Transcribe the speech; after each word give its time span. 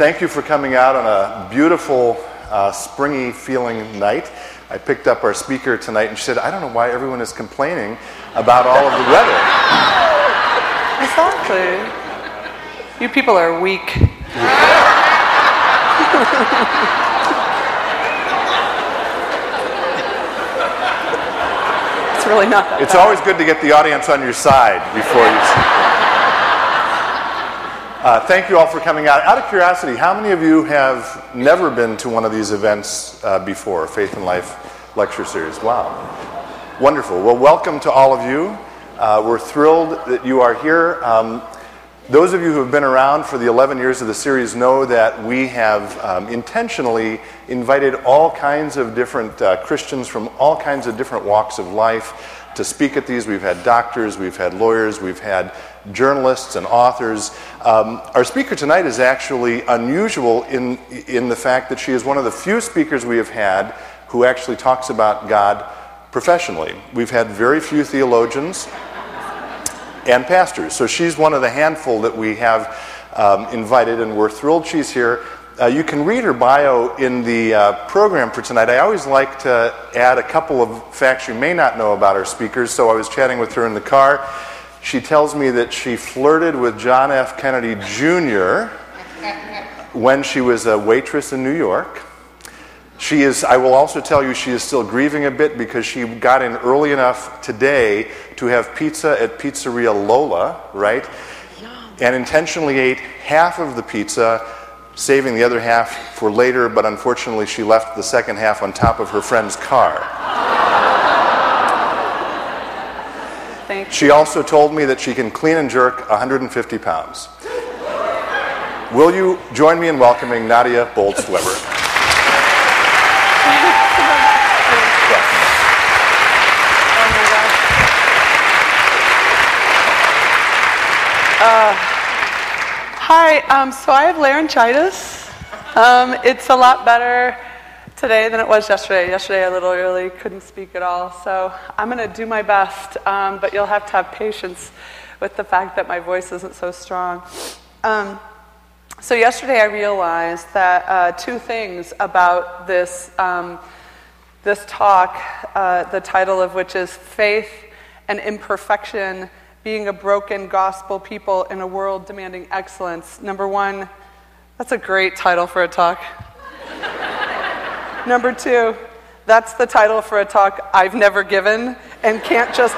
thank 0.00 0.22
you 0.22 0.28
for 0.28 0.40
coming 0.40 0.74
out 0.76 0.96
on 0.96 1.04
a 1.04 1.46
beautiful, 1.50 2.16
uh, 2.48 2.72
springy 2.72 3.32
feeling 3.32 3.98
night. 3.98 4.32
I 4.70 4.78
picked 4.78 5.06
up 5.06 5.24
our 5.24 5.34
speaker 5.34 5.76
tonight 5.76 6.08
and 6.08 6.16
she 6.16 6.24
said, 6.24 6.38
I 6.38 6.50
don't 6.50 6.62
know 6.62 6.72
why 6.72 6.90
everyone 6.90 7.20
is 7.20 7.34
complaining 7.34 7.98
about 8.34 8.66
all 8.66 8.78
of 8.78 8.92
the 8.92 9.12
weather. 9.12 9.38
Exactly. 11.00 11.76
You 13.00 13.08
people 13.12 13.34
are 13.34 13.60
weak. 13.60 13.80
it's 13.96 14.00
really 22.26 22.46
not 22.46 22.80
It's 22.80 22.94
always 22.94 23.20
good 23.20 23.36
to 23.36 23.44
get 23.44 23.60
the 23.60 23.72
audience 23.72 24.08
on 24.08 24.22
your 24.22 24.32
side 24.32 24.80
before 24.94 25.26
you. 25.26 25.96
Uh, 28.02 28.18
thank 28.26 28.48
you 28.48 28.56
all 28.56 28.66
for 28.66 28.80
coming 28.80 29.08
out. 29.08 29.20
Out 29.24 29.36
of 29.36 29.46
curiosity, 29.50 29.94
how 29.94 30.18
many 30.18 30.30
of 30.30 30.40
you 30.40 30.64
have 30.64 31.22
never 31.34 31.70
been 31.70 31.98
to 31.98 32.08
one 32.08 32.24
of 32.24 32.32
these 32.32 32.50
events 32.50 33.22
uh, 33.22 33.38
before, 33.44 33.86
Faith 33.86 34.14
and 34.14 34.24
Life 34.24 34.96
Lecture 34.96 35.26
Series? 35.26 35.62
Wow. 35.62 36.78
Wonderful. 36.80 37.22
Well, 37.22 37.36
welcome 37.36 37.78
to 37.80 37.90
all 37.90 38.18
of 38.18 38.26
you. 38.26 38.56
Uh, 38.96 39.22
we're 39.26 39.38
thrilled 39.38 39.90
that 40.06 40.24
you 40.24 40.40
are 40.40 40.54
here. 40.54 40.98
Um, 41.04 41.42
those 42.08 42.32
of 42.32 42.40
you 42.40 42.50
who 42.50 42.60
have 42.60 42.70
been 42.70 42.84
around 42.84 43.26
for 43.26 43.36
the 43.36 43.46
11 43.46 43.76
years 43.76 44.00
of 44.00 44.08
the 44.08 44.14
series 44.14 44.56
know 44.56 44.86
that 44.86 45.22
we 45.22 45.46
have 45.48 46.02
um, 46.02 46.26
intentionally 46.28 47.20
invited 47.48 47.96
all 47.96 48.30
kinds 48.30 48.78
of 48.78 48.94
different 48.94 49.42
uh, 49.42 49.62
Christians 49.62 50.08
from 50.08 50.30
all 50.38 50.56
kinds 50.56 50.86
of 50.86 50.96
different 50.96 51.26
walks 51.26 51.58
of 51.58 51.70
life 51.70 52.40
to 52.56 52.64
speak 52.64 52.96
at 52.96 53.06
these. 53.06 53.26
We've 53.26 53.42
had 53.42 53.62
doctors, 53.62 54.16
we've 54.16 54.36
had 54.36 54.54
lawyers, 54.54 55.00
we've 55.00 55.20
had 55.20 55.52
journalists 55.92 56.56
and 56.56 56.66
authors. 56.66 57.30
Um, 57.64 58.00
our 58.14 58.24
speaker 58.24 58.54
tonight 58.54 58.86
is 58.86 58.98
actually 58.98 59.62
unusual 59.62 60.44
in, 60.44 60.78
in 61.06 61.28
the 61.28 61.36
fact 61.36 61.68
that 61.70 61.78
she 61.78 61.92
is 61.92 62.04
one 62.04 62.18
of 62.18 62.24
the 62.24 62.30
few 62.30 62.60
speakers 62.60 63.04
we 63.04 63.16
have 63.16 63.30
had 63.30 63.72
who 64.08 64.24
actually 64.24 64.56
talks 64.56 64.90
about 64.90 65.28
God 65.28 65.64
professionally. 66.10 66.74
We've 66.92 67.10
had 67.10 67.28
very 67.28 67.60
few 67.60 67.84
theologians 67.84 68.68
and 70.06 70.24
pastors. 70.26 70.74
So 70.74 70.86
she's 70.86 71.16
one 71.16 71.34
of 71.34 71.42
the 71.42 71.50
handful 71.50 72.00
that 72.02 72.16
we 72.16 72.36
have 72.36 72.76
um, 73.14 73.46
invited, 73.46 74.00
and 74.00 74.16
we're 74.16 74.30
thrilled 74.30 74.66
she's 74.66 74.90
here. 74.90 75.24
Uh, 75.60 75.66
you 75.66 75.84
can 75.84 76.04
read 76.04 76.24
her 76.24 76.32
bio 76.32 76.94
in 76.96 77.22
the 77.22 77.52
uh, 77.52 77.86
program 77.86 78.30
for 78.30 78.40
tonight. 78.40 78.70
I 78.70 78.78
always 78.78 79.06
like 79.06 79.38
to 79.40 79.74
add 79.94 80.16
a 80.16 80.22
couple 80.22 80.62
of 80.62 80.94
facts 80.94 81.28
you 81.28 81.34
may 81.34 81.52
not 81.52 81.76
know 81.76 81.92
about 81.92 82.16
our 82.16 82.24
speakers. 82.24 82.70
So 82.70 82.88
I 82.88 82.94
was 82.94 83.08
chatting 83.08 83.38
with 83.38 83.52
her 83.54 83.66
in 83.66 83.74
the 83.74 83.80
car. 83.80 84.26
She 84.82 85.00
tells 85.00 85.34
me 85.34 85.50
that 85.50 85.72
she 85.72 85.96
flirted 85.96 86.56
with 86.56 86.78
John 86.78 87.10
F. 87.12 87.38
Kennedy 87.38 87.74
Jr. 87.84 88.72
when 89.92 90.22
she 90.22 90.40
was 90.40 90.66
a 90.66 90.78
waitress 90.78 91.32
in 91.32 91.44
New 91.44 91.56
York. 91.56 92.02
She 92.98 93.22
is, 93.22 93.44
I 93.44 93.56
will 93.56 93.72
also 93.72 94.00
tell 94.00 94.22
you, 94.22 94.34
she 94.34 94.50
is 94.50 94.62
still 94.62 94.84
grieving 94.84 95.24
a 95.24 95.30
bit 95.30 95.56
because 95.56 95.86
she 95.86 96.04
got 96.04 96.42
in 96.42 96.52
early 96.56 96.92
enough 96.92 97.40
today 97.40 98.10
to 98.36 98.46
have 98.46 98.74
pizza 98.76 99.16
at 99.20 99.38
Pizzeria 99.38 99.92
Lola, 99.92 100.60
right? 100.74 101.08
And 102.00 102.14
intentionally 102.14 102.78
ate 102.78 102.98
half 102.98 103.58
of 103.58 103.74
the 103.74 103.82
pizza, 103.82 104.46
saving 104.96 105.34
the 105.34 105.42
other 105.42 105.60
half 105.60 106.14
for 106.14 106.30
later, 106.30 106.68
but 106.68 106.84
unfortunately 106.84 107.46
she 107.46 107.62
left 107.62 107.96
the 107.96 108.02
second 108.02 108.36
half 108.36 108.62
on 108.62 108.72
top 108.72 109.00
of 109.00 109.08
her 109.10 109.22
friend's 109.22 109.56
car. 109.56 109.98
Thank 113.70 113.86
you. 113.86 113.94
She 113.94 114.10
also 114.10 114.42
told 114.42 114.74
me 114.74 114.84
that 114.86 114.98
she 114.98 115.14
can 115.14 115.30
clean 115.30 115.56
and 115.56 115.70
jerk 115.70 116.10
150 116.10 116.76
pounds. 116.78 117.28
Will 118.92 119.14
you 119.14 119.38
join 119.54 119.78
me 119.78 119.86
in 119.86 119.96
welcoming 119.96 120.48
Nadia 120.48 120.86
Bolz-Weber? 120.96 121.44
Oh. 121.44 121.54
Uh, 131.40 131.72
hi, 132.98 133.38
um, 133.42 133.70
so 133.70 133.92
I 133.92 134.02
have 134.02 134.18
laryngitis. 134.18 135.30
Um, 135.76 136.16
it's 136.24 136.50
a 136.50 136.56
lot 136.56 136.84
better 136.84 137.36
today 138.00 138.30
than 138.30 138.40
it 138.40 138.48
was 138.48 138.66
yesterday. 138.66 139.10
Yesterday 139.10 139.44
I 139.44 139.50
literally 139.50 140.08
couldn't 140.08 140.42
speak 140.42 140.74
at 140.74 140.82
all. 140.82 141.12
So 141.22 141.52
I'm 141.76 141.90
going 141.90 142.08
to 142.08 142.14
do 142.16 142.24
my 142.24 142.40
best, 142.40 142.96
um, 143.06 143.38
but 143.40 143.52
you'll 143.52 143.66
have 143.66 143.84
to 143.84 143.92
have 143.92 144.10
patience 144.12 144.70
with 145.20 145.36
the 145.36 145.44
fact 145.44 145.76
that 145.76 145.86
my 145.86 146.00
voice 146.00 146.32
isn't 146.32 146.54
so 146.54 146.70
strong. 146.70 147.22
Um, 147.84 148.18
so 149.02 149.14
yesterday 149.14 149.60
I 149.60 149.66
realized 149.66 150.46
that 150.54 150.88
uh, 150.88 151.12
two 151.12 151.38
things 151.38 151.92
about 152.00 152.66
this. 152.66 153.10
Um, 153.18 153.58
this 154.42 154.64
talk, 154.66 155.20
uh, 155.54 155.84
the 155.90 156.00
title 156.00 156.40
of 156.40 156.54
which 156.54 156.74
is 156.74 156.90
Faith 156.90 157.52
and 158.08 158.18
Imperfection 158.18 159.28
Being 159.62 159.88
a 159.88 159.92
Broken 159.92 160.48
Gospel 160.48 160.98
People 160.98 161.42
in 161.44 161.60
a 161.60 161.66
World 161.66 162.06
Demanding 162.06 162.48
Excellence. 162.50 163.20
Number 163.20 163.46
one, 163.46 163.86
that's 164.56 164.72
a 164.72 164.78
great 164.78 165.16
title 165.16 165.46
for 165.46 165.62
a 165.62 165.68
talk. 165.68 166.00
Number 168.06 168.32
two, 168.32 168.74
that's 169.26 169.52
the 169.54 169.66
title 169.66 170.00
for 170.00 170.20
a 170.20 170.24
talk 170.24 170.70
I've 170.72 170.94
never 170.94 171.22
given 171.22 171.76
and 172.02 172.22
can't 172.22 172.54
just 172.54 172.74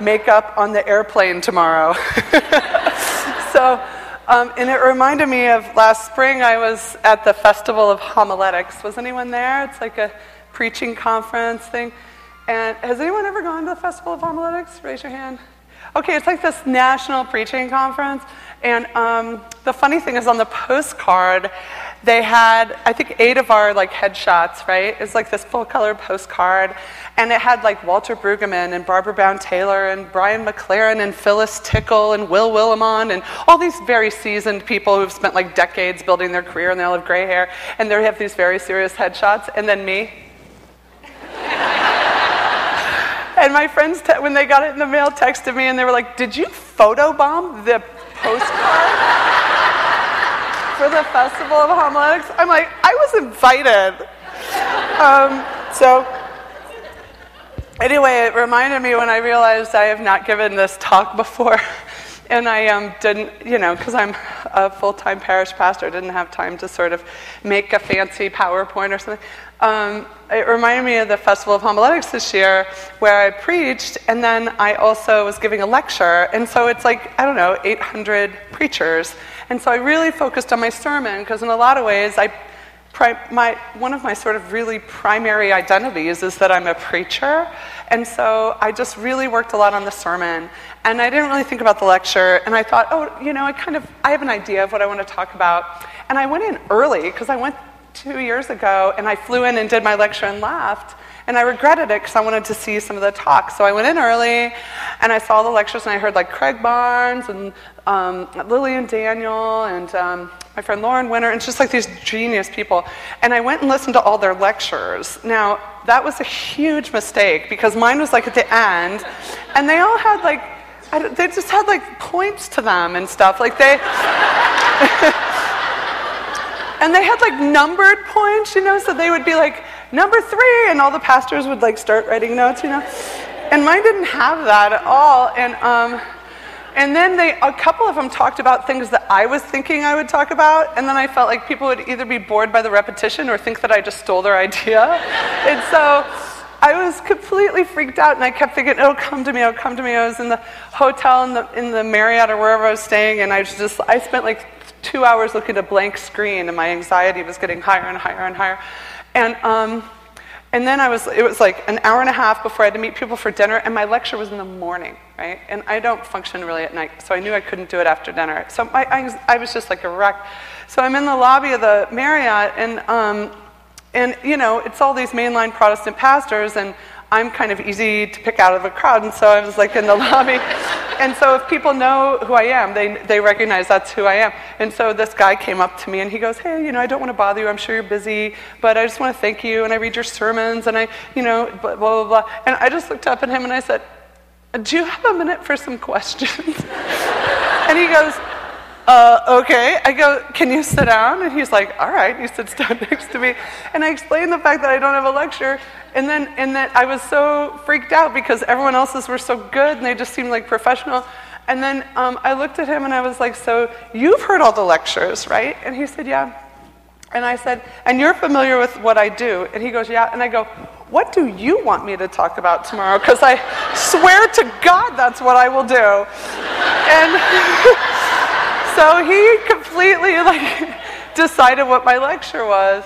make 0.00 0.28
up 0.28 0.52
on 0.58 0.72
the 0.72 0.86
airplane 0.86 1.40
tomorrow. 1.40 1.94
so, 3.52 3.82
um, 4.28 4.52
and 4.58 4.68
it 4.68 4.82
reminded 4.82 5.28
me 5.28 5.48
of 5.48 5.64
last 5.74 6.12
spring, 6.12 6.42
I 6.42 6.58
was 6.58 6.96
at 7.04 7.24
the 7.24 7.32
Festival 7.32 7.90
of 7.90 8.00
Homiletics. 8.00 8.82
Was 8.84 8.98
anyone 8.98 9.30
there? 9.30 9.64
It's 9.64 9.80
like 9.80 9.96
a 9.96 10.12
preaching 10.52 10.94
conference 10.94 11.62
thing. 11.62 11.90
And 12.46 12.76
has 12.78 13.00
anyone 13.00 13.24
ever 13.24 13.40
gone 13.42 13.64
to 13.64 13.74
the 13.74 13.80
Festival 13.80 14.12
of 14.12 14.20
Homiletics? 14.20 14.84
Raise 14.84 15.02
your 15.02 15.10
hand. 15.10 15.38
Okay, 15.94 16.16
it's 16.16 16.26
like 16.26 16.42
this 16.42 16.66
national 16.66 17.24
preaching 17.24 17.70
conference. 17.70 18.22
And 18.62 18.86
um, 18.94 19.40
the 19.64 19.72
funny 19.72 20.00
thing 20.00 20.16
is, 20.16 20.26
on 20.26 20.36
the 20.36 20.44
postcard, 20.44 21.50
they 22.06 22.22
had, 22.22 22.78
I 22.84 22.92
think, 22.92 23.16
eight 23.18 23.36
of 23.36 23.50
our 23.50 23.74
like 23.74 23.90
headshots, 23.90 24.66
right? 24.68 24.96
It's 25.00 25.14
like 25.14 25.28
this 25.28 25.44
full 25.44 25.64
color 25.64 25.92
postcard. 25.92 26.74
And 27.16 27.32
it 27.32 27.40
had 27.40 27.64
like 27.64 27.82
Walter 27.84 28.14
Brueggemann 28.14 28.72
and 28.72 28.86
Barbara 28.86 29.12
Brown 29.12 29.40
Taylor 29.40 29.88
and 29.88 30.10
Brian 30.12 30.44
McLaren 30.46 31.00
and 31.00 31.12
Phyllis 31.12 31.60
Tickle 31.64 32.12
and 32.12 32.30
Will 32.30 32.52
Willimon 32.52 33.12
and 33.12 33.24
all 33.48 33.58
these 33.58 33.74
very 33.88 34.10
seasoned 34.10 34.64
people 34.64 34.98
who've 35.00 35.10
spent 35.10 35.34
like 35.34 35.56
decades 35.56 36.00
building 36.00 36.30
their 36.30 36.44
career 36.44 36.70
and 36.70 36.78
they 36.78 36.84
all 36.84 36.94
have 36.94 37.04
gray 37.04 37.26
hair. 37.26 37.50
And 37.78 37.90
they 37.90 38.00
have 38.04 38.20
these 38.20 38.34
very 38.34 38.60
serious 38.60 38.92
headshots. 38.92 39.48
And 39.56 39.68
then 39.68 39.84
me. 39.84 40.10
And 43.38 43.52
my 43.52 43.68
friends, 43.68 44.00
te- 44.00 44.14
when 44.18 44.32
they 44.32 44.46
got 44.46 44.62
it 44.62 44.72
in 44.72 44.78
the 44.78 44.86
mail, 44.86 45.10
texted 45.10 45.54
me 45.54 45.64
and 45.64 45.78
they 45.78 45.84
were 45.84 45.92
like, 45.92 46.16
Did 46.16 46.34
you 46.34 46.46
photobomb 46.46 47.66
the 47.66 47.82
postcard 48.14 49.25
for 50.76 50.90
the 50.90 51.04
Festival 51.04 51.56
of 51.56 51.70
Homiletics? 51.70 52.30
I'm 52.36 52.48
like, 52.48 52.68
I 52.84 52.94
was 52.94 53.24
invited. 53.24 54.06
Um, 55.00 55.42
so, 55.72 56.06
anyway, 57.80 58.26
it 58.26 58.34
reminded 58.34 58.80
me 58.80 58.94
when 58.94 59.08
I 59.08 59.16
realized 59.16 59.74
I 59.74 59.84
have 59.84 60.00
not 60.00 60.26
given 60.26 60.54
this 60.54 60.76
talk 60.78 61.16
before. 61.16 61.58
And 62.28 62.48
I 62.48 62.66
um, 62.66 62.92
didn't, 63.00 63.46
you 63.46 63.56
know, 63.56 63.76
because 63.76 63.94
I'm 63.94 64.12
a 64.46 64.68
full 64.68 64.92
time 64.92 65.20
parish 65.20 65.52
pastor, 65.52 65.88
didn't 65.90 66.10
have 66.10 66.32
time 66.32 66.58
to 66.58 66.66
sort 66.66 66.92
of 66.92 67.04
make 67.44 67.72
a 67.72 67.78
fancy 67.78 68.28
PowerPoint 68.28 68.92
or 68.92 68.98
something. 68.98 69.24
Um, 69.60 70.06
it 70.28 70.48
reminded 70.48 70.84
me 70.84 70.96
of 70.96 71.06
the 71.06 71.16
Festival 71.16 71.54
of 71.54 71.62
Homiletics 71.62 72.10
this 72.10 72.34
year 72.34 72.66
where 72.98 73.28
I 73.28 73.30
preached 73.30 73.98
and 74.08 74.24
then 74.24 74.48
I 74.58 74.74
also 74.74 75.24
was 75.24 75.38
giving 75.38 75.60
a 75.60 75.66
lecture. 75.66 76.28
And 76.32 76.48
so 76.48 76.66
it's 76.66 76.84
like, 76.84 77.16
I 77.16 77.24
don't 77.24 77.36
know, 77.36 77.56
800 77.62 78.32
preachers. 78.50 79.14
And 79.48 79.60
so 79.60 79.70
I 79.70 79.76
really 79.76 80.10
focused 80.10 80.52
on 80.52 80.60
my 80.60 80.70
sermon 80.70 81.20
because, 81.20 81.42
in 81.42 81.48
a 81.48 81.56
lot 81.56 81.76
of 81.78 81.84
ways, 81.84 82.18
I 82.18 82.32
my, 83.30 83.58
one 83.78 83.92
of 83.92 84.02
my 84.02 84.14
sort 84.14 84.36
of 84.36 84.52
really 84.52 84.78
primary 84.78 85.52
identities 85.52 86.22
is 86.22 86.36
that 86.38 86.50
I'm 86.50 86.66
a 86.66 86.74
preacher. 86.74 87.46
And 87.88 88.06
so 88.06 88.56
I 88.60 88.72
just 88.72 88.96
really 88.96 89.28
worked 89.28 89.52
a 89.52 89.56
lot 89.56 89.74
on 89.74 89.84
the 89.84 89.90
sermon. 89.90 90.48
And 90.84 91.02
I 91.02 91.10
didn't 91.10 91.28
really 91.28 91.44
think 91.44 91.60
about 91.60 91.78
the 91.78 91.84
lecture. 91.84 92.40
And 92.46 92.54
I 92.54 92.62
thought, 92.62 92.88
oh, 92.90 93.20
you 93.20 93.32
know, 93.32 93.44
I 93.44 93.52
kind 93.52 93.76
of, 93.76 93.86
I 94.02 94.12
have 94.12 94.22
an 94.22 94.30
idea 94.30 94.64
of 94.64 94.72
what 94.72 94.82
I 94.82 94.86
want 94.86 95.06
to 95.06 95.14
talk 95.14 95.34
about. 95.34 95.84
And 96.08 96.18
I 96.18 96.26
went 96.26 96.44
in 96.44 96.58
early 96.70 97.02
because 97.02 97.28
I 97.28 97.36
went 97.36 97.54
two 97.92 98.18
years 98.18 98.50
ago 98.50 98.94
and 98.96 99.08
I 99.08 99.16
flew 99.16 99.44
in 99.44 99.56
and 99.58 99.68
did 99.68 99.82
my 99.82 99.94
lecture 99.94 100.26
and 100.26 100.40
left. 100.40 100.96
And 101.26 101.36
I 101.36 101.42
regretted 101.42 101.90
it 101.90 102.02
because 102.02 102.14
I 102.14 102.20
wanted 102.20 102.44
to 102.46 102.54
see 102.54 102.78
some 102.78 102.96
of 102.96 103.02
the 103.02 103.10
talks. 103.10 103.56
So 103.58 103.64
I 103.64 103.72
went 103.72 103.88
in 103.88 103.98
early 103.98 104.54
and 105.00 105.12
I 105.12 105.18
saw 105.18 105.42
the 105.42 105.50
lectures 105.50 105.82
and 105.82 105.90
I 105.92 105.98
heard 105.98 106.14
like 106.14 106.30
Craig 106.30 106.62
Barnes 106.62 107.28
and 107.28 107.52
um, 107.86 108.28
Lillian 108.48 108.86
Daniel 108.86 109.64
and 109.64 109.94
um, 109.94 110.30
my 110.56 110.62
friend 110.62 110.82
Lauren 110.82 111.08
Winner, 111.08 111.30
and 111.30 111.40
just 111.40 111.60
like 111.60 111.70
these 111.70 111.86
genius 112.04 112.48
people. 112.50 112.84
And 113.22 113.32
I 113.32 113.40
went 113.40 113.62
and 113.62 113.70
listened 113.70 113.94
to 113.94 114.00
all 114.00 114.18
their 114.18 114.34
lectures. 114.34 115.18
Now, 115.24 115.58
that 115.86 116.02
was 116.02 116.20
a 116.20 116.24
huge 116.24 116.92
mistake 116.92 117.48
because 117.48 117.76
mine 117.76 117.98
was 117.98 118.12
like 118.12 118.26
at 118.26 118.34
the 118.34 118.52
end, 118.52 119.04
and 119.54 119.68
they 119.68 119.78
all 119.78 119.98
had 119.98 120.22
like, 120.22 120.42
they 121.16 121.26
just 121.28 121.50
had 121.50 121.66
like 121.66 121.98
points 121.98 122.48
to 122.50 122.62
them 122.62 122.96
and 122.96 123.08
stuff. 123.08 123.40
Like 123.40 123.58
they. 123.58 123.78
And 126.78 126.94
they 126.94 127.02
had 127.02 127.20
like 127.20 127.40
numbered 127.40 128.04
points, 128.06 128.54
you 128.54 128.62
know, 128.62 128.78
so 128.78 128.92
they 128.92 129.10
would 129.10 129.24
be 129.24 129.34
like, 129.34 129.64
number 129.92 130.20
three, 130.20 130.68
and 130.70 130.80
all 130.80 130.90
the 130.90 130.98
pastors 130.98 131.46
would 131.46 131.62
like 131.62 131.78
start 131.78 132.06
writing 132.06 132.36
notes, 132.36 132.62
you 132.62 132.68
know. 132.68 132.80
And 133.50 133.64
mine 133.64 133.82
didn't 133.82 134.04
have 134.04 134.44
that 134.44 134.72
at 134.72 134.84
all. 134.84 135.30
And, 135.30 135.54
um, 135.56 136.00
and 136.76 136.94
then 136.94 137.16
they, 137.16 137.38
a 137.40 137.52
couple 137.54 137.86
of 137.86 137.96
them 137.96 138.10
talked 138.10 138.38
about 138.38 138.66
things 138.66 138.90
that 138.90 139.06
I 139.10 139.24
was 139.24 139.42
thinking 139.42 139.82
I 139.82 139.94
would 139.94 140.10
talk 140.10 140.30
about, 140.30 140.76
and 140.76 140.86
then 140.86 140.96
I 140.96 141.06
felt 141.06 141.26
like 141.26 141.48
people 141.48 141.66
would 141.68 141.88
either 141.88 142.04
be 142.04 142.18
bored 142.18 142.52
by 142.52 142.60
the 142.60 142.70
repetition 142.70 143.30
or 143.30 143.38
think 143.38 143.62
that 143.62 143.72
I 143.72 143.80
just 143.80 143.98
stole 143.98 144.20
their 144.20 144.36
idea. 144.36 144.82
and 145.48 145.62
so 145.70 146.04
I 146.60 146.84
was 146.84 147.00
completely 147.00 147.64
freaked 147.64 147.98
out, 147.98 148.14
and 148.16 148.22
I 148.22 148.30
kept 148.30 148.54
thinking, 148.54 148.74
"It'll 148.78 148.94
come 148.94 149.24
to 149.24 149.32
me. 149.32 149.40
It'll 149.40 149.54
come 149.54 149.74
to 149.76 149.82
me." 149.82 149.94
I 149.94 150.06
was 150.06 150.20
in 150.20 150.28
the 150.28 150.36
hotel 150.36 151.24
in 151.24 151.32
the 151.32 151.50
in 151.58 151.70
the 151.70 151.82
Marriott 151.82 152.28
or 152.28 152.36
wherever 152.36 152.66
I 152.66 152.72
was 152.72 152.80
staying, 152.80 153.20
and 153.20 153.32
I 153.32 153.40
was 153.40 153.56
just 153.56 153.80
I 153.88 153.98
spent 153.98 154.24
like 154.24 154.46
two 154.82 155.04
hours 155.04 155.34
looking 155.34 155.56
at 155.56 155.64
a 155.64 155.66
blank 155.66 155.96
screen, 155.96 156.48
and 156.48 156.56
my 156.56 156.68
anxiety 156.68 157.22
was 157.22 157.38
getting 157.38 157.62
higher 157.62 157.88
and 157.88 157.96
higher 157.96 158.26
and 158.26 158.36
higher, 158.36 158.58
and 159.14 159.34
um, 159.36 159.82
and 160.56 160.66
then 160.66 160.80
I 160.80 160.88
was, 160.88 161.06
it 161.06 161.22
was 161.22 161.38
like 161.38 161.68
an 161.68 161.80
hour 161.84 162.00
and 162.00 162.08
a 162.08 162.14
half 162.14 162.42
before 162.42 162.64
I 162.64 162.68
had 162.68 162.72
to 162.72 162.80
meet 162.80 162.94
people 162.94 163.14
for 163.14 163.30
dinner, 163.30 163.56
and 163.56 163.74
my 163.74 163.84
lecture 163.84 164.16
was 164.16 164.32
in 164.32 164.38
the 164.38 164.44
morning, 164.46 164.96
right? 165.18 165.38
And 165.50 165.62
I 165.66 165.80
don't 165.80 166.02
function 166.02 166.42
really 166.46 166.62
at 166.62 166.72
night, 166.72 167.02
so 167.02 167.14
I 167.14 167.20
knew 167.20 167.34
I 167.34 167.42
couldn't 167.42 167.68
do 167.68 167.78
it 167.78 167.86
after 167.86 168.10
dinner. 168.10 168.46
So 168.48 168.64
my, 168.64 168.86
I, 168.86 169.20
I 169.28 169.36
was 169.36 169.52
just 169.52 169.68
like 169.68 169.84
a 169.84 169.90
wreck. 169.90 170.16
So 170.66 170.80
I'm 170.80 170.96
in 170.96 171.04
the 171.04 171.14
lobby 171.14 171.52
of 171.52 171.60
the 171.60 171.86
Marriott, 171.92 172.54
and, 172.56 172.78
um, 172.88 173.36
and 173.92 174.16
you 174.24 174.38
know, 174.38 174.60
it's 174.60 174.80
all 174.80 174.94
these 174.94 175.10
mainline 175.10 175.52
Protestant 175.52 175.98
pastors, 175.98 176.56
and 176.56 176.74
I'm 177.10 177.30
kind 177.30 177.52
of 177.52 177.60
easy 177.60 178.08
to 178.08 178.20
pick 178.20 178.40
out 178.40 178.54
of 178.54 178.64
a 178.64 178.70
crowd, 178.70 179.04
and 179.04 179.14
so 179.14 179.28
I 179.28 179.44
was 179.44 179.56
like 179.56 179.76
in 179.76 179.86
the 179.86 179.94
lobby. 180.10 180.40
And 180.98 181.14
so 181.16 181.36
if 181.36 181.48
people 181.48 181.74
know 181.74 182.18
who 182.26 182.32
I 182.32 182.44
am, 182.44 182.74
they, 182.74 182.96
they 183.06 183.20
recognize 183.20 183.68
that's 183.68 183.92
who 183.92 184.04
I 184.06 184.14
am. 184.14 184.32
And 184.58 184.72
so 184.72 184.92
this 184.92 185.14
guy 185.14 185.36
came 185.36 185.60
up 185.60 185.78
to 185.82 185.90
me 185.90 186.00
and 186.00 186.10
he 186.10 186.18
goes, 186.18 186.38
Hey, 186.38 186.64
you 186.64 186.72
know, 186.72 186.80
I 186.80 186.86
don't 186.86 187.00
want 187.00 187.10
to 187.10 187.14
bother 187.16 187.42
you. 187.42 187.48
I'm 187.48 187.58
sure 187.58 187.74
you're 187.74 187.84
busy, 187.84 188.34
but 188.60 188.76
I 188.76 188.86
just 188.86 188.98
want 188.98 189.14
to 189.14 189.20
thank 189.20 189.44
you. 189.44 189.64
And 189.64 189.72
I 189.72 189.76
read 189.76 189.94
your 189.94 190.04
sermons, 190.04 190.66
and 190.66 190.76
I, 190.76 190.88
you 191.14 191.22
know, 191.22 191.46
blah, 191.62 191.76
blah, 191.76 192.04
blah. 192.04 192.22
blah. 192.22 192.30
And 192.46 192.56
I 192.56 192.68
just 192.68 192.90
looked 192.90 193.06
up 193.06 193.22
at 193.22 193.28
him 193.28 193.44
and 193.44 193.52
I 193.52 193.60
said, 193.60 193.82
Do 194.62 194.76
you 194.76 194.84
have 194.84 195.04
a 195.04 195.14
minute 195.14 195.44
for 195.44 195.56
some 195.56 195.78
questions? 195.78 196.32
and 197.68 197.78
he 197.78 197.86
goes, 197.86 198.14
uh, 198.86 199.40
okay. 199.40 199.80
I 199.84 199.92
go, 199.92 200.24
can 200.32 200.50
you 200.50 200.62
sit 200.62 200.84
down? 200.84 201.22
And 201.22 201.32
he's 201.32 201.50
like, 201.50 201.74
all 201.78 201.90
right. 201.90 202.18
He 202.18 202.28
sits 202.28 202.54
down 202.60 202.78
next 202.90 203.10
to 203.12 203.18
me. 203.18 203.34
And 203.74 203.84
I 203.84 203.90
explain 203.90 204.30
the 204.30 204.38
fact 204.38 204.62
that 204.62 204.70
I 204.70 204.78
don't 204.78 204.94
have 204.94 205.04
a 205.04 205.10
lecture. 205.10 205.58
And 205.94 206.08
then, 206.08 206.28
and 206.36 206.54
then 206.54 206.70
I 206.74 206.84
was 206.84 207.02
so 207.02 207.60
freaked 207.64 207.92
out 207.92 208.14
because 208.14 208.42
everyone 208.44 208.74
else's 208.74 209.08
were 209.08 209.18
so 209.18 209.38
good 209.38 209.78
and 209.78 209.86
they 209.86 209.94
just 209.94 210.12
seemed 210.14 210.30
like 210.30 210.46
professional. 210.46 211.04
And 211.48 211.62
then 211.62 211.84
um, 211.96 212.18
I 212.22 212.32
looked 212.34 212.58
at 212.58 212.68
him 212.68 212.84
and 212.84 212.92
I 212.92 213.00
was 213.00 213.18
like, 213.18 213.34
so 213.34 213.70
you've 213.94 214.20
heard 214.20 214.40
all 214.40 214.52
the 214.52 214.64
lectures, 214.64 215.28
right? 215.28 215.56
And 215.64 215.74
he 215.74 215.86
said, 215.86 216.06
yeah. 216.06 216.42
And 217.12 217.24
I 217.24 217.36
said, 217.36 217.62
and 217.86 217.98
you're 217.98 218.14
familiar 218.14 218.58
with 218.58 218.76
what 218.80 218.98
I 218.98 219.08
do? 219.08 219.48
And 219.54 219.62
he 219.62 219.70
goes, 219.70 219.88
yeah. 219.88 220.10
And 220.12 220.22
I 220.22 220.28
go, 220.28 220.44
what 220.90 221.12
do 221.12 221.26
you 221.26 221.64
want 221.64 221.84
me 221.84 221.96
to 221.96 222.08
talk 222.08 222.38
about 222.38 222.64
tomorrow? 222.64 222.98
Because 222.98 223.20
I 223.22 223.36
swear 223.74 224.28
to 224.28 224.52
God 224.62 224.96
that's 224.96 225.20
what 225.20 225.36
I 225.36 225.48
will 225.48 225.64
do. 225.64 226.06
And. 226.92 228.02
so 228.76 229.02
he 229.04 229.38
completely 229.48 230.16
like 230.18 230.78
decided 231.14 231.64
what 231.64 231.84
my 231.84 231.96
lecture 231.96 232.44
was. 232.44 232.84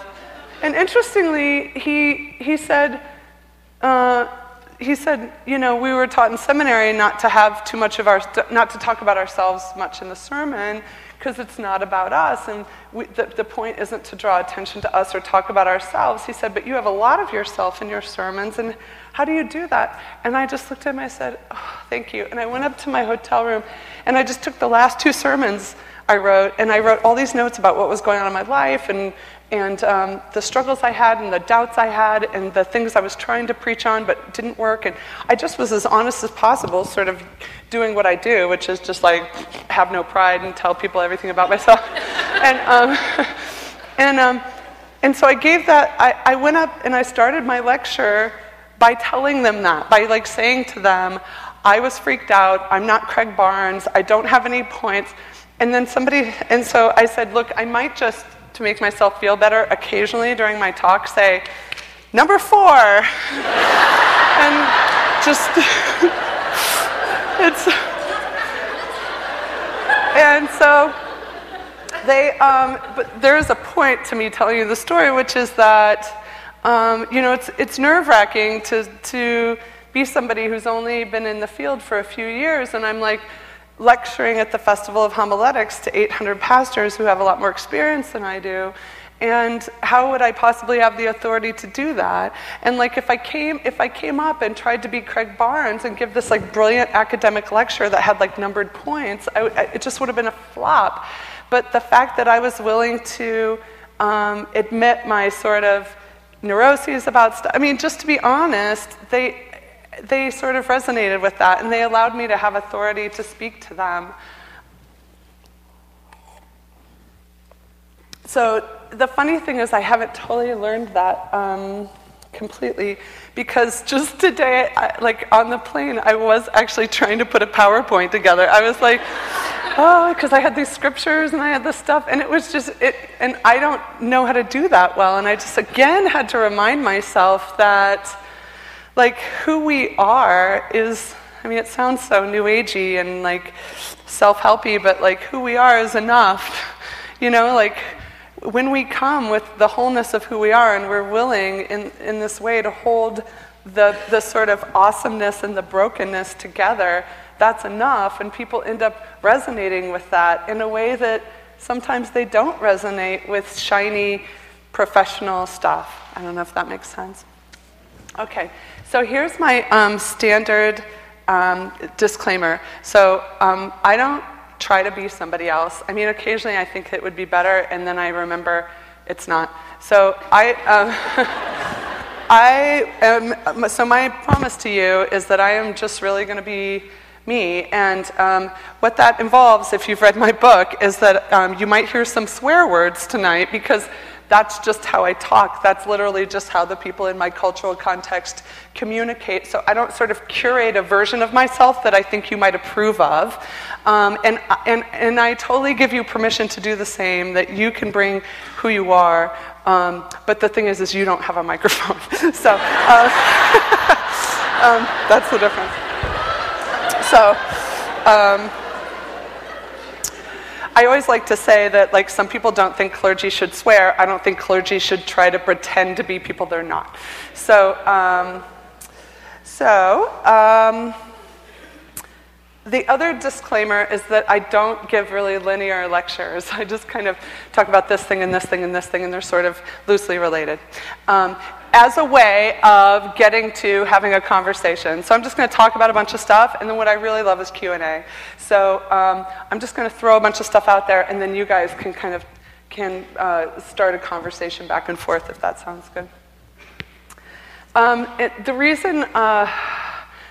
And 0.62 0.74
interestingly, 0.74 1.68
he, 1.68 2.36
he 2.38 2.56
said, 2.56 3.00
uh, 3.82 4.28
he 4.78 4.94
said, 4.94 5.32
you 5.46 5.58
know, 5.58 5.76
we 5.76 5.92
were 5.92 6.06
taught 6.06 6.30
in 6.30 6.38
seminary 6.38 6.92
not 6.92 7.18
to 7.20 7.28
have 7.28 7.64
too 7.64 7.76
much 7.76 7.98
of 7.98 8.06
our, 8.06 8.20
not 8.50 8.70
to 8.70 8.78
talk 8.78 9.02
about 9.02 9.18
ourselves 9.18 9.64
much 9.76 10.00
in 10.00 10.08
the 10.08 10.16
sermon 10.16 10.82
because 11.18 11.38
it's 11.38 11.58
not 11.58 11.82
about 11.82 12.12
us. 12.12 12.48
And 12.48 12.64
we, 12.92 13.06
the, 13.06 13.26
the 13.36 13.44
point 13.44 13.78
isn't 13.78 14.04
to 14.04 14.16
draw 14.16 14.40
attention 14.40 14.80
to 14.82 14.94
us 14.94 15.14
or 15.14 15.20
talk 15.20 15.50
about 15.50 15.66
ourselves. 15.66 16.24
He 16.24 16.32
said, 16.32 16.54
but 16.54 16.66
you 16.66 16.74
have 16.74 16.86
a 16.86 16.90
lot 16.90 17.20
of 17.20 17.32
yourself 17.32 17.82
in 17.82 17.88
your 17.88 18.00
sermons. 18.00 18.58
And 18.58 18.74
how 19.12 19.24
do 19.24 19.32
you 19.32 19.48
do 19.48 19.66
that? 19.68 20.00
And 20.24 20.36
I 20.36 20.46
just 20.46 20.70
looked 20.70 20.86
at 20.86 20.90
him 20.90 20.98
and 20.98 21.04
I 21.04 21.08
said, 21.08 21.38
oh, 21.50 21.82
thank 21.88 22.12
you. 22.12 22.26
And 22.30 22.38
I 22.38 22.46
went 22.46 22.64
up 22.64 22.78
to 22.78 22.90
my 22.90 23.04
hotel 23.04 23.44
room 23.44 23.62
and 24.06 24.16
I 24.16 24.22
just 24.22 24.42
took 24.42 24.58
the 24.58 24.68
last 24.68 25.00
two 25.00 25.12
sermons 25.12 25.74
I 26.10 26.16
wrote, 26.16 26.54
and 26.58 26.72
I 26.72 26.80
wrote 26.80 27.04
all 27.04 27.14
these 27.14 27.36
notes 27.36 27.58
about 27.58 27.76
what 27.76 27.88
was 27.88 28.00
going 28.00 28.18
on 28.18 28.26
in 28.26 28.32
my 28.32 28.42
life 28.42 28.88
and, 28.88 29.12
and 29.52 29.84
um, 29.84 30.20
the 30.34 30.42
struggles 30.42 30.80
I 30.82 30.90
had 30.90 31.22
and 31.22 31.32
the 31.32 31.38
doubts 31.38 31.78
I 31.78 31.86
had 31.86 32.24
and 32.34 32.52
the 32.52 32.64
things 32.64 32.96
I 32.96 33.00
was 33.00 33.14
trying 33.14 33.46
to 33.46 33.54
preach 33.54 33.86
on 33.86 34.04
but 34.04 34.34
didn't 34.34 34.58
work. 34.58 34.86
And 34.86 34.96
I 35.28 35.36
just 35.36 35.56
was 35.56 35.70
as 35.70 35.86
honest 35.86 36.24
as 36.24 36.32
possible, 36.32 36.84
sort 36.84 37.06
of 37.06 37.22
doing 37.70 37.94
what 37.94 38.06
I 38.06 38.16
do, 38.16 38.48
which 38.48 38.68
is 38.68 38.80
just 38.80 39.04
like 39.04 39.32
have 39.70 39.92
no 39.92 40.02
pride 40.02 40.42
and 40.42 40.56
tell 40.56 40.74
people 40.74 41.00
everything 41.00 41.30
about 41.30 41.48
myself. 41.48 41.80
and, 42.42 42.58
um, 42.66 43.26
and, 43.98 44.18
um, 44.18 44.40
and 45.02 45.14
so 45.14 45.28
I 45.28 45.34
gave 45.34 45.66
that, 45.66 45.94
I, 46.00 46.32
I 46.32 46.34
went 46.34 46.56
up 46.56 46.80
and 46.84 46.92
I 46.92 47.02
started 47.02 47.44
my 47.44 47.60
lecture 47.60 48.32
by 48.80 48.94
telling 48.94 49.44
them 49.44 49.62
that, 49.62 49.88
by 49.90 50.06
like 50.06 50.26
saying 50.26 50.64
to 50.64 50.80
them, 50.80 51.20
I 51.64 51.78
was 51.78 51.98
freaked 51.98 52.30
out. 52.30 52.66
I'm 52.70 52.86
not 52.86 53.06
Craig 53.06 53.36
Barnes. 53.36 53.86
I 53.94 54.00
don't 54.02 54.26
have 54.26 54.46
any 54.46 54.62
points. 54.64 55.12
And 55.60 55.72
then 55.72 55.86
somebody, 55.86 56.32
and 56.48 56.64
so 56.64 56.92
I 56.96 57.04
said, 57.04 57.34
look, 57.34 57.52
I 57.56 57.66
might 57.66 57.94
just, 57.94 58.24
to 58.54 58.62
make 58.62 58.80
myself 58.80 59.20
feel 59.20 59.36
better, 59.36 59.64
occasionally 59.64 60.34
during 60.34 60.58
my 60.58 60.70
talk 60.70 61.06
say, 61.06 61.44
number 62.14 62.38
four. 62.38 62.60
and 62.72 64.56
just, 65.22 65.50
it's, 67.38 67.68
and 70.16 70.48
so 70.58 70.94
they, 72.06 72.38
um, 72.38 72.78
but 72.96 73.20
there 73.20 73.36
is 73.36 73.50
a 73.50 73.54
point 73.54 74.02
to 74.06 74.16
me 74.16 74.30
telling 74.30 74.56
you 74.56 74.66
the 74.66 74.74
story, 74.74 75.12
which 75.12 75.36
is 75.36 75.52
that, 75.52 76.24
um, 76.64 77.06
you 77.10 77.22
know, 77.22 77.32
it's, 77.32 77.50
it's 77.58 77.78
nerve 77.78 78.08
wracking 78.08 78.62
to, 78.62 78.84
to 79.04 79.56
be 79.92 80.04
somebody 80.04 80.46
who's 80.46 80.66
only 80.66 81.04
been 81.04 81.26
in 81.26 81.40
the 81.40 81.46
field 81.46 81.82
for 81.82 81.98
a 81.98 82.04
few 82.04 82.26
years. 82.26 82.74
And 82.74 82.84
I'm 82.84 83.00
like, 83.00 83.20
lecturing 83.80 84.38
at 84.38 84.52
the 84.52 84.58
Festival 84.58 85.02
of 85.02 85.12
Homiletics 85.14 85.80
to 85.80 85.98
800 85.98 86.38
pastors 86.38 86.94
who 86.96 87.04
have 87.04 87.18
a 87.18 87.24
lot 87.24 87.40
more 87.40 87.48
experience 87.48 88.10
than 88.10 88.22
I 88.22 88.38
do. 88.38 88.74
And 89.20 89.66
how 89.82 90.10
would 90.10 90.22
I 90.22 90.32
possibly 90.32 90.78
have 90.78 90.96
the 90.96 91.06
authority 91.06 91.52
to 91.54 91.66
do 91.66 91.94
that? 91.94 92.34
And 92.62 92.76
like 92.76 92.96
if 92.96 93.10
I 93.10 93.16
came 93.16 93.60
if 93.64 93.80
I 93.80 93.88
came 93.88 94.18
up 94.18 94.40
and 94.40 94.56
tried 94.56 94.82
to 94.82 94.88
be 94.88 95.00
Craig 95.00 95.36
Barnes 95.36 95.84
and 95.84 95.96
give 95.96 96.14
this 96.14 96.30
like 96.30 96.52
brilliant 96.52 96.90
academic 96.90 97.52
lecture 97.52 97.90
that 97.90 98.00
had 98.00 98.18
like 98.20 98.38
numbered 98.38 98.72
points, 98.72 99.28
I, 99.34 99.48
it 99.74 99.82
just 99.82 100.00
would 100.00 100.08
have 100.08 100.16
been 100.16 100.28
a 100.28 100.38
flop. 100.54 101.04
But 101.50 101.72
the 101.72 101.80
fact 101.80 102.16
that 102.16 102.28
I 102.28 102.38
was 102.38 102.60
willing 102.60 103.00
to 103.00 103.58
um, 103.98 104.46
admit 104.54 105.06
my 105.06 105.28
sort 105.28 105.64
of 105.64 105.94
neuroses 106.42 107.06
about 107.06 107.36
stuff, 107.36 107.52
I 107.54 107.58
mean, 107.58 107.78
just 107.78 108.00
to 108.00 108.06
be 108.06 108.18
honest, 108.20 108.96
they 109.10 109.46
they 110.04 110.30
sort 110.30 110.56
of 110.56 110.66
resonated 110.66 111.20
with 111.20 111.36
that 111.38 111.62
and 111.62 111.70
they 111.70 111.82
allowed 111.82 112.14
me 112.14 112.26
to 112.26 112.36
have 112.36 112.54
authority 112.54 113.08
to 113.08 113.22
speak 113.22 113.66
to 113.66 113.74
them. 113.74 114.14
So 118.24 118.66
the 118.90 119.08
funny 119.08 119.40
thing 119.40 119.56
is, 119.56 119.72
I 119.72 119.80
haven't 119.80 120.14
totally 120.14 120.54
learned 120.54 120.88
that 120.94 121.32
um, 121.34 121.88
completely 122.32 122.96
because 123.34 123.82
just 123.82 124.18
today, 124.18 124.72
I, 124.76 124.96
like 125.00 125.28
on 125.32 125.50
the 125.50 125.58
plane, 125.58 125.98
I 126.02 126.14
was 126.14 126.48
actually 126.52 126.88
trying 126.88 127.18
to 127.18 127.24
put 127.24 127.42
a 127.42 127.46
PowerPoint 127.46 128.10
together. 128.10 128.48
I 128.48 128.62
was 128.62 128.80
like, 128.80 129.00
oh, 129.76 130.12
because 130.14 130.32
I 130.32 130.40
had 130.40 130.54
these 130.54 130.68
scriptures 130.68 131.32
and 131.32 131.42
I 131.42 131.48
had 131.48 131.64
this 131.64 131.76
stuff, 131.76 132.06
and 132.08 132.20
it 132.20 132.28
was 132.28 132.52
just 132.52 132.70
it, 132.80 132.94
and 133.20 133.36
I 133.44 133.58
don't 133.58 133.80
know 134.00 134.26
how 134.26 134.32
to 134.32 134.44
do 134.44 134.68
that 134.68 134.96
well, 134.96 135.18
and 135.18 135.26
I 135.26 135.34
just 135.36 135.58
again 135.58 136.06
had 136.06 136.28
to 136.30 136.38
remind 136.38 136.84
myself 136.84 137.56
that 137.56 138.16
like 138.96 139.18
who 139.44 139.64
we 139.64 139.96
are 139.96 140.68
is 140.74 141.14
I 141.42 141.48
mean 141.48 141.58
it 141.58 141.68
sounds 141.68 142.02
so 142.02 142.28
new 142.28 142.44
agey 142.44 143.00
and 143.00 143.22
like 143.22 143.54
self-helpy 144.06 144.82
but 144.82 145.00
like 145.00 145.22
who 145.22 145.40
we 145.40 145.56
are 145.56 145.78
is 145.78 145.94
enough. 145.94 146.76
You 147.20 147.30
know, 147.30 147.54
like 147.54 147.76
when 148.42 148.70
we 148.70 148.84
come 148.84 149.28
with 149.28 149.44
the 149.58 149.68
wholeness 149.68 150.14
of 150.14 150.24
who 150.24 150.38
we 150.38 150.52
are 150.52 150.76
and 150.76 150.88
we're 150.88 151.10
willing 151.10 151.62
in, 151.62 151.90
in 152.00 152.20
this 152.20 152.40
way 152.40 152.62
to 152.62 152.70
hold 152.70 153.22
the, 153.64 153.96
the 154.08 154.20
sort 154.20 154.48
of 154.48 154.64
awesomeness 154.74 155.42
and 155.42 155.56
the 155.56 155.62
brokenness 155.62 156.34
together, 156.34 157.04
that's 157.38 157.64
enough. 157.64 158.20
And 158.20 158.32
people 158.32 158.62
end 158.62 158.82
up 158.82 159.06
resonating 159.22 159.92
with 159.92 160.08
that 160.10 160.48
in 160.48 160.60
a 160.60 160.68
way 160.68 160.96
that 160.96 161.22
sometimes 161.58 162.10
they 162.10 162.24
don't 162.24 162.58
resonate 162.60 163.28
with 163.28 163.58
shiny 163.58 164.24
professional 164.72 165.46
stuff. 165.46 166.10
I 166.16 166.22
don't 166.22 166.34
know 166.34 166.42
if 166.42 166.54
that 166.54 166.68
makes 166.68 166.88
sense. 166.88 167.24
Okay, 168.18 168.50
so 168.88 169.04
here's 169.04 169.38
my 169.38 169.68
um, 169.68 169.98
standard 169.98 170.82
um, 171.28 171.72
disclaimer. 171.96 172.60
So 172.82 173.22
um, 173.40 173.72
I 173.84 173.96
don't 173.96 174.24
try 174.60 174.82
to 174.84 174.90
be 174.90 175.08
somebody 175.08 175.48
else. 175.48 175.82
I 175.88 175.92
mean, 175.92 176.08
occasionally 176.08 176.56
I 176.56 176.64
think 176.64 176.92
it 176.92 177.02
would 177.02 177.16
be 177.16 177.24
better, 177.24 177.66
and 177.70 177.86
then 177.86 177.98
I 177.98 178.08
remember 178.08 178.70
it's 179.06 179.26
not. 179.26 179.52
So 179.80 180.16
I, 180.30 180.52
um, 180.52 180.90
I 182.30 182.94
am. 183.00 183.68
So 183.68 183.84
my 183.84 184.08
promise 184.08 184.56
to 184.58 184.70
you 184.70 185.08
is 185.10 185.26
that 185.26 185.40
I 185.40 185.52
am 185.54 185.74
just 185.74 186.02
really 186.02 186.24
going 186.24 186.36
to 186.36 186.42
be 186.42 186.84
me. 187.26 187.64
And 187.64 188.10
um, 188.18 188.50
what 188.80 188.96
that 188.98 189.18
involves, 189.20 189.72
if 189.72 189.88
you've 189.88 190.02
read 190.02 190.16
my 190.16 190.32
book, 190.32 190.76
is 190.80 190.98
that 190.98 191.32
um, 191.32 191.54
you 191.58 191.66
might 191.66 191.88
hear 191.88 192.04
some 192.04 192.26
swear 192.26 192.68
words 192.68 193.06
tonight 193.06 193.48
because 193.50 193.88
that's 194.30 194.60
just 194.60 194.84
how 194.84 195.04
I 195.04 195.12
talk. 195.14 195.60
That's 195.60 195.88
literally 195.88 196.24
just 196.24 196.48
how 196.48 196.64
the 196.64 196.76
people 196.76 197.08
in 197.08 197.18
my 197.18 197.30
cultural 197.30 197.74
context 197.74 198.44
communicate. 198.74 199.48
So 199.48 199.62
I 199.66 199.74
don't 199.74 199.92
sort 199.92 200.12
of 200.12 200.26
curate 200.28 200.76
a 200.76 200.82
version 200.82 201.20
of 201.20 201.32
myself 201.32 201.82
that 201.82 201.94
I 201.94 202.02
think 202.02 202.30
you 202.30 202.36
might 202.36 202.54
approve 202.54 203.00
of. 203.00 203.34
Um, 203.86 204.16
and, 204.24 204.40
and, 204.66 204.84
and 204.92 205.18
I 205.18 205.34
totally 205.34 205.74
give 205.74 205.92
you 205.92 206.04
permission 206.04 206.46
to 206.46 206.60
do 206.60 206.76
the 206.76 206.86
same, 206.86 207.34
that 207.34 207.52
you 207.52 207.72
can 207.72 207.90
bring 207.90 208.22
who 208.56 208.68
you 208.68 208.92
are. 208.92 209.36
Um, 209.66 210.04
but 210.26 210.38
the 210.38 210.48
thing 210.48 210.66
is, 210.66 210.80
is 210.80 210.94
you 210.94 211.04
don't 211.04 211.22
have 211.22 211.36
a 211.36 211.42
microphone. 211.42 211.98
so 212.32 212.56
uh, 212.56 213.10
um, 214.62 214.86
that's 215.10 215.28
the 215.30 215.38
difference. 215.38 215.74
So, 217.10 217.34
um, 218.06 218.69
I 220.74 220.86
always 220.86 221.08
like 221.08 221.26
to 221.26 221.36
say 221.36 221.68
that, 221.68 221.92
like, 221.92 222.08
some 222.08 222.28
people 222.28 222.52
don't 222.52 222.76
think 222.76 222.92
clergy 222.92 223.28
should 223.28 223.54
swear. 223.54 224.00
I 224.00 224.06
don't 224.06 224.22
think 224.22 224.38
clergy 224.38 224.78
should 224.78 225.06
try 225.06 225.28
to 225.28 225.38
pretend 225.38 225.96
to 225.96 226.04
be 226.04 226.18
people 226.18 226.46
they're 226.46 226.62
not. 226.62 226.96
So, 227.34 227.74
um, 227.86 228.44
so 229.42 230.10
um, 230.24 230.94
the 232.64 232.86
other 232.88 233.18
disclaimer 233.18 233.84
is 233.84 234.02
that 234.04 234.30
I 234.30 234.38
don't 234.38 234.88
give 234.88 235.10
really 235.10 235.38
linear 235.38 235.88
lectures. 235.88 236.48
I 236.52 236.64
just 236.64 236.86
kind 236.86 237.08
of 237.08 237.18
talk 237.52 237.68
about 237.68 237.88
this 237.88 238.02
thing 238.02 238.22
and 238.22 238.32
this 238.32 238.44
thing 238.44 238.62
and 238.62 238.74
this 238.74 238.86
thing, 238.86 239.02
and 239.02 239.12
they're 239.12 239.20
sort 239.20 239.44
of 239.44 239.60
loosely 239.88 240.18
related. 240.18 240.60
Um, 241.08 241.36
as 241.72 241.98
a 241.98 242.04
way 242.04 242.58
of 242.62 243.14
getting 243.16 243.52
to 243.52 243.84
having 243.84 244.14
a 244.14 244.20
conversation. 244.20 245.02
So 245.02 245.14
I'm 245.14 245.22
just 245.22 245.36
going 245.36 245.48
to 245.48 245.54
talk 245.54 245.76
about 245.76 245.90
a 245.90 245.92
bunch 245.92 246.14
of 246.14 246.20
stuff, 246.20 246.56
and 246.60 246.68
then 246.68 246.76
what 246.76 246.88
I 246.88 246.94
really 246.94 247.22
love 247.22 247.40
is 247.40 247.50
Q&A. 247.50 248.04
So 248.38 248.82
um, 248.90 249.26
I'm 249.50 249.60
just 249.60 249.74
going 249.74 249.88
to 249.88 249.94
throw 249.94 250.16
a 250.16 250.20
bunch 250.20 250.40
of 250.40 250.46
stuff 250.46 250.68
out 250.68 250.86
there, 250.86 251.02
and 251.10 251.20
then 251.20 251.34
you 251.34 251.44
guys 251.44 251.72
can 251.78 251.92
kind 251.92 252.14
of 252.14 252.24
can 252.70 253.04
uh, 253.16 253.58
start 253.60 253.94
a 253.94 253.98
conversation 253.98 254.68
back 254.68 254.88
and 254.88 254.98
forth 254.98 255.28
if 255.28 255.40
that 255.40 255.58
sounds 255.58 255.88
good. 255.92 256.08
Um, 257.74 258.06
it, 258.18 258.44
the 258.44 258.52
reason 258.52 259.04
uh, 259.14 259.50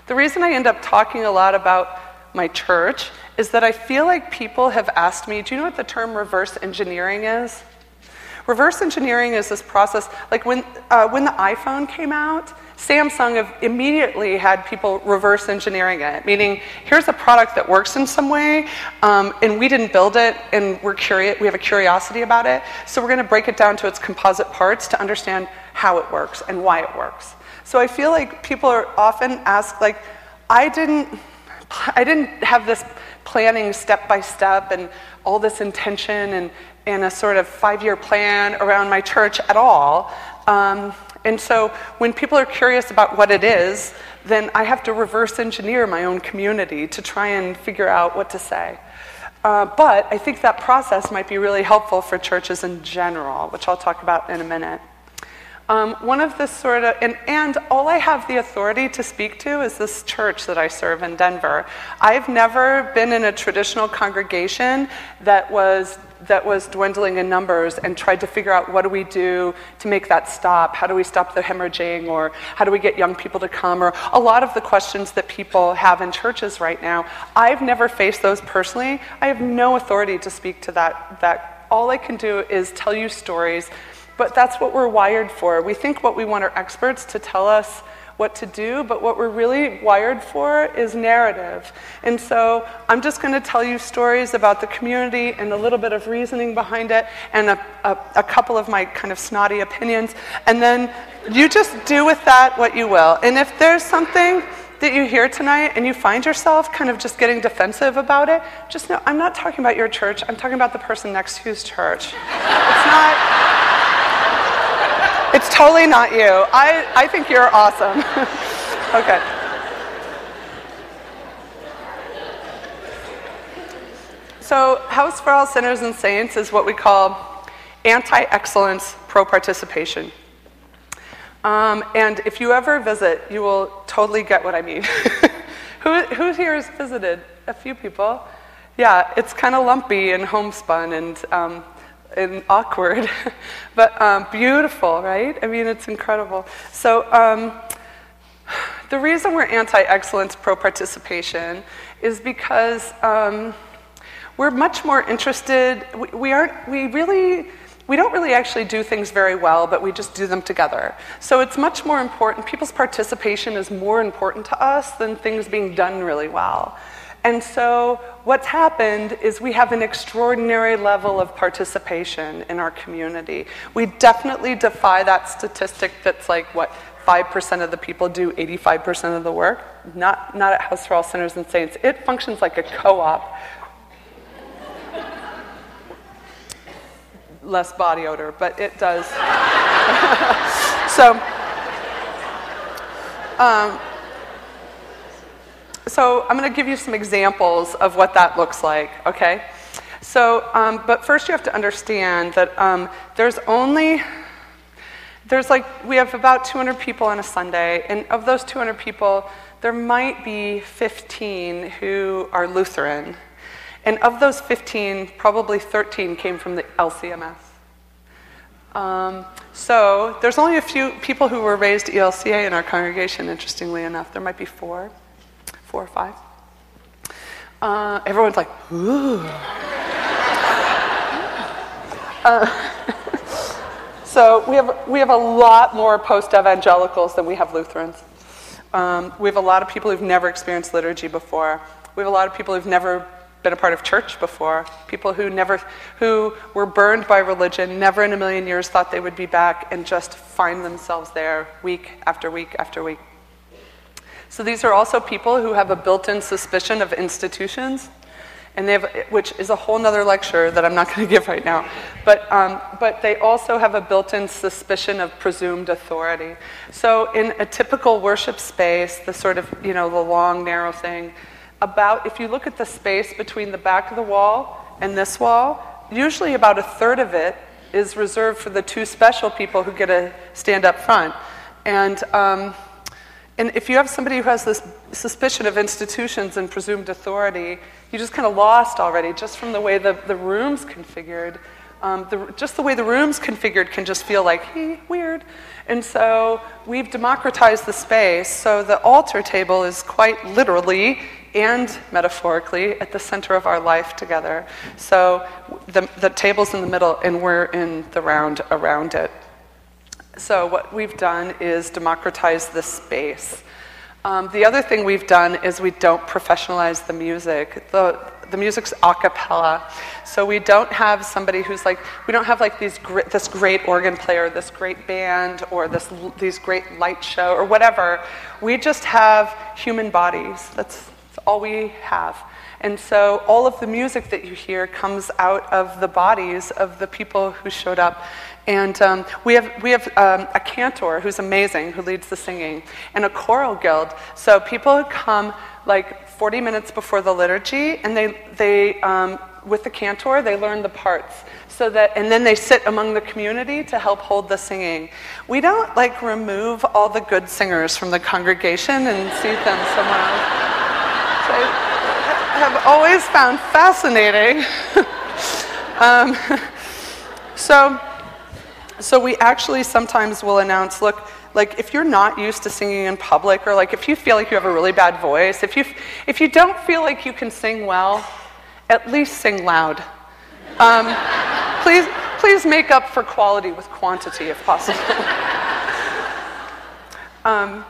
the 0.07 0.15
reason 0.15 0.41
I 0.41 0.51
end 0.53 0.65
up 0.65 0.81
talking 0.81 1.25
a 1.25 1.31
lot 1.31 1.53
about 1.53 1.99
my 2.33 2.47
church 2.47 3.11
is 3.37 3.51
that 3.51 3.63
I 3.63 3.71
feel 3.71 4.05
like 4.05 4.31
people 4.31 4.69
have 4.69 4.89
asked 4.95 5.27
me, 5.27 5.41
do 5.41 5.53
you 5.53 5.61
know 5.61 5.65
what 5.65 5.77
the 5.77 5.83
term 5.83 6.15
reverse 6.15 6.57
engineering 6.61 7.23
is? 7.23 7.63
Reverse 8.49 8.81
engineering 8.81 9.33
is 9.33 9.47
this 9.47 9.61
process, 9.61 10.09
like 10.31 10.43
when, 10.43 10.65
uh, 10.89 11.07
when 11.09 11.23
the 11.23 11.29
iPhone 11.33 11.87
came 11.87 12.11
out, 12.11 12.51
Samsung 12.77 13.47
immediately 13.61 14.39
had 14.39 14.65
people 14.65 14.97
reverse 15.05 15.49
engineering 15.49 16.01
it, 16.01 16.25
meaning 16.25 16.59
here's 16.83 17.07
a 17.07 17.13
product 17.13 17.53
that 17.53 17.69
works 17.69 17.95
in 17.95 18.07
some 18.07 18.27
way, 18.27 18.67
um, 19.03 19.35
and 19.43 19.59
we 19.59 19.67
didn't 19.67 19.93
build 19.93 20.15
it, 20.15 20.35
and 20.51 20.81
we're 20.81 20.95
curious, 20.95 21.39
we 21.39 21.45
have 21.45 21.53
a 21.53 21.59
curiosity 21.59 22.23
about 22.23 22.47
it, 22.47 22.63
so 22.87 22.99
we're 22.99 23.07
going 23.07 23.19
to 23.19 23.23
break 23.23 23.47
it 23.47 23.55
down 23.55 23.77
to 23.77 23.85
its 23.85 23.99
composite 23.99 24.47
parts 24.51 24.87
to 24.87 24.99
understand 24.99 25.47
how 25.73 25.99
it 25.99 26.11
works 26.11 26.41
and 26.47 26.63
why 26.63 26.81
it 26.81 26.89
works. 26.97 27.35
So 27.65 27.79
I 27.79 27.85
feel 27.85 28.09
like 28.09 28.41
people 28.41 28.67
are 28.67 28.87
often 28.97 29.33
asked, 29.45 29.79
like, 29.79 30.01
I 30.49 30.69
didn't, 30.69 31.07
I 31.95 32.03
didn't 32.03 32.43
have 32.43 32.65
this 32.65 32.83
planning 33.25 33.73
step 33.73 34.07
by 34.07 34.21
step 34.21 34.71
and 34.71 34.89
all 35.23 35.37
this 35.37 35.61
intention 35.61 36.33
and, 36.33 36.49
and 36.89 37.03
a 37.03 37.11
sort 37.11 37.37
of 37.37 37.47
five 37.47 37.83
year 37.83 37.95
plan 37.95 38.55
around 38.61 38.89
my 38.89 39.01
church 39.01 39.39
at 39.39 39.55
all. 39.55 40.11
Um, 40.47 40.93
and 41.23 41.39
so 41.39 41.69
when 41.97 42.13
people 42.13 42.37
are 42.37 42.45
curious 42.45 42.91
about 42.91 43.17
what 43.17 43.31
it 43.31 43.43
is, 43.43 43.93
then 44.25 44.49
I 44.55 44.63
have 44.63 44.83
to 44.83 44.93
reverse 44.93 45.39
engineer 45.39 45.85
my 45.87 46.05
own 46.05 46.19
community 46.19 46.87
to 46.87 47.01
try 47.01 47.27
and 47.27 47.57
figure 47.57 47.87
out 47.87 48.15
what 48.15 48.29
to 48.31 48.39
say. 48.39 48.79
Uh, 49.43 49.65
but 49.65 50.07
I 50.11 50.17
think 50.17 50.41
that 50.41 50.59
process 50.59 51.11
might 51.11 51.27
be 51.27 51.37
really 51.37 51.63
helpful 51.63 52.01
for 52.01 52.17
churches 52.17 52.63
in 52.63 52.83
general, 52.83 53.49
which 53.49 53.67
I'll 53.67 53.77
talk 53.77 54.03
about 54.03 54.29
in 54.29 54.41
a 54.41 54.43
minute. 54.43 54.81
Um, 55.69 55.93
one 56.01 56.19
of 56.19 56.35
the 56.37 56.47
sort 56.47 56.83
of, 56.83 56.95
and, 56.99 57.15
and 57.27 57.57
all 57.69 57.87
I 57.87 57.97
have 57.97 58.27
the 58.27 58.37
authority 58.37 58.89
to 58.89 59.03
speak 59.03 59.37
to 59.39 59.61
is 59.61 59.77
this 59.77 60.01
church 60.03 60.47
that 60.47 60.57
I 60.57 60.67
serve 60.67 61.03
in 61.03 61.15
Denver. 61.15 61.67
I've 62.01 62.27
never 62.27 62.91
been 62.95 63.13
in 63.13 63.23
a 63.23 63.31
traditional 63.31 63.87
congregation 63.87 64.89
that 65.21 65.51
was 65.51 65.99
that 66.27 66.45
was 66.45 66.67
dwindling 66.67 67.17
in 67.17 67.29
numbers 67.29 67.77
and 67.77 67.97
tried 67.97 68.19
to 68.21 68.27
figure 68.27 68.51
out 68.51 68.71
what 68.71 68.81
do 68.81 68.89
we 68.89 69.03
do 69.03 69.53
to 69.79 69.87
make 69.87 70.09
that 70.09 70.27
stop? 70.27 70.75
How 70.75 70.87
do 70.87 70.95
we 70.95 71.03
stop 71.03 71.33
the 71.33 71.41
hemorrhaging? 71.41 72.07
Or 72.07 72.31
how 72.55 72.65
do 72.65 72.71
we 72.71 72.79
get 72.79 72.97
young 72.97 73.15
people 73.15 73.39
to 73.39 73.49
come? 73.49 73.81
Or 73.83 73.93
a 74.11 74.19
lot 74.19 74.43
of 74.43 74.53
the 74.53 74.61
questions 74.61 75.11
that 75.13 75.27
people 75.27 75.73
have 75.73 76.01
in 76.01 76.11
churches 76.11 76.59
right 76.59 76.81
now. 76.81 77.05
I've 77.35 77.61
never 77.61 77.87
faced 77.87 78.21
those 78.21 78.41
personally. 78.41 79.01
I 79.21 79.27
have 79.27 79.41
no 79.41 79.75
authority 79.75 80.17
to 80.19 80.29
speak 80.29 80.61
to 80.61 80.71
that. 80.73 81.19
that. 81.21 81.67
All 81.71 81.89
I 81.89 81.97
can 81.97 82.17
do 82.17 82.39
is 82.49 82.71
tell 82.71 82.95
you 82.95 83.09
stories 83.09 83.69
but 84.19 84.35
that's 84.35 84.57
what 84.57 84.73
we're 84.73 84.89
wired 84.89 85.31
for. 85.31 85.61
We 85.61 85.73
think 85.73 86.03
what 86.03 86.13
we 86.13 86.25
want 86.25 86.43
are 86.43 86.51
experts 86.53 87.05
to 87.05 87.19
tell 87.19 87.47
us 87.47 87.81
what 88.19 88.35
to 88.35 88.45
do, 88.45 88.83
but 88.83 89.01
what 89.01 89.17
we're 89.17 89.29
really 89.29 89.81
wired 89.81 90.21
for 90.21 90.65
is 90.65 90.93
narrative. 90.93 91.71
And 92.03 92.19
so 92.19 92.67
I'm 92.89 93.01
just 93.01 93.21
going 93.21 93.33
to 93.33 93.39
tell 93.39 93.63
you 93.63 93.79
stories 93.79 94.33
about 94.33 94.59
the 94.59 94.67
community 94.67 95.31
and 95.31 95.53
a 95.53 95.55
little 95.55 95.77
bit 95.77 95.93
of 95.93 96.05
reasoning 96.05 96.53
behind 96.53 96.91
it 96.91 97.05
and 97.31 97.51
a, 97.51 97.65
a, 97.85 97.97
a, 98.17 98.23
couple 98.23 98.57
of 98.57 98.67
my 98.67 98.83
kind 98.83 99.13
of 99.13 99.17
snotty 99.17 99.61
opinions. 99.61 100.15
And 100.47 100.61
then 100.61 100.93
you 101.31 101.47
just 101.47 101.73
do 101.85 102.05
with 102.05 102.23
that 102.25 102.59
what 102.59 102.75
you 102.75 102.89
will. 102.89 103.17
And 103.23 103.37
if 103.37 103.57
there's 103.57 103.83
something 103.83 104.43
that 104.81 104.93
you 104.93 105.05
hear 105.05 105.29
tonight 105.29 105.71
and 105.75 105.85
you 105.85 105.93
find 105.93 106.25
yourself 106.25 106.73
kind 106.73 106.89
of 106.89 106.97
just 106.97 107.17
getting 107.17 107.39
defensive 107.39 107.95
about 107.95 108.27
it, 108.27 108.41
just 108.67 108.89
know 108.89 109.01
I'm 109.05 109.17
not 109.17 109.33
talking 109.33 109.61
about 109.61 109.77
your 109.77 109.87
church, 109.87 110.23
I'm 110.27 110.35
talking 110.35 110.55
about 110.55 110.73
the 110.73 110.79
person 110.79 111.13
next 111.13 111.37
to 111.37 111.43
whose 111.43 111.63
church. 111.63 112.07
It's 112.07 112.85
not. 112.85 113.68
Totally 115.59 115.87
not 115.87 116.13
you. 116.13 116.45
I, 116.53 116.89
I 116.95 117.05
think 117.05 117.29
you're 117.29 117.53
awesome. 117.53 117.99
okay. 118.95 119.21
So, 124.39 124.81
House 124.87 125.19
for 125.19 125.31
All 125.31 125.45
Sinners 125.45 125.81
and 125.81 125.93
Saints 125.93 126.37
is 126.37 126.53
what 126.53 126.65
we 126.65 126.71
call 126.71 127.45
anti 127.83 128.21
excellence, 128.31 128.95
pro 129.09 129.25
participation. 129.25 130.13
Um, 131.43 131.83
and 131.93 132.21
if 132.25 132.39
you 132.39 132.53
ever 132.53 132.79
visit, 132.79 133.23
you 133.29 133.41
will 133.41 133.83
totally 133.85 134.23
get 134.23 134.41
what 134.41 134.55
I 134.55 134.61
mean. 134.61 134.83
who, 135.81 136.03
who 136.05 136.31
here 136.31 136.55
has 136.55 136.69
visited? 136.69 137.19
A 137.47 137.53
few 137.53 137.75
people. 137.75 138.25
Yeah, 138.77 139.11
it's 139.17 139.33
kind 139.33 139.55
of 139.55 139.65
lumpy 139.65 140.11
and 140.11 140.23
homespun, 140.23 140.93
and 140.93 141.21
um, 141.33 141.65
and 142.15 142.43
awkward, 142.49 143.09
but 143.75 143.99
um, 144.01 144.25
beautiful, 144.31 145.01
right? 145.01 145.37
I 145.41 145.47
mean, 145.47 145.67
it's 145.67 145.87
incredible. 145.87 146.45
So, 146.71 147.11
um, 147.13 147.51
the 148.89 148.99
reason 148.99 149.35
we're 149.35 149.45
anti 149.45 149.81
excellence, 149.81 150.35
pro 150.35 150.55
participation 150.55 151.63
is 152.01 152.19
because 152.19 152.91
um, 153.03 153.53
we're 154.37 154.51
much 154.51 154.83
more 154.83 155.03
interested, 155.03 155.85
we, 155.95 156.07
we, 156.09 156.31
aren't, 156.31 156.67
we 156.67 156.87
really, 156.87 157.47
we 157.87 157.95
don't 157.95 158.11
really 158.11 158.33
actually 158.33 158.65
do 158.65 158.81
things 158.81 159.11
very 159.11 159.35
well, 159.35 159.67
but 159.67 159.81
we 159.81 159.91
just 159.91 160.15
do 160.15 160.25
them 160.25 160.41
together. 160.41 160.95
So 161.19 161.41
it's 161.41 161.57
much 161.57 161.85
more 161.85 162.01
important, 162.01 162.47
people's 162.47 162.71
participation 162.71 163.53
is 163.53 163.69
more 163.69 164.01
important 164.01 164.45
to 164.47 164.63
us 164.63 164.91
than 164.93 165.15
things 165.15 165.47
being 165.47 165.75
done 165.75 166.03
really 166.03 166.27
well. 166.27 166.77
And 167.23 167.43
so, 167.43 167.99
what's 168.23 168.47
happened 168.47 169.17
is 169.21 169.41
we 169.41 169.51
have 169.51 169.73
an 169.73 169.81
extraordinary 169.81 170.77
level 170.77 171.19
of 171.19 171.35
participation 171.35 172.45
in 172.49 172.59
our 172.59 172.71
community. 172.71 173.45
We 173.73 173.87
definitely 173.87 174.55
defy 174.55 175.03
that 175.03 175.27
statistic 175.27 175.91
that's 176.03 176.29
like, 176.29 176.45
what, 176.55 176.71
5% 177.05 177.61
of 177.61 177.71
the 177.71 177.77
people 177.77 178.07
do 178.07 178.31
85% 178.33 179.17
of 179.17 179.23
the 179.23 179.31
work? 179.31 179.61
Not, 179.95 180.35
not 180.35 180.53
at 180.53 180.61
House 180.61 180.85
for 180.85 180.93
All 180.93 181.03
Sinners 181.03 181.35
and 181.35 181.45
Saints. 181.47 181.75
It 181.83 182.05
functions 182.05 182.41
like 182.41 182.57
a 182.57 182.63
co 182.63 183.01
op. 183.01 183.35
Less 187.43 187.73
body 187.73 188.05
odor, 188.05 188.33
but 188.37 188.59
it 188.59 188.77
does. 188.77 189.05
so, 190.91 191.13
um, 193.39 193.79
so 195.89 196.25
I'm 196.29 196.37
going 196.37 196.49
to 196.49 196.55
give 196.55 196.67
you 196.67 196.77
some 196.77 196.93
examples 196.93 197.75
of 197.75 197.95
what 197.95 198.13
that 198.13 198.37
looks 198.37 198.63
like, 198.63 198.91
okay? 199.07 199.43
So, 200.01 200.47
um, 200.53 200.83
but 200.85 201.03
first 201.05 201.27
you 201.27 201.31
have 201.33 201.43
to 201.43 201.53
understand 201.53 202.33
that 202.33 202.57
um, 202.57 202.89
there's 203.15 203.39
only, 203.47 204.01
there's 205.25 205.49
like, 205.49 205.65
we 205.85 205.95
have 205.97 206.13
about 206.13 206.45
200 206.45 206.79
people 206.79 207.07
on 207.07 207.19
a 207.19 207.23
Sunday, 207.23 207.85
and 207.89 208.05
of 208.07 208.25
those 208.25 208.43
200 208.43 208.77
people, 208.77 209.29
there 209.61 209.73
might 209.73 210.23
be 210.23 210.61
15 210.61 211.69
who 211.71 212.29
are 212.31 212.47
Lutheran. 212.47 213.15
And 213.85 213.97
of 213.99 214.19
those 214.19 214.39
15, 214.41 215.11
probably 215.17 215.59
13 215.59 216.15
came 216.15 216.37
from 216.37 216.55
the 216.55 216.63
LCMS. 216.77 217.35
Um, 218.75 219.25
so 219.51 220.17
there's 220.21 220.37
only 220.37 220.57
a 220.57 220.61
few 220.61 220.91
people 221.01 221.27
who 221.27 221.41
were 221.41 221.55
raised 221.55 221.87
ELCA 221.87 222.45
in 222.45 222.53
our 222.53 222.61
congregation, 222.61 223.27
interestingly 223.27 223.83
enough. 223.83 224.13
There 224.13 224.21
might 224.21 224.37
be 224.37 224.45
four 224.45 224.91
four 225.69 225.83
or 225.83 225.87
five. 225.87 226.15
Uh, 227.61 227.99
everyone's 228.05 228.37
like, 228.37 228.49
ooh. 228.71 229.19
uh, 232.25 232.47
so 234.03 234.43
we 234.49 234.55
have, 234.55 234.87
we 234.87 234.97
have 234.97 235.11
a 235.11 235.15
lot 235.15 235.75
more 235.75 235.99
post 235.99 236.33
evangelicals 236.33 237.15
than 237.15 237.27
we 237.27 237.35
have 237.35 237.53
Lutherans. 237.53 238.03
Um, 238.73 239.13
we 239.19 239.29
have 239.29 239.35
a 239.35 239.41
lot 239.41 239.61
of 239.61 239.69
people 239.69 239.91
who've 239.91 240.01
never 240.01 240.27
experienced 240.27 240.73
liturgy 240.73 241.07
before. 241.07 241.61
We 241.95 242.01
have 242.01 242.07
a 242.07 242.13
lot 242.13 242.27
of 242.27 242.35
people 242.35 242.55
who've 242.55 242.65
never 242.65 243.05
been 243.43 243.53
a 243.53 243.55
part 243.55 243.73
of 243.73 243.83
church 243.83 244.19
before. 244.19 244.65
People 244.87 245.13
who 245.13 245.29
never, 245.29 245.61
who 245.99 246.33
were 246.55 246.65
burned 246.65 247.07
by 247.07 247.19
religion, 247.19 247.79
never 247.79 248.03
in 248.03 248.13
a 248.13 248.17
million 248.17 248.47
years 248.47 248.69
thought 248.69 248.91
they 248.91 248.99
would 248.99 249.15
be 249.15 249.27
back 249.27 249.67
and 249.71 249.85
just 249.85 250.15
find 250.15 250.65
themselves 250.65 251.11
there 251.11 251.47
week 251.61 251.91
after 252.07 252.31
week 252.31 252.55
after 252.57 252.83
week. 252.83 252.99
So 254.29 254.43
these 254.43 254.63
are 254.63 254.73
also 254.73 254.99
people 254.99 255.41
who 255.41 255.53
have 255.53 255.71
a 255.71 255.75
built-in 255.75 256.21
suspicion 256.21 256.83
of 256.83 256.93
institutions, 256.93 257.89
and 258.55 258.67
they 258.67 258.73
have, 258.73 258.85
which 259.09 259.33
is 259.39 259.49
a 259.49 259.55
whole 259.55 259.83
other 259.83 260.03
lecture 260.03 260.51
that 260.51 260.63
I'm 260.63 260.75
not 260.75 260.87
going 260.87 261.07
to 261.07 261.11
give 261.11 261.27
right 261.27 261.43
now. 261.43 261.67
But, 262.05 262.31
um, 262.31 262.61
but 262.79 263.01
they 263.01 263.15
also 263.17 263.57
have 263.57 263.73
a 263.73 263.81
built-in 263.81 264.27
suspicion 264.27 264.99
of 264.99 265.17
presumed 265.19 265.69
authority. 265.69 266.35
So 266.71 267.11
in 267.13 267.33
a 267.39 267.45
typical 267.45 268.01
worship 268.01 268.39
space, 268.39 268.99
the 268.99 269.13
sort 269.13 269.39
of, 269.39 269.47
you 269.63 269.73
know, 269.73 269.89
the 269.89 269.99
long, 269.99 270.43
narrow 270.43 270.71
thing, 270.71 271.11
about, 271.61 272.05
if 272.05 272.19
you 272.19 272.27
look 272.27 272.45
at 272.45 272.55
the 272.55 272.65
space 272.65 273.13
between 273.15 273.51
the 273.51 273.57
back 273.57 273.89
of 273.89 273.95
the 273.95 274.03
wall 274.03 274.77
and 274.79 274.97
this 274.97 275.19
wall, 275.19 275.87
usually 275.91 276.35
about 276.35 276.59
a 276.59 276.63
third 276.63 276.99
of 276.99 277.13
it 277.13 277.35
is 277.73 277.97
reserved 277.97 278.37
for 278.37 278.51
the 278.51 278.61
two 278.61 278.85
special 278.85 279.29
people 279.29 279.63
who 279.63 279.71
get 279.71 279.87
to 279.87 280.13
stand 280.33 280.65
up 280.65 280.79
front. 280.79 281.13
And, 281.65 282.01
um, 282.13 282.53
and 283.39 283.55
if 283.55 283.69
you 283.69 283.77
have 283.77 283.89
somebody 283.89 284.17
who 284.17 284.23
has 284.23 284.43
this 284.43 284.61
suspicion 284.91 285.45
of 285.45 285.57
institutions 285.57 286.35
and 286.35 286.51
presumed 286.51 286.89
authority, 286.89 287.57
you 287.89 287.97
just 287.97 288.11
kind 288.11 288.27
of 288.27 288.35
lost 288.35 288.81
already 288.81 289.13
just 289.13 289.37
from 289.37 289.53
the 289.53 289.61
way 289.61 289.77
the, 289.77 289.97
the 290.07 290.15
room's 290.15 290.65
configured. 290.65 291.39
Um, 291.81 292.05
the, 292.09 292.33
just 292.35 292.57
the 292.57 292.61
way 292.61 292.75
the 292.75 292.83
room's 292.83 293.17
configured 293.17 293.71
can 293.71 293.85
just 293.85 294.03
feel 294.03 294.25
like, 294.25 294.43
hey, 294.43 294.81
weird. 294.89 295.23
And 295.67 295.81
so 295.81 296.41
we've 296.65 296.91
democratized 296.91 297.65
the 297.65 297.71
space. 297.71 298.27
So 298.27 298.61
the 298.61 298.81
altar 298.81 299.21
table 299.21 299.63
is 299.63 299.83
quite 299.83 300.21
literally 300.25 300.99
and 301.33 301.79
metaphorically 301.93 302.79
at 302.81 302.91
the 302.91 302.99
center 302.99 303.35
of 303.35 303.45
our 303.45 303.61
life 303.61 303.95
together. 303.95 304.45
So 304.75 305.25
the, 305.67 305.87
the 306.01 306.09
table's 306.09 306.53
in 306.53 306.59
the 306.59 306.67
middle 306.67 306.99
and 307.05 307.21
we're 307.21 307.45
in 307.45 307.85
the 307.91 308.01
round 308.01 308.41
around 308.51 308.95
it. 308.95 309.11
So 310.19 310.45
what 310.45 310.73
we've 310.73 310.97
done 310.97 311.33
is 311.39 311.69
democratize 311.69 312.49
the 312.49 312.61
space. 312.61 313.41
Um, 314.03 314.29
the 314.33 314.43
other 314.43 314.61
thing 314.61 314.83
we've 314.83 315.07
done 315.07 315.41
is 315.45 315.61
we 315.61 315.71
don't 315.71 316.01
professionalize 316.07 316.85
the 316.85 316.91
music. 316.91 317.71
The, 317.71 318.11
the 318.29 318.35
music's 318.35 318.73
a 318.83 318.93
cappella. 318.93 319.63
So 320.05 320.25
we 320.25 320.39
don't 320.39 320.71
have 320.73 321.05
somebody 321.05 321.41
who's 321.41 321.63
like, 321.63 321.79
we 322.05 322.11
don't 322.11 322.25
have 322.25 322.41
like 322.41 322.59
these 322.59 322.77
gr- 322.79 323.07
this 323.09 323.29
great 323.29 323.65
organ 323.65 323.95
player, 323.95 324.29
this 324.29 324.49
great 324.49 324.87
band, 324.87 325.43
or 325.51 325.69
this, 325.69 325.89
these 326.19 326.37
great 326.37 326.79
light 326.79 327.01
show, 327.01 327.33
or 327.33 327.45
whatever. 327.45 328.03
We 328.41 328.57
just 328.57 328.83
have 328.83 329.33
human 329.57 329.89
bodies. 329.89 330.49
That's 330.53 330.89
all 331.25 331.39
we 331.39 331.69
have. 331.81 332.17
And 332.61 332.77
so 332.77 333.23
all 333.25 333.47
of 333.47 333.57
the 333.61 333.67
music 333.67 334.09
that 334.09 334.25
you 334.25 334.33
hear 334.33 334.67
comes 334.67 335.09
out 335.17 335.51
of 335.53 335.79
the 335.79 335.87
bodies 335.87 336.51
of 336.51 336.77
the 336.77 336.87
people 336.87 337.31
who 337.31 337.49
showed 337.49 337.79
up. 337.79 338.03
And 338.49 338.81
um, 338.81 339.05
we 339.25 339.35
have, 339.35 339.61
we 339.61 339.69
have 339.69 339.87
um, 339.95 340.27
a 340.33 340.39
cantor 340.39 340.99
who's 340.99 341.19
amazing, 341.19 341.71
who 341.71 341.83
leads 341.83 342.07
the 342.07 342.15
singing, 342.15 342.63
and 342.95 343.05
a 343.05 343.09
choral 343.09 343.53
guild. 343.53 343.89
So 344.15 344.39
people 344.39 344.83
come 344.85 345.35
like 345.67 346.09
40 346.09 346.41
minutes 346.41 346.71
before 346.71 347.03
the 347.03 347.13
liturgy, 347.13 347.77
and 347.77 347.95
they, 347.95 348.17
they 348.37 348.81
um, 348.81 349.19
with 349.45 349.63
the 349.63 349.69
cantor, 349.69 350.23
they 350.23 350.35
learn 350.35 350.63
the 350.63 350.69
parts. 350.69 351.13
So 351.47 351.69
that, 351.69 351.91
and 351.95 352.11
then 352.11 352.23
they 352.23 352.33
sit 352.33 352.65
among 352.65 352.95
the 352.95 353.01
community 353.01 353.63
to 353.65 353.77
help 353.77 353.99
hold 353.99 354.27
the 354.27 354.37
singing. 354.37 354.89
We 355.27 355.41
don't 355.41 355.75
like 355.77 356.01
remove 356.01 356.65
all 356.73 356.89
the 356.89 357.01
good 357.01 357.29
singers 357.29 357.77
from 357.77 357.91
the 357.91 357.99
congregation 357.99 358.87
and 358.87 359.13
seat 359.21 359.37
them 359.45 359.59
somewhere 359.75 359.99
else. 359.99 360.39
I 362.33 362.49
have 362.49 362.65
always 362.65 363.03
found 363.09 363.39
fascinating. 363.51 364.43
um, 365.79 366.17
so, 367.35 367.79
so 368.79 368.99
we 368.99 369.15
actually 369.17 369.63
sometimes 369.63 370.23
will 370.23 370.39
announce, 370.39 370.81
look, 370.81 371.09
like 371.33 371.59
if 371.59 371.73
you're 371.73 371.83
not 371.83 372.17
used 372.17 372.43
to 372.43 372.49
singing 372.49 372.85
in 372.85 372.97
public, 372.97 373.45
or 373.45 373.53
like 373.53 373.73
if 373.73 373.87
you 373.87 373.95
feel 373.95 374.15
like 374.15 374.31
you 374.31 374.35
have 374.35 374.45
a 374.45 374.51
really 374.51 374.71
bad 374.71 374.99
voice, 375.01 375.43
if 375.43 375.55
you 375.55 375.65
if 376.07 376.19
you 376.19 376.29
don't 376.29 376.57
feel 376.59 376.81
like 376.81 377.05
you 377.05 377.13
can 377.13 377.29
sing 377.29 377.65
well, 377.65 378.05
at 378.69 378.89
least 378.91 379.19
sing 379.19 379.45
loud. 379.45 379.83
Um, 380.59 380.95
please, 381.63 381.87
please 382.19 382.45
make 382.45 382.71
up 382.71 382.89
for 382.89 383.03
quality 383.03 383.51
with 383.51 383.65
quantity 383.69 384.25
if 384.25 384.43
possible. 384.43 384.79
um, 387.25 387.65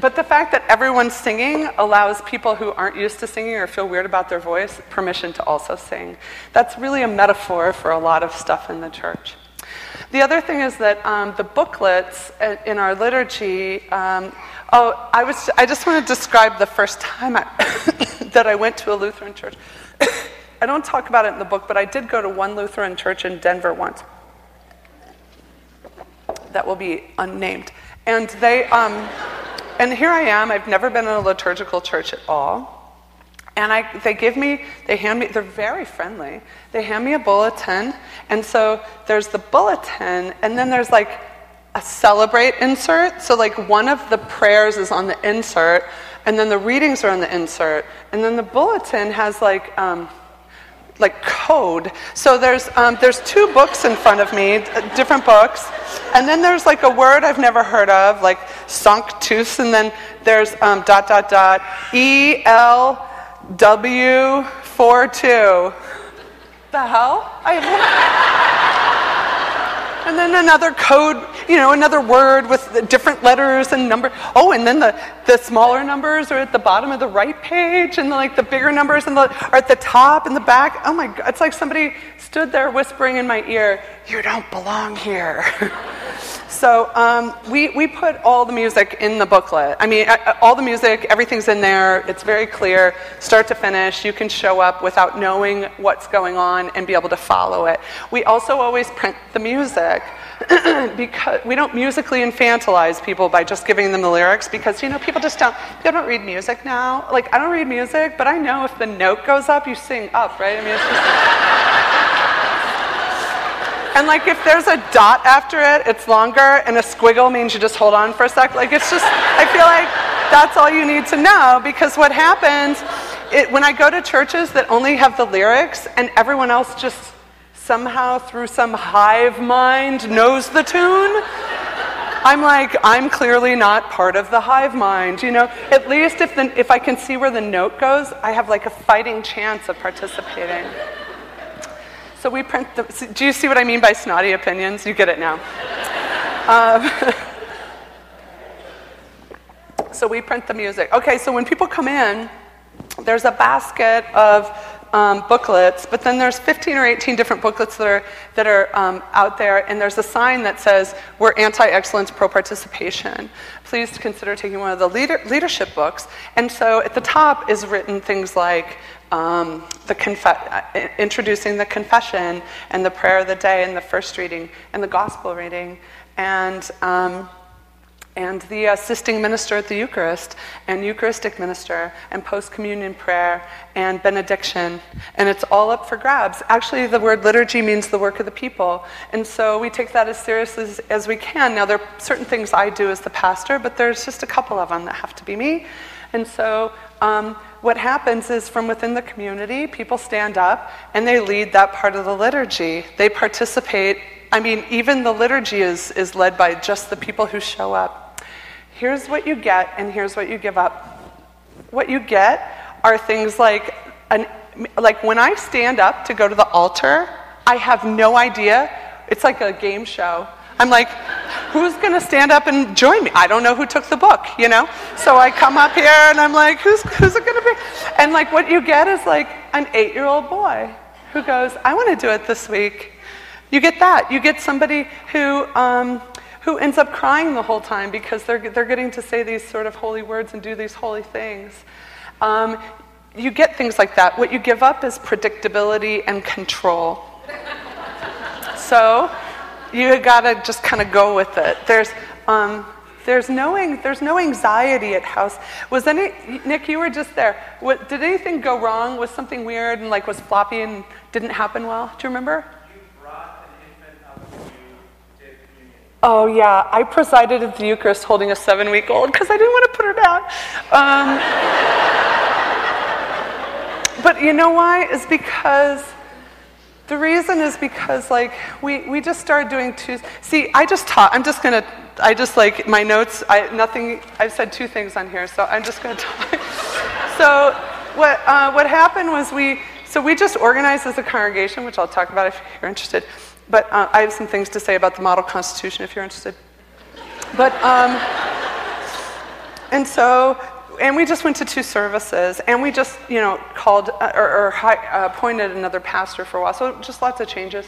but 0.00 0.14
the 0.14 0.22
fact 0.22 0.52
that 0.52 0.64
everyone's 0.68 1.14
singing 1.14 1.68
allows 1.76 2.20
people 2.22 2.54
who 2.54 2.70
aren't 2.72 2.96
used 2.96 3.18
to 3.20 3.26
singing 3.26 3.56
or 3.56 3.66
feel 3.66 3.88
weird 3.88 4.06
about 4.06 4.28
their 4.28 4.38
voice 4.38 4.80
permission 4.90 5.32
to 5.32 5.42
also 5.42 5.74
sing. 5.74 6.16
That's 6.52 6.78
really 6.78 7.02
a 7.02 7.08
metaphor 7.08 7.72
for 7.72 7.90
a 7.90 7.98
lot 7.98 8.22
of 8.22 8.32
stuff 8.32 8.70
in 8.70 8.80
the 8.80 8.90
church. 8.90 9.34
The 10.10 10.22
other 10.22 10.40
thing 10.40 10.60
is 10.60 10.76
that 10.78 11.04
um, 11.04 11.34
the 11.36 11.44
booklets 11.44 12.32
in 12.64 12.78
our 12.78 12.94
liturgy. 12.94 13.88
Um, 13.90 14.32
oh, 14.72 15.10
I 15.12 15.24
was. 15.24 15.50
I 15.56 15.66
just 15.66 15.86
want 15.86 16.06
to 16.06 16.10
describe 16.10 16.58
the 16.58 16.66
first 16.66 17.00
time 17.00 17.36
I 17.36 17.44
that 18.32 18.46
I 18.46 18.54
went 18.54 18.78
to 18.78 18.94
a 18.94 18.96
Lutheran 18.96 19.34
church. 19.34 19.54
I 20.62 20.66
don't 20.66 20.84
talk 20.84 21.08
about 21.08 21.26
it 21.26 21.34
in 21.34 21.38
the 21.38 21.44
book, 21.44 21.68
but 21.68 21.76
I 21.76 21.84
did 21.84 22.08
go 22.08 22.22
to 22.22 22.28
one 22.28 22.56
Lutheran 22.56 22.96
church 22.96 23.24
in 23.24 23.38
Denver 23.38 23.74
once. 23.74 24.02
That 26.52 26.66
will 26.66 26.76
be 26.76 27.04
unnamed, 27.18 27.70
and 28.06 28.30
they. 28.40 28.64
Um, 28.64 29.08
and 29.78 29.92
here 29.92 30.10
I 30.10 30.22
am, 30.22 30.50
I've 30.50 30.66
never 30.66 30.90
been 30.90 31.04
in 31.04 31.12
a 31.12 31.20
liturgical 31.20 31.80
church 31.80 32.12
at 32.12 32.18
all. 32.28 32.77
And 33.58 33.72
I, 33.72 33.98
they 34.04 34.14
give 34.14 34.36
me, 34.36 34.62
they 34.86 34.96
hand 34.96 35.18
me, 35.18 35.26
they're 35.26 35.42
very 35.42 35.84
friendly. 35.84 36.40
They 36.70 36.84
hand 36.84 37.04
me 37.04 37.14
a 37.14 37.18
bulletin. 37.18 37.92
And 38.28 38.44
so 38.44 38.80
there's 39.08 39.26
the 39.26 39.38
bulletin, 39.38 40.32
and 40.42 40.56
then 40.56 40.70
there's 40.70 40.90
like 40.90 41.10
a 41.74 41.82
celebrate 41.82 42.54
insert. 42.60 43.20
So, 43.20 43.34
like, 43.34 43.68
one 43.68 43.88
of 43.88 43.98
the 44.10 44.18
prayers 44.18 44.76
is 44.76 44.92
on 44.92 45.08
the 45.08 45.18
insert, 45.28 45.82
and 46.24 46.38
then 46.38 46.48
the 46.48 46.56
readings 46.56 47.02
are 47.02 47.10
on 47.10 47.18
the 47.18 47.34
insert. 47.34 47.84
And 48.12 48.22
then 48.22 48.36
the 48.36 48.44
bulletin 48.44 49.10
has 49.10 49.42
like, 49.42 49.76
um, 49.76 50.08
like 51.00 51.20
code. 51.22 51.90
So 52.14 52.38
there's, 52.38 52.68
um, 52.76 52.96
there's 53.00 53.20
two 53.22 53.52
books 53.52 53.84
in 53.84 53.96
front 53.96 54.20
of 54.20 54.32
me, 54.32 54.64
different 54.94 55.24
books. 55.24 55.66
And 56.14 56.28
then 56.28 56.42
there's 56.42 56.64
like 56.64 56.84
a 56.84 56.90
word 56.90 57.24
I've 57.24 57.40
never 57.40 57.64
heard 57.64 57.90
of, 57.90 58.22
like 58.22 58.38
sanctus, 58.68 59.58
and 59.58 59.74
then 59.74 59.92
there's 60.22 60.54
um, 60.62 60.82
dot, 60.86 61.08
dot, 61.08 61.28
dot, 61.28 61.60
E 61.92 62.44
L 62.44 63.04
W 63.56 64.42
4 64.42 65.08
2. 65.08 65.72
The 66.70 66.86
hell? 66.86 67.32
I 67.44 67.54
And 70.06 70.18
then 70.18 70.34
another 70.34 70.72
code, 70.72 71.16
you 71.48 71.56
know, 71.56 71.72
another 71.72 72.00
word 72.00 72.48
with 72.48 72.88
different 72.88 73.22
letters 73.22 73.72
and 73.72 73.88
number. 73.88 74.12
Oh, 74.36 74.52
and 74.52 74.66
then 74.66 74.78
the, 74.80 74.98
the 75.26 75.36
smaller 75.36 75.82
numbers 75.82 76.30
are 76.30 76.38
at 76.38 76.52
the 76.52 76.58
bottom 76.58 76.90
of 76.90 77.00
the 77.00 77.08
right 77.08 77.40
page, 77.42 77.98
and 77.98 78.10
the, 78.10 78.16
like 78.16 78.36
the 78.36 78.42
bigger 78.42 78.70
numbers 78.70 79.04
the, 79.04 79.10
are 79.10 79.56
at 79.56 79.68
the 79.68 79.76
top 79.76 80.26
and 80.26 80.36
the 80.36 80.40
back. 80.40 80.82
Oh 80.84 80.92
my 80.92 81.06
God, 81.06 81.28
it's 81.28 81.40
like 81.40 81.52
somebody 81.52 81.94
stood 82.18 82.52
there 82.52 82.70
whispering 82.70 83.16
in 83.16 83.26
my 83.26 83.42
ear, 83.44 83.82
You 84.06 84.22
don't 84.22 84.48
belong 84.50 84.96
here. 84.96 85.44
So 86.48 86.90
um, 86.94 87.34
we, 87.48 87.68
we 87.68 87.86
put 87.86 88.16
all 88.24 88.44
the 88.44 88.52
music 88.52 88.96
in 89.00 89.18
the 89.18 89.26
booklet. 89.26 89.76
I 89.78 89.86
mean, 89.86 90.08
all 90.40 90.56
the 90.56 90.62
music, 90.62 91.06
everything's 91.08 91.46
in 91.46 91.60
there. 91.60 92.00
It's 92.08 92.22
very 92.22 92.46
clear, 92.46 92.94
start 93.20 93.46
to 93.48 93.54
finish. 93.54 94.04
You 94.04 94.12
can 94.12 94.28
show 94.28 94.60
up 94.60 94.82
without 94.82 95.20
knowing 95.20 95.64
what's 95.76 96.08
going 96.08 96.36
on 96.36 96.70
and 96.74 96.86
be 96.86 96.94
able 96.94 97.10
to 97.10 97.16
follow 97.16 97.66
it. 97.66 97.78
We 98.10 98.24
also 98.24 98.58
always 98.58 98.88
print 98.90 99.14
the 99.34 99.38
music. 99.38 100.02
because 100.96 101.40
we 101.44 101.54
don't 101.54 101.74
musically 101.74 102.20
infantilize 102.20 103.04
people 103.04 103.28
by 103.28 103.42
just 103.42 103.66
giving 103.66 103.90
them 103.92 104.02
the 104.02 104.10
lyrics 104.10 104.48
because 104.48 104.82
you 104.82 104.88
know 104.88 104.98
people 104.98 105.20
just 105.20 105.38
don't 105.38 105.54
they 105.82 105.90
don't 105.90 106.06
read 106.06 106.22
music 106.22 106.64
now 106.64 107.08
like 107.10 107.32
i 107.34 107.38
don't 107.38 107.50
read 107.50 107.66
music 107.66 108.16
but 108.16 108.28
i 108.28 108.38
know 108.38 108.64
if 108.64 108.76
the 108.78 108.86
note 108.86 109.26
goes 109.26 109.48
up 109.48 109.66
you 109.66 109.74
sing 109.74 110.08
up 110.14 110.38
right 110.38 110.58
i 110.58 110.62
mean 110.62 110.74
it's 110.74 110.84
just 110.84 111.02
and 113.98 114.06
like 114.06 114.28
if 114.28 114.38
there's 114.44 114.68
a 114.68 114.76
dot 114.92 115.26
after 115.26 115.58
it, 115.58 115.88
it's 115.88 116.06
longer, 116.06 116.62
and 116.66 116.76
a 116.76 116.82
squiggle 116.82 117.32
means 117.32 117.52
you 117.52 117.58
just 117.58 117.74
hold 117.74 117.94
on 117.94 118.14
for 118.14 118.26
a 118.26 118.28
sec. 118.28 118.54
Like 118.54 118.72
it's 118.72 118.92
just, 118.92 119.04
I 119.04 119.44
feel 119.50 119.66
like 119.66 119.90
that's 120.30 120.56
all 120.56 120.70
you 120.70 120.86
need 120.86 121.06
to 121.06 121.16
know 121.16 121.60
because 121.64 121.96
what 121.96 122.12
happens 122.12 122.78
it, 123.32 123.50
when 123.50 123.64
I 123.64 123.72
go 123.72 123.90
to 123.90 124.00
churches 124.00 124.52
that 124.52 124.70
only 124.70 124.96
have 124.96 125.16
the 125.16 125.24
lyrics 125.24 125.86
and 125.96 126.10
everyone 126.16 126.50
else 126.50 126.80
just 126.80 127.12
somehow 127.68 128.18
through 128.18 128.46
some 128.46 128.72
hive 128.72 129.38
mind 129.42 130.08
knows 130.08 130.48
the 130.48 130.62
tune, 130.62 131.22
I'm 132.24 132.40
like, 132.40 132.74
I'm 132.82 133.10
clearly 133.10 133.54
not 133.54 133.90
part 133.90 134.16
of 134.16 134.30
the 134.30 134.40
hive 134.40 134.74
mind, 134.74 135.22
you 135.22 135.30
know? 135.30 135.48
At 135.70 135.86
least 135.86 136.22
if, 136.22 136.34
the, 136.34 136.44
if 136.58 136.70
I 136.70 136.78
can 136.78 136.96
see 136.96 137.18
where 137.18 137.30
the 137.30 137.42
note 137.42 137.78
goes, 137.78 138.10
I 138.22 138.32
have 138.32 138.48
like 138.48 138.64
a 138.64 138.70
fighting 138.70 139.22
chance 139.22 139.68
of 139.68 139.78
participating. 139.80 140.64
So 142.20 142.30
we 142.30 142.42
print 142.42 142.74
the, 142.74 142.84
do 143.12 143.26
you 143.26 143.34
see 143.34 143.48
what 143.48 143.58
I 143.58 143.64
mean 143.64 143.82
by 143.82 143.92
snotty 143.92 144.32
opinions? 144.32 144.86
You 144.86 144.94
get 144.94 145.10
it 145.10 145.18
now. 145.18 145.34
Um, 146.48 146.90
so 149.92 150.08
we 150.08 150.22
print 150.22 150.46
the 150.46 150.54
music. 150.54 150.90
Okay, 150.94 151.18
so 151.18 151.34
when 151.34 151.44
people 151.44 151.66
come 151.66 151.86
in, 151.86 152.30
there's 153.04 153.26
a 153.26 153.32
basket 153.32 154.06
of 154.14 154.50
um, 154.92 155.24
booklets, 155.28 155.86
but 155.86 156.00
then 156.02 156.18
there's 156.18 156.38
15 156.38 156.76
or 156.76 156.86
18 156.86 157.16
different 157.16 157.42
booklets 157.42 157.76
that 157.76 157.86
are, 157.86 158.04
that 158.34 158.46
are 158.46 158.74
um, 158.76 159.02
out 159.12 159.38
there, 159.38 159.68
and 159.68 159.80
there's 159.80 159.98
a 159.98 160.02
sign 160.02 160.42
that 160.42 160.60
says, 160.60 160.94
We're 161.18 161.34
anti 161.34 161.66
excellence, 161.66 162.10
pro 162.10 162.28
participation. 162.28 163.30
Please 163.64 163.98
consider 163.98 164.34
taking 164.34 164.60
one 164.60 164.70
of 164.70 164.78
the 164.78 164.88
leader, 164.88 165.20
leadership 165.26 165.74
books. 165.74 166.08
And 166.36 166.50
so 166.50 166.82
at 166.82 166.94
the 166.94 167.02
top 167.02 167.50
is 167.50 167.66
written 167.66 168.00
things 168.00 168.36
like, 168.36 168.78
um, 169.12 169.64
the 169.86 169.94
conf- 169.94 170.26
uh, 170.26 170.62
introducing 170.98 171.56
the 171.56 171.64
confession 171.64 172.42
and 172.70 172.84
the 172.84 172.90
prayer 172.90 173.18
of 173.18 173.26
the 173.26 173.36
day 173.36 173.64
and 173.64 173.76
the 173.76 173.80
first 173.80 174.18
reading 174.18 174.50
and 174.72 174.82
the 174.82 174.88
gospel 174.88 175.34
reading 175.34 175.78
and 176.18 176.70
um, 176.82 177.28
and 178.18 178.42
the 178.42 178.64
assisting 178.64 179.22
minister 179.22 179.54
at 179.54 179.68
the 179.68 179.76
Eucharist, 179.76 180.34
and 180.66 180.84
Eucharistic 180.84 181.38
minister, 181.38 181.92
and 182.10 182.24
post 182.24 182.50
communion 182.50 182.92
prayer, 182.92 183.48
and 183.76 184.02
benediction. 184.02 184.80
And 185.14 185.28
it's 185.28 185.44
all 185.52 185.70
up 185.70 185.88
for 185.88 185.96
grabs. 185.96 186.42
Actually, 186.48 186.88
the 186.88 186.98
word 186.98 187.22
liturgy 187.22 187.62
means 187.62 187.86
the 187.86 187.98
work 187.98 188.18
of 188.18 188.26
the 188.26 188.32
people. 188.32 188.84
And 189.12 189.24
so 189.24 189.60
we 189.60 189.70
take 189.70 189.92
that 189.92 190.08
as 190.08 190.18
seriously 190.18 190.64
as, 190.64 190.80
as 190.90 191.06
we 191.06 191.14
can. 191.14 191.54
Now, 191.54 191.64
there 191.64 191.80
are 191.80 191.88
certain 191.98 192.24
things 192.24 192.52
I 192.52 192.70
do 192.70 192.90
as 192.90 193.00
the 193.00 193.10
pastor, 193.10 193.56
but 193.60 193.76
there's 193.76 194.04
just 194.04 194.24
a 194.24 194.26
couple 194.26 194.58
of 194.58 194.70
them 194.70 194.84
that 194.86 194.96
have 194.96 195.14
to 195.14 195.24
be 195.24 195.36
me. 195.36 195.66
And 196.12 196.26
so 196.26 196.72
um, 197.00 197.36
what 197.60 197.76
happens 197.76 198.30
is 198.30 198.48
from 198.48 198.66
within 198.66 198.94
the 198.94 199.02
community, 199.02 199.68
people 199.68 199.96
stand 199.96 200.36
up 200.36 200.72
and 200.92 201.06
they 201.06 201.20
lead 201.20 201.52
that 201.52 201.72
part 201.72 201.94
of 201.94 202.04
the 202.04 202.16
liturgy. 202.16 202.84
They 202.96 203.08
participate. 203.08 203.98
I 204.32 204.40
mean, 204.40 204.64
even 204.70 205.04
the 205.04 205.12
liturgy 205.12 205.60
is, 205.60 205.92
is 205.92 206.16
led 206.16 206.36
by 206.36 206.56
just 206.56 206.90
the 206.90 206.96
people 206.96 207.24
who 207.24 207.38
show 207.38 207.74
up 207.74 208.06
here's 208.78 209.08
what 209.08 209.26
you 209.26 209.34
get 209.34 209.74
and 209.76 209.92
here's 209.92 210.14
what 210.14 210.28
you 210.28 210.38
give 210.38 210.56
up. 210.56 210.72
What 211.70 211.90
you 211.90 211.98
get 211.98 212.78
are 212.84 212.96
things 212.96 213.38
like, 213.38 213.74
an, 214.10 214.26
like 214.78 215.02
when 215.02 215.18
I 215.18 215.34
stand 215.34 215.80
up 215.80 216.04
to 216.04 216.14
go 216.14 216.28
to 216.28 216.34
the 216.34 216.46
altar, 216.50 217.08
I 217.44 217.56
have 217.56 217.84
no 217.84 218.16
idea. 218.16 218.70
It's 219.08 219.24
like 219.24 219.40
a 219.40 219.52
game 219.52 219.84
show. 219.84 220.28
I'm 220.60 220.70
like, 220.70 220.88
who's 221.52 221.74
going 221.74 221.92
to 221.92 222.00
stand 222.00 222.30
up 222.30 222.46
and 222.46 222.76
join 222.76 223.02
me? 223.02 223.10
I 223.14 223.26
don't 223.26 223.42
know 223.42 223.54
who 223.56 223.66
took 223.66 223.86
the 223.86 223.96
book, 223.96 224.24
you 224.38 224.48
know? 224.48 224.68
So 224.96 225.16
I 225.16 225.30
come 225.32 225.56
up 225.56 225.72
here 225.72 225.86
and 226.10 226.20
I'm 226.20 226.32
like, 226.32 226.60
who's, 226.60 226.82
who's 226.82 227.16
it 227.16 227.24
going 227.24 227.36
to 227.36 227.44
be? 227.44 227.92
And 227.98 228.12
like 228.12 228.32
what 228.32 228.48
you 228.48 228.64
get 228.64 228.86
is 228.86 229.04
like 229.06 229.28
an 229.54 229.66
eight 229.74 229.92
year 229.94 230.06
old 230.06 230.30
boy 230.30 230.72
who 231.12 231.22
goes, 231.24 231.52
I 231.64 231.74
want 231.74 231.98
to 231.98 232.06
do 232.06 232.12
it 232.12 232.28
this 232.28 232.48
week. 232.48 232.92
You 233.50 233.60
get 233.60 233.80
that. 233.80 234.10
You 234.12 234.20
get 234.20 234.40
somebody 234.40 234.86
who, 235.10 235.46
um, 235.54 236.00
who 236.48 236.56
ends 236.56 236.78
up 236.78 236.90
crying 236.94 237.34
the 237.34 237.42
whole 237.42 237.60
time 237.60 237.90
because 237.90 238.24
they're, 238.24 238.38
they're 238.38 238.64
getting 238.64 238.90
to 238.90 239.02
say 239.02 239.22
these 239.22 239.46
sort 239.46 239.66
of 239.66 239.74
holy 239.74 240.00
words 240.00 240.32
and 240.32 240.40
do 240.40 240.54
these 240.54 240.72
holy 240.72 241.02
things. 241.02 241.52
Um, 242.22 242.56
you 243.14 243.30
get 243.30 243.58
things 243.58 243.78
like 243.78 243.96
that. 243.96 244.18
What 244.18 244.32
you 244.32 244.38
give 244.38 244.62
up 244.62 244.82
is 244.82 244.98
predictability 244.98 246.02
and 246.06 246.24
control. 246.24 247.04
so 248.56 249.14
you 249.74 250.00
gotta 250.00 250.40
just 250.42 250.62
kind 250.62 250.80
of 250.80 250.90
go 250.90 251.14
with 251.14 251.36
it. 251.36 251.58
There's, 251.66 251.90
um, 252.26 252.64
there's 253.04 253.28
no, 253.28 253.54
there's 253.82 254.00
no 254.00 254.18
anxiety 254.18 254.94
at 254.94 255.02
house. 255.02 255.36
Was 255.68 255.86
any, 255.86 256.14
Nick, 256.46 256.66
you 256.66 256.78
were 256.78 256.88
just 256.88 257.14
there. 257.14 257.44
What, 257.60 257.90
did 257.90 258.02
anything 258.02 258.40
go 258.40 258.58
wrong? 258.58 258.96
Was 258.96 259.10
something 259.10 259.44
weird 259.44 259.80
and 259.80 259.90
like 259.90 260.06
was 260.06 260.18
floppy 260.18 260.62
and 260.62 260.82
didn't 261.12 261.28
happen 261.28 261.66
well? 261.66 261.88
Do 261.98 262.04
you 262.04 262.08
remember? 262.08 262.46
Oh, 266.02 266.26
yeah. 266.26 266.68
I 266.70 266.84
presided 266.84 267.42
at 267.42 267.56
the 267.56 267.66
Eucharist 267.66 268.04
holding 268.04 268.30
a 268.30 268.36
seven 268.36 268.70
week 268.70 268.88
old 268.88 269.12
because 269.12 269.30
I 269.30 269.36
didn't 269.36 269.52
want 269.52 269.72
to 269.72 269.76
put 269.76 269.86
her 269.86 269.94
down. 269.94 270.22
Um, 270.70 271.18
but 274.02 274.22
you 274.22 274.32
know 274.32 274.50
why? 274.50 274.84
Is 274.84 275.04
because 275.06 275.84
the 276.86 276.96
reason 276.96 277.40
is 277.40 277.56
because, 277.56 278.10
like, 278.10 278.32
we, 278.62 278.88
we 278.88 279.00
just 279.00 279.20
started 279.20 279.50
doing 279.50 279.74
two. 279.74 279.98
See, 280.22 280.50
I 280.54 280.64
just 280.66 280.86
taught. 280.86 281.12
I'm 281.12 281.24
just 281.24 281.42
going 281.42 281.60
to, 281.60 281.68
I 281.98 282.14
just 282.14 282.36
like 282.36 282.68
my 282.68 282.82
notes, 282.84 283.24
I, 283.28 283.54
nothing, 283.54 284.00
I've 284.20 284.32
said 284.32 284.52
two 284.52 284.68
things 284.68 284.96
on 284.96 285.10
here, 285.10 285.26
so 285.26 285.44
I'm 285.44 285.64
just 285.64 285.82
going 285.82 285.96
to 285.96 286.02
talk. 286.02 286.40
so, 287.18 287.52
what, 287.98 288.20
uh, 288.26 288.52
what 288.52 288.66
happened 288.68 289.10
was 289.10 289.32
we, 289.32 289.60
so 289.84 290.00
we 290.00 290.14
just 290.14 290.36
organized 290.36 290.86
as 290.86 290.96
a 290.96 291.02
congregation, 291.02 291.64
which 291.64 291.78
I'll 291.78 291.88
talk 291.88 292.10
about 292.10 292.28
if 292.28 292.40
you're 292.62 292.68
interested. 292.68 293.04
But 293.50 293.72
uh, 293.72 293.88
I 293.92 294.00
have 294.02 294.12
some 294.12 294.26
things 294.26 294.48
to 294.50 294.60
say 294.60 294.74
about 294.74 294.94
the 294.96 295.02
model 295.02 295.24
constitution 295.24 295.84
if 295.84 295.94
you're 295.96 296.04
interested. 296.04 296.34
But, 297.36 297.52
um, 297.62 297.90
and 299.72 299.86
so, 299.86 300.38
and 300.80 300.96
we 300.96 301.04
just 301.04 301.24
went 301.24 301.36
to 301.36 301.44
two 301.44 301.62
services, 301.62 302.40
and 302.46 302.62
we 302.62 302.70
just, 302.70 302.98
you 303.08 303.20
know, 303.20 303.40
called 303.54 303.90
uh, 304.00 304.12
or, 304.14 304.28
or 304.28 304.54
uh, 304.54 305.06
appointed 305.06 305.52
another 305.52 305.80
pastor 305.80 306.24
for 306.24 306.38
a 306.38 306.42
while. 306.42 306.54
So 306.54 306.78
just 306.80 307.02
lots 307.02 307.20
of 307.20 307.28
changes. 307.28 307.66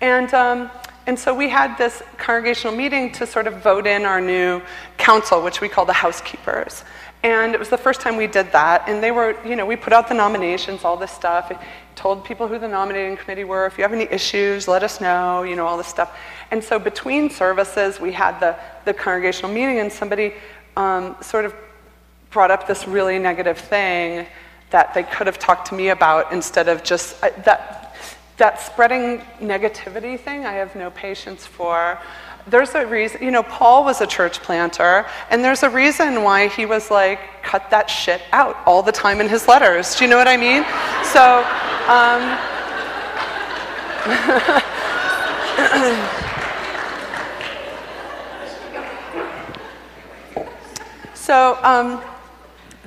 And, 0.00 0.32
um, 0.32 0.70
and 1.06 1.18
so 1.18 1.34
we 1.34 1.48
had 1.48 1.76
this 1.76 2.02
congregational 2.16 2.74
meeting 2.74 3.12
to 3.12 3.26
sort 3.26 3.46
of 3.46 3.62
vote 3.62 3.86
in 3.86 4.04
our 4.04 4.20
new 4.20 4.62
council, 4.96 5.42
which 5.42 5.60
we 5.60 5.68
call 5.68 5.84
the 5.84 5.92
housekeepers. 5.92 6.84
And 7.22 7.54
it 7.54 7.58
was 7.58 7.68
the 7.68 7.78
first 7.78 8.00
time 8.00 8.16
we 8.16 8.26
did 8.26 8.50
that. 8.52 8.88
And 8.88 9.02
they 9.02 9.10
were, 9.10 9.36
you 9.46 9.54
know, 9.54 9.66
we 9.66 9.76
put 9.76 9.92
out 9.92 10.08
the 10.08 10.14
nominations, 10.14 10.84
all 10.84 10.96
this 10.96 11.10
stuff, 11.10 11.52
told 11.94 12.24
people 12.24 12.48
who 12.48 12.58
the 12.58 12.68
nominating 12.68 13.16
committee 13.18 13.44
were. 13.44 13.66
If 13.66 13.76
you 13.76 13.82
have 13.82 13.92
any 13.92 14.04
issues, 14.04 14.66
let 14.66 14.82
us 14.82 15.02
know, 15.02 15.42
you 15.42 15.54
know, 15.54 15.66
all 15.66 15.76
this 15.76 15.86
stuff. 15.86 16.16
And 16.50 16.64
so 16.64 16.78
between 16.78 17.28
services, 17.28 18.00
we 18.00 18.12
had 18.12 18.40
the, 18.40 18.56
the 18.86 18.94
congregational 18.94 19.52
meeting, 19.52 19.80
and 19.80 19.92
somebody 19.92 20.32
um, 20.76 21.14
sort 21.20 21.44
of 21.44 21.54
brought 22.30 22.50
up 22.50 22.66
this 22.66 22.88
really 22.88 23.18
negative 23.18 23.58
thing 23.58 24.26
that 24.70 24.94
they 24.94 25.02
could 25.02 25.26
have 25.26 25.38
talked 25.38 25.66
to 25.68 25.74
me 25.74 25.88
about 25.88 26.32
instead 26.32 26.68
of 26.68 26.82
just 26.82 27.22
uh, 27.22 27.30
that, 27.44 27.94
that 28.38 28.60
spreading 28.60 29.18
negativity 29.40 30.18
thing, 30.18 30.46
I 30.46 30.52
have 30.52 30.74
no 30.74 30.90
patience 30.90 31.44
for 31.44 31.98
there's 32.50 32.74
a 32.74 32.84
reason, 32.84 33.22
you 33.22 33.30
know, 33.30 33.44
Paul 33.44 33.84
was 33.84 34.00
a 34.00 34.06
church 34.06 34.42
planter, 34.42 35.06
and 35.30 35.44
there's 35.44 35.62
a 35.62 35.70
reason 35.70 36.24
why 36.24 36.48
he 36.48 36.66
was 36.66 36.90
like, 36.90 37.20
cut 37.42 37.70
that 37.70 37.88
shit 37.88 38.20
out 38.32 38.56
all 38.66 38.82
the 38.82 38.92
time 38.92 39.20
in 39.20 39.28
his 39.28 39.46
letters. 39.46 39.94
Do 39.94 40.04
you 40.04 40.10
know 40.10 40.16
what 40.16 40.26
I 40.26 40.36
mean? 40.36 40.64
So, 41.04 41.44
um, 41.86 42.36
so, 51.14 51.56
um, 51.62 52.02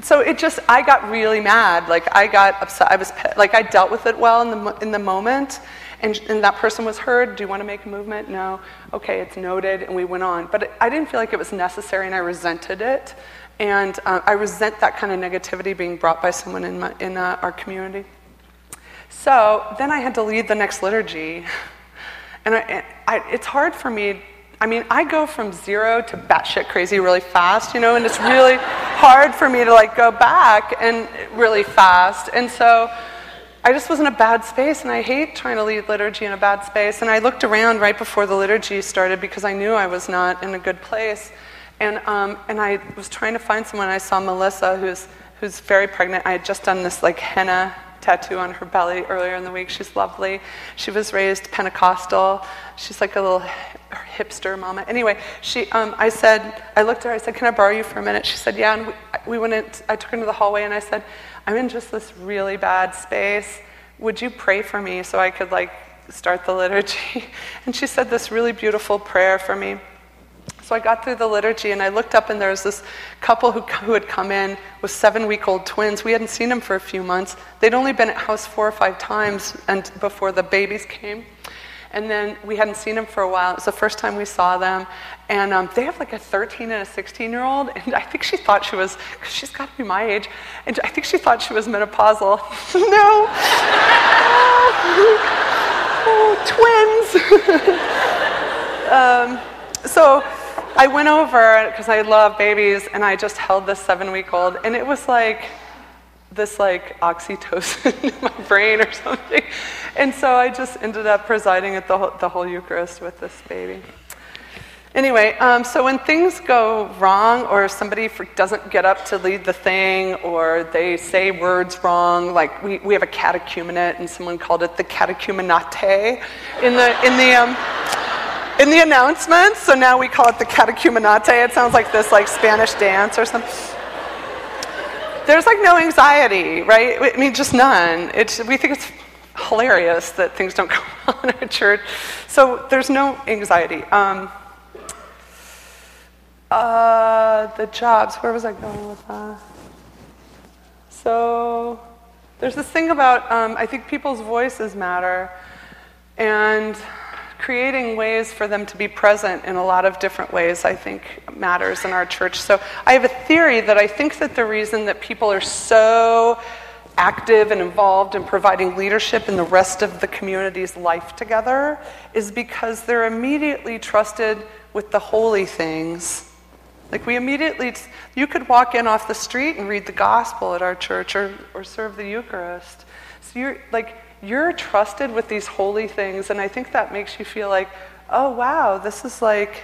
so 0.02 0.19
it 0.19 0.38
just, 0.38 0.60
I 0.67 0.82
got 0.82 1.10
really 1.10 1.39
mad. 1.39 1.88
Like, 1.88 2.13
I 2.13 2.28
got 2.28 2.62
upset. 2.62 2.91
I 2.91 2.97
was, 2.97 3.13
like, 3.38 3.56
I 3.56 3.62
dealt 3.62 3.91
with 3.91 4.08
it 4.08 4.17
well 4.17 4.41
in 4.41 4.65
the, 4.65 4.76
in 4.80 4.91
the 4.91 4.99
moment 4.99 5.62
and, 6.04 6.20
and 6.30 6.44
that 6.44 6.56
person 6.56 6.86
was 6.86 6.98
heard. 6.98 7.36
Do 7.36 7.44
you 7.44 7.48
want 7.48 7.62
to 7.62 7.66
make 7.66 7.86
a 7.86 7.89
movement? 7.89 8.30
No. 8.30 8.60
Okay, 8.92 9.22
it's 9.22 9.38
noted, 9.38 9.84
and 9.84 9.96
we 9.96 10.04
went 10.04 10.24
on. 10.24 10.48
But 10.52 10.72
I 10.80 10.89
didn't 10.89 11.10
feel 11.10 11.20
like 11.20 11.34
it 11.34 11.39
was 11.39 11.52
necessary, 11.52 12.06
and 12.06 12.13
I 12.13 12.20
resented 12.20 12.82
it. 12.82 13.16
And 13.60 13.98
uh, 14.06 14.20
I 14.26 14.34
resent 14.34 14.80
that 14.82 14.98
kind 14.98 15.13
of 15.13 15.20
negativity 15.32 15.76
being 15.76 15.96
brought 15.96 16.22
by 16.22 16.32
someone 16.32 16.63
in, 16.63 16.80
my, 16.80 16.94
in 17.00 17.18
uh, 17.18 17.39
our 17.42 17.52
community. 17.52 18.06
So 19.10 19.76
then 19.78 19.92
I 19.92 20.00
had 20.00 20.13
to 20.16 20.24
lead 20.24 20.48
the 20.48 20.56
next 20.56 20.84
liturgy. 20.84 21.46
And 22.46 22.56
I, 22.56 22.84
I, 23.08 23.24
it's 23.32 23.46
hard 23.46 23.74
for 23.74 23.89
me. 23.89 24.22
I 24.60 24.66
mean, 24.66 24.86
I 24.89 25.04
go 25.06 25.26
from 25.26 25.54
zero 25.54 26.02
to 26.02 26.18
batshit 26.18 26.68
crazy 26.68 27.00
really 27.00 27.20
fast, 27.20 27.74
you 27.74 27.80
know, 27.80 27.96
and 27.96 28.06
it's 28.06 28.20
really 28.20 28.58
hard 28.60 29.34
for 29.34 29.48
me 29.48 29.63
to 29.63 29.74
like 29.74 29.96
go 29.96 30.12
back 30.12 30.76
and 30.82 31.08
really 31.34 31.63
fast. 31.63 32.30
And 32.34 32.50
so 32.50 32.92
I 33.65 33.71
just 33.71 33.89
was 33.89 34.02
in 34.02 34.08
a 34.08 34.12
bad 34.12 34.43
space, 34.43 34.82
and 34.82 34.91
I 34.91 35.02
hate 35.02 35.38
trying 35.38 35.56
to 35.56 35.63
lead 35.63 35.88
liturgy 35.88 36.26
in 36.26 36.34
a 36.34 36.38
bad 36.38 36.65
space. 36.65 37.02
And 37.02 37.10
I 37.10 37.19
looked 37.19 37.45
around 37.45 37.80
right 37.80 37.97
before 37.97 38.26
the 38.26 38.36
liturgy 38.36 38.82
started 38.82 39.21
because 39.21 39.45
I 39.45 39.54
knew 39.54 39.71
I 39.71 39.88
was 39.88 40.10
not 40.10 40.43
in 40.43 40.54
a 40.54 40.60
good 40.60 40.82
place. 40.82 41.32
And, 41.80 41.99
um, 41.99 42.38
and 42.49 42.60
I 42.60 42.82
was 42.97 43.08
trying 43.08 43.32
to 43.34 43.39
find 43.39 43.65
someone. 43.65 43.88
I 43.88 43.99
saw 43.99 44.19
Melissa, 44.19 44.76
who's, 44.76 45.08
who's 45.39 45.62
very 45.62 45.88
pregnant. 45.88 46.26
I 46.26 46.34
had 46.34 46.43
just 46.43 46.63
done 46.63 46.84
this 46.84 47.02
like 47.02 47.19
henna 47.19 47.73
tattoo 48.02 48.38
on 48.38 48.52
her 48.52 48.65
belly 48.65 49.04
earlier 49.04 49.36
in 49.36 49.45
the 49.45 49.52
week. 49.52 49.69
She's 49.69 49.95
lovely. 49.95 50.41
She 50.76 50.91
was 50.91 51.13
raised 51.13 51.49
Pentecostal. 51.52 52.45
She's 52.76 52.99
like 52.99 53.15
a 53.15 53.21
little 53.21 53.43
hipster 54.17 54.60
mama. 54.60 54.84
Anyway, 54.89 55.17
she, 55.39 55.71
um, 55.71 55.95
I 55.97 56.10
said, 56.10 56.63
I 56.76 56.82
looked 56.82 57.06
at 57.06 57.06
her. 57.06 57.12
I 57.13 57.17
said, 57.17 57.36
"Can 57.36 57.47
I 57.47 57.52
borrow 57.52 57.71
you 57.71 57.84
for 57.84 57.99
a 57.99 58.04
minute?" 58.04 58.26
She 58.26 58.36
said, 58.36 58.58
"Yeah." 58.58 58.73
And 58.73 58.88
we, 58.88 58.93
we 59.28 59.39
went. 59.39 59.54
In, 59.54 59.65
I 59.88 59.95
took 59.95 60.12
her 60.12 60.17
into 60.17 60.26
the 60.26 60.34
hallway, 60.34 60.63
and 60.63 60.73
I 60.73 60.80
said, 60.80 61.04
I'm 61.46 61.58
in 61.58 61.70
just 61.70 61.92
this 61.92 62.14
really 62.18 62.58
bad 62.58 62.96
space. 62.96 63.60
Would 64.00 64.22
you 64.22 64.30
pray 64.30 64.62
for 64.62 64.82
me 64.82 65.04
so 65.04 65.20
I 65.20 65.30
could 65.30 65.52
like 65.52 65.72
start 66.10 66.46
the 66.46 66.54
liturgy? 66.54 67.26
And 67.66 67.76
she 67.76 67.88
said 67.88 68.10
this 68.10 68.32
really 68.32 68.52
beautiful 68.52 69.00
prayer 69.00 69.40
for 69.40 69.56
me. 69.56 69.80
So 70.62 70.76
I 70.76 70.80
got 70.80 71.04
through 71.04 71.16
the 71.16 71.28
liturgy 71.28 71.72
and 71.72 71.82
I 71.82 71.90
looked 71.90 72.16
up 72.16 72.30
and 72.30 72.40
there 72.40 72.50
was 72.50 72.64
this 72.64 72.84
couple 73.20 73.52
who, 73.52 73.60
who 73.60 73.92
had 73.92 74.08
come 74.08 74.32
in 74.32 74.58
with 74.82 74.92
seven 74.92 75.28
week 75.28 75.48
old 75.48 75.66
twins. 75.66 76.06
We 76.06 76.14
hadn't 76.14 76.30
seen 76.30 76.48
them 76.48 76.62
for 76.62 76.76
a 76.76 76.80
few 76.80 77.04
months. 77.04 77.36
They'd 77.60 77.74
only 77.74 77.92
been 77.92 78.10
at 78.10 78.16
house 78.16 78.46
four 78.46 78.68
or 78.68 78.72
five 78.72 78.98
times 78.98 79.58
and 79.68 79.92
before 80.00 80.32
the 80.32 80.44
babies 80.44 80.86
came. 80.86 81.26
And 81.92 82.10
then 82.10 82.38
we 82.46 82.56
hadn't 82.56 82.78
seen 82.78 82.96
them 82.96 83.06
for 83.06 83.24
a 83.24 83.30
while. 83.30 83.52
It 83.52 83.58
was 83.58 83.66
the 83.66 83.72
first 83.74 84.00
time 84.00 84.16
we 84.16 84.26
saw 84.26 84.58
them. 84.58 84.88
And 85.30 85.54
um, 85.54 85.70
they 85.76 85.86
have 85.86 86.00
like 86.00 86.14
a 86.14 86.20
13 86.20 86.72
and 86.72 86.82
a 86.82 86.86
16 86.86 87.32
year 87.32 87.44
old. 87.44 87.70
And 87.76 87.96
I 87.96 88.02
think 88.02 88.24
she 88.24 88.38
thought 88.38 88.66
she 88.66 88.76
was, 88.76 88.98
because 89.14 89.34
she's 89.34 89.52
got 89.52 89.72
to 89.72 89.78
be 89.78 89.84
my 89.84 90.04
age. 90.04 90.30
And 90.66 90.80
I 90.84 90.90
think 90.90 91.06
she 91.06 91.18
thought 91.18 91.42
she 91.42 91.54
was 91.54 91.68
menopausal. 91.68 92.40
no. 92.76 93.28
oh, 96.06 96.36
twins. 96.46 97.24
um, 98.92 99.40
so 99.90 100.24
I 100.76 100.88
went 100.88 101.08
over, 101.08 101.70
because 101.70 101.88
I 101.88 102.02
love 102.02 102.38
babies, 102.38 102.88
and 102.94 103.04
I 103.04 103.16
just 103.16 103.38
held 103.38 103.66
this 103.66 103.80
seven 103.80 104.12
week 104.12 104.34
old. 104.34 104.58
And 104.64 104.76
it 104.76 104.86
was 104.86 105.08
like, 105.08 105.46
this 106.32 106.60
like 106.60 107.00
oxytocin 107.00 108.04
in 108.04 108.22
my 108.22 108.48
brain 108.48 108.82
or 108.82 108.92
something. 108.92 109.44
And 109.96 110.14
so 110.14 110.34
I 110.36 110.50
just 110.50 110.82
ended 110.82 111.06
up 111.06 111.26
presiding 111.26 111.76
at 111.76 111.88
the 111.88 111.98
whole, 111.98 112.12
the 112.20 112.30
whole 112.30 112.48
Eucharist 112.48 113.02
with 113.02 113.20
this 113.20 113.42
baby. 113.48 113.82
Anyway, 114.96 115.36
um, 115.40 115.64
so 115.64 115.84
when 115.84 115.98
things 116.00 116.40
go 116.40 116.86
wrong, 117.00 117.46
or 117.48 117.68
somebody 117.68 118.10
doesn't 118.36 118.70
get 118.70 118.86
up 118.86 119.04
to 119.06 119.18
lead 119.18 119.44
the 119.44 119.54
thing, 119.54 120.14
or 120.16 120.70
they 120.72 120.98
say 120.98 121.32
words 121.32 121.84
wrong, 121.84 122.34
like 122.34 122.62
we, 122.62 122.78
we 122.80 122.94
have 122.94 123.02
a 123.02 123.08
catechumenate, 123.08 123.98
and 124.00 124.08
someone 124.08 124.38
called 124.38 124.62
it 124.62 124.78
the 124.78 124.84
catechumenate 124.84 126.22
in 126.62 126.74
the 126.76 127.06
in 127.06 127.18
the 127.18 127.34
um, 127.34 127.58
in 128.60 128.70
the 128.70 128.82
announcements. 128.84 129.60
So 129.64 129.74
now 129.74 129.98
we 129.98 130.08
call 130.08 130.30
it 130.30 130.38
the 130.38 130.46
catechumenate. 130.46 131.28
It 131.28 131.54
sounds 131.54 131.74
like 131.74 131.92
this 131.92 132.12
like 132.12 132.28
Spanish 132.28 132.74
dance 132.76 133.18
or 133.18 133.26
something 133.26 133.50
there's 135.26 135.46
like 135.46 135.60
no 135.62 135.78
anxiety, 135.78 136.62
right? 136.62 137.14
I 137.14 137.18
mean, 137.18 137.34
just 137.34 137.54
none. 137.54 138.12
It's, 138.14 138.44
we 138.44 138.58
think 138.58 138.74
it's 138.74 138.92
hilarious 139.50 140.12
that 140.12 140.36
things 140.36 140.54
don't 140.54 140.70
go 140.70 140.80
well 141.08 141.20
in 141.24 141.30
our 141.32 141.48
church. 141.48 141.82
So 142.28 142.66
there's 142.70 142.90
no 142.90 143.20
anxiety. 143.28 143.84
Um, 143.86 144.30
uh, 146.54 147.56
the 147.58 147.66
jobs, 147.68 148.16
where 148.18 148.32
was 148.32 148.46
I 148.46 148.54
going 148.54 148.88
with 148.88 149.08
that? 149.08 149.39
So 150.89 151.80
there's 152.39 152.56
this 152.56 152.68
thing 152.68 152.92
about, 152.92 153.32
um, 153.32 153.56
I 153.58 153.66
think 153.66 153.88
people's 153.88 154.22
voices 154.22 154.76
matter. 154.76 155.32
And 156.18 156.78
creating 157.39 157.98
ways 157.98 158.32
for 158.32 158.48
them 158.48 158.66
to 158.66 158.78
be 158.78 158.88
present 158.88 159.44
in 159.44 159.58
a 159.58 159.66
lot 159.66 159.84
of 159.84 160.00
different 160.00 160.32
ways, 160.32 160.63
I 160.63 160.76
think, 160.76 161.02
matters 161.36 161.84
in 161.84 161.92
our 161.92 162.06
church. 162.06 162.39
So 162.39 162.62
I 162.86 162.94
have 162.94 163.04
a 163.04 163.10
theory 163.28 163.60
that 163.60 163.78
I 163.78 163.86
think 163.86 164.20
that 164.20 164.36
the 164.36 164.46
reason 164.46 164.86
that 164.86 165.02
people 165.02 165.30
are 165.30 165.42
so 165.42 166.39
active 166.96 167.52
and 167.52 167.60
involved 167.60 168.16
in 168.16 168.24
providing 168.24 168.78
leadership 168.78 169.28
in 169.28 169.36
the 169.36 169.44
rest 169.44 169.82
of 169.82 170.00
the 170.00 170.08
community's 170.08 170.78
life 170.78 171.16
together 171.18 171.80
is 172.13 172.32
because 172.32 172.84
they're 172.84 173.08
immediately 173.08 173.78
trusted 173.78 174.38
with 174.72 174.92
the 174.92 175.00
holy 175.00 175.46
things. 175.46 176.30
Like 176.94 177.08
we 177.08 177.16
immediately, 177.16 177.74
you 178.14 178.28
could 178.28 178.48
walk 178.48 178.76
in 178.76 178.86
off 178.86 179.08
the 179.08 179.16
street 179.16 179.58
and 179.58 179.68
read 179.68 179.88
the 179.88 179.92
gospel 179.92 180.54
at 180.54 180.62
our 180.62 180.76
church 180.76 181.16
or, 181.16 181.34
or 181.56 181.64
serve 181.64 181.96
the 181.96 182.08
Eucharist. 182.08 182.86
So 183.22 183.40
you're 183.40 183.58
like, 183.72 183.98
you're 184.22 184.54
trusted 184.54 185.12
with 185.12 185.28
these 185.28 185.48
holy 185.48 185.88
things, 185.88 186.30
and 186.30 186.40
I 186.40 186.48
think 186.48 186.72
that 186.72 186.94
makes 186.94 187.18
you 187.18 187.26
feel 187.26 187.50
like, 187.50 187.68
oh, 188.12 188.30
wow, 188.30 188.78
this 188.78 189.06
is 189.06 189.24
like, 189.24 189.64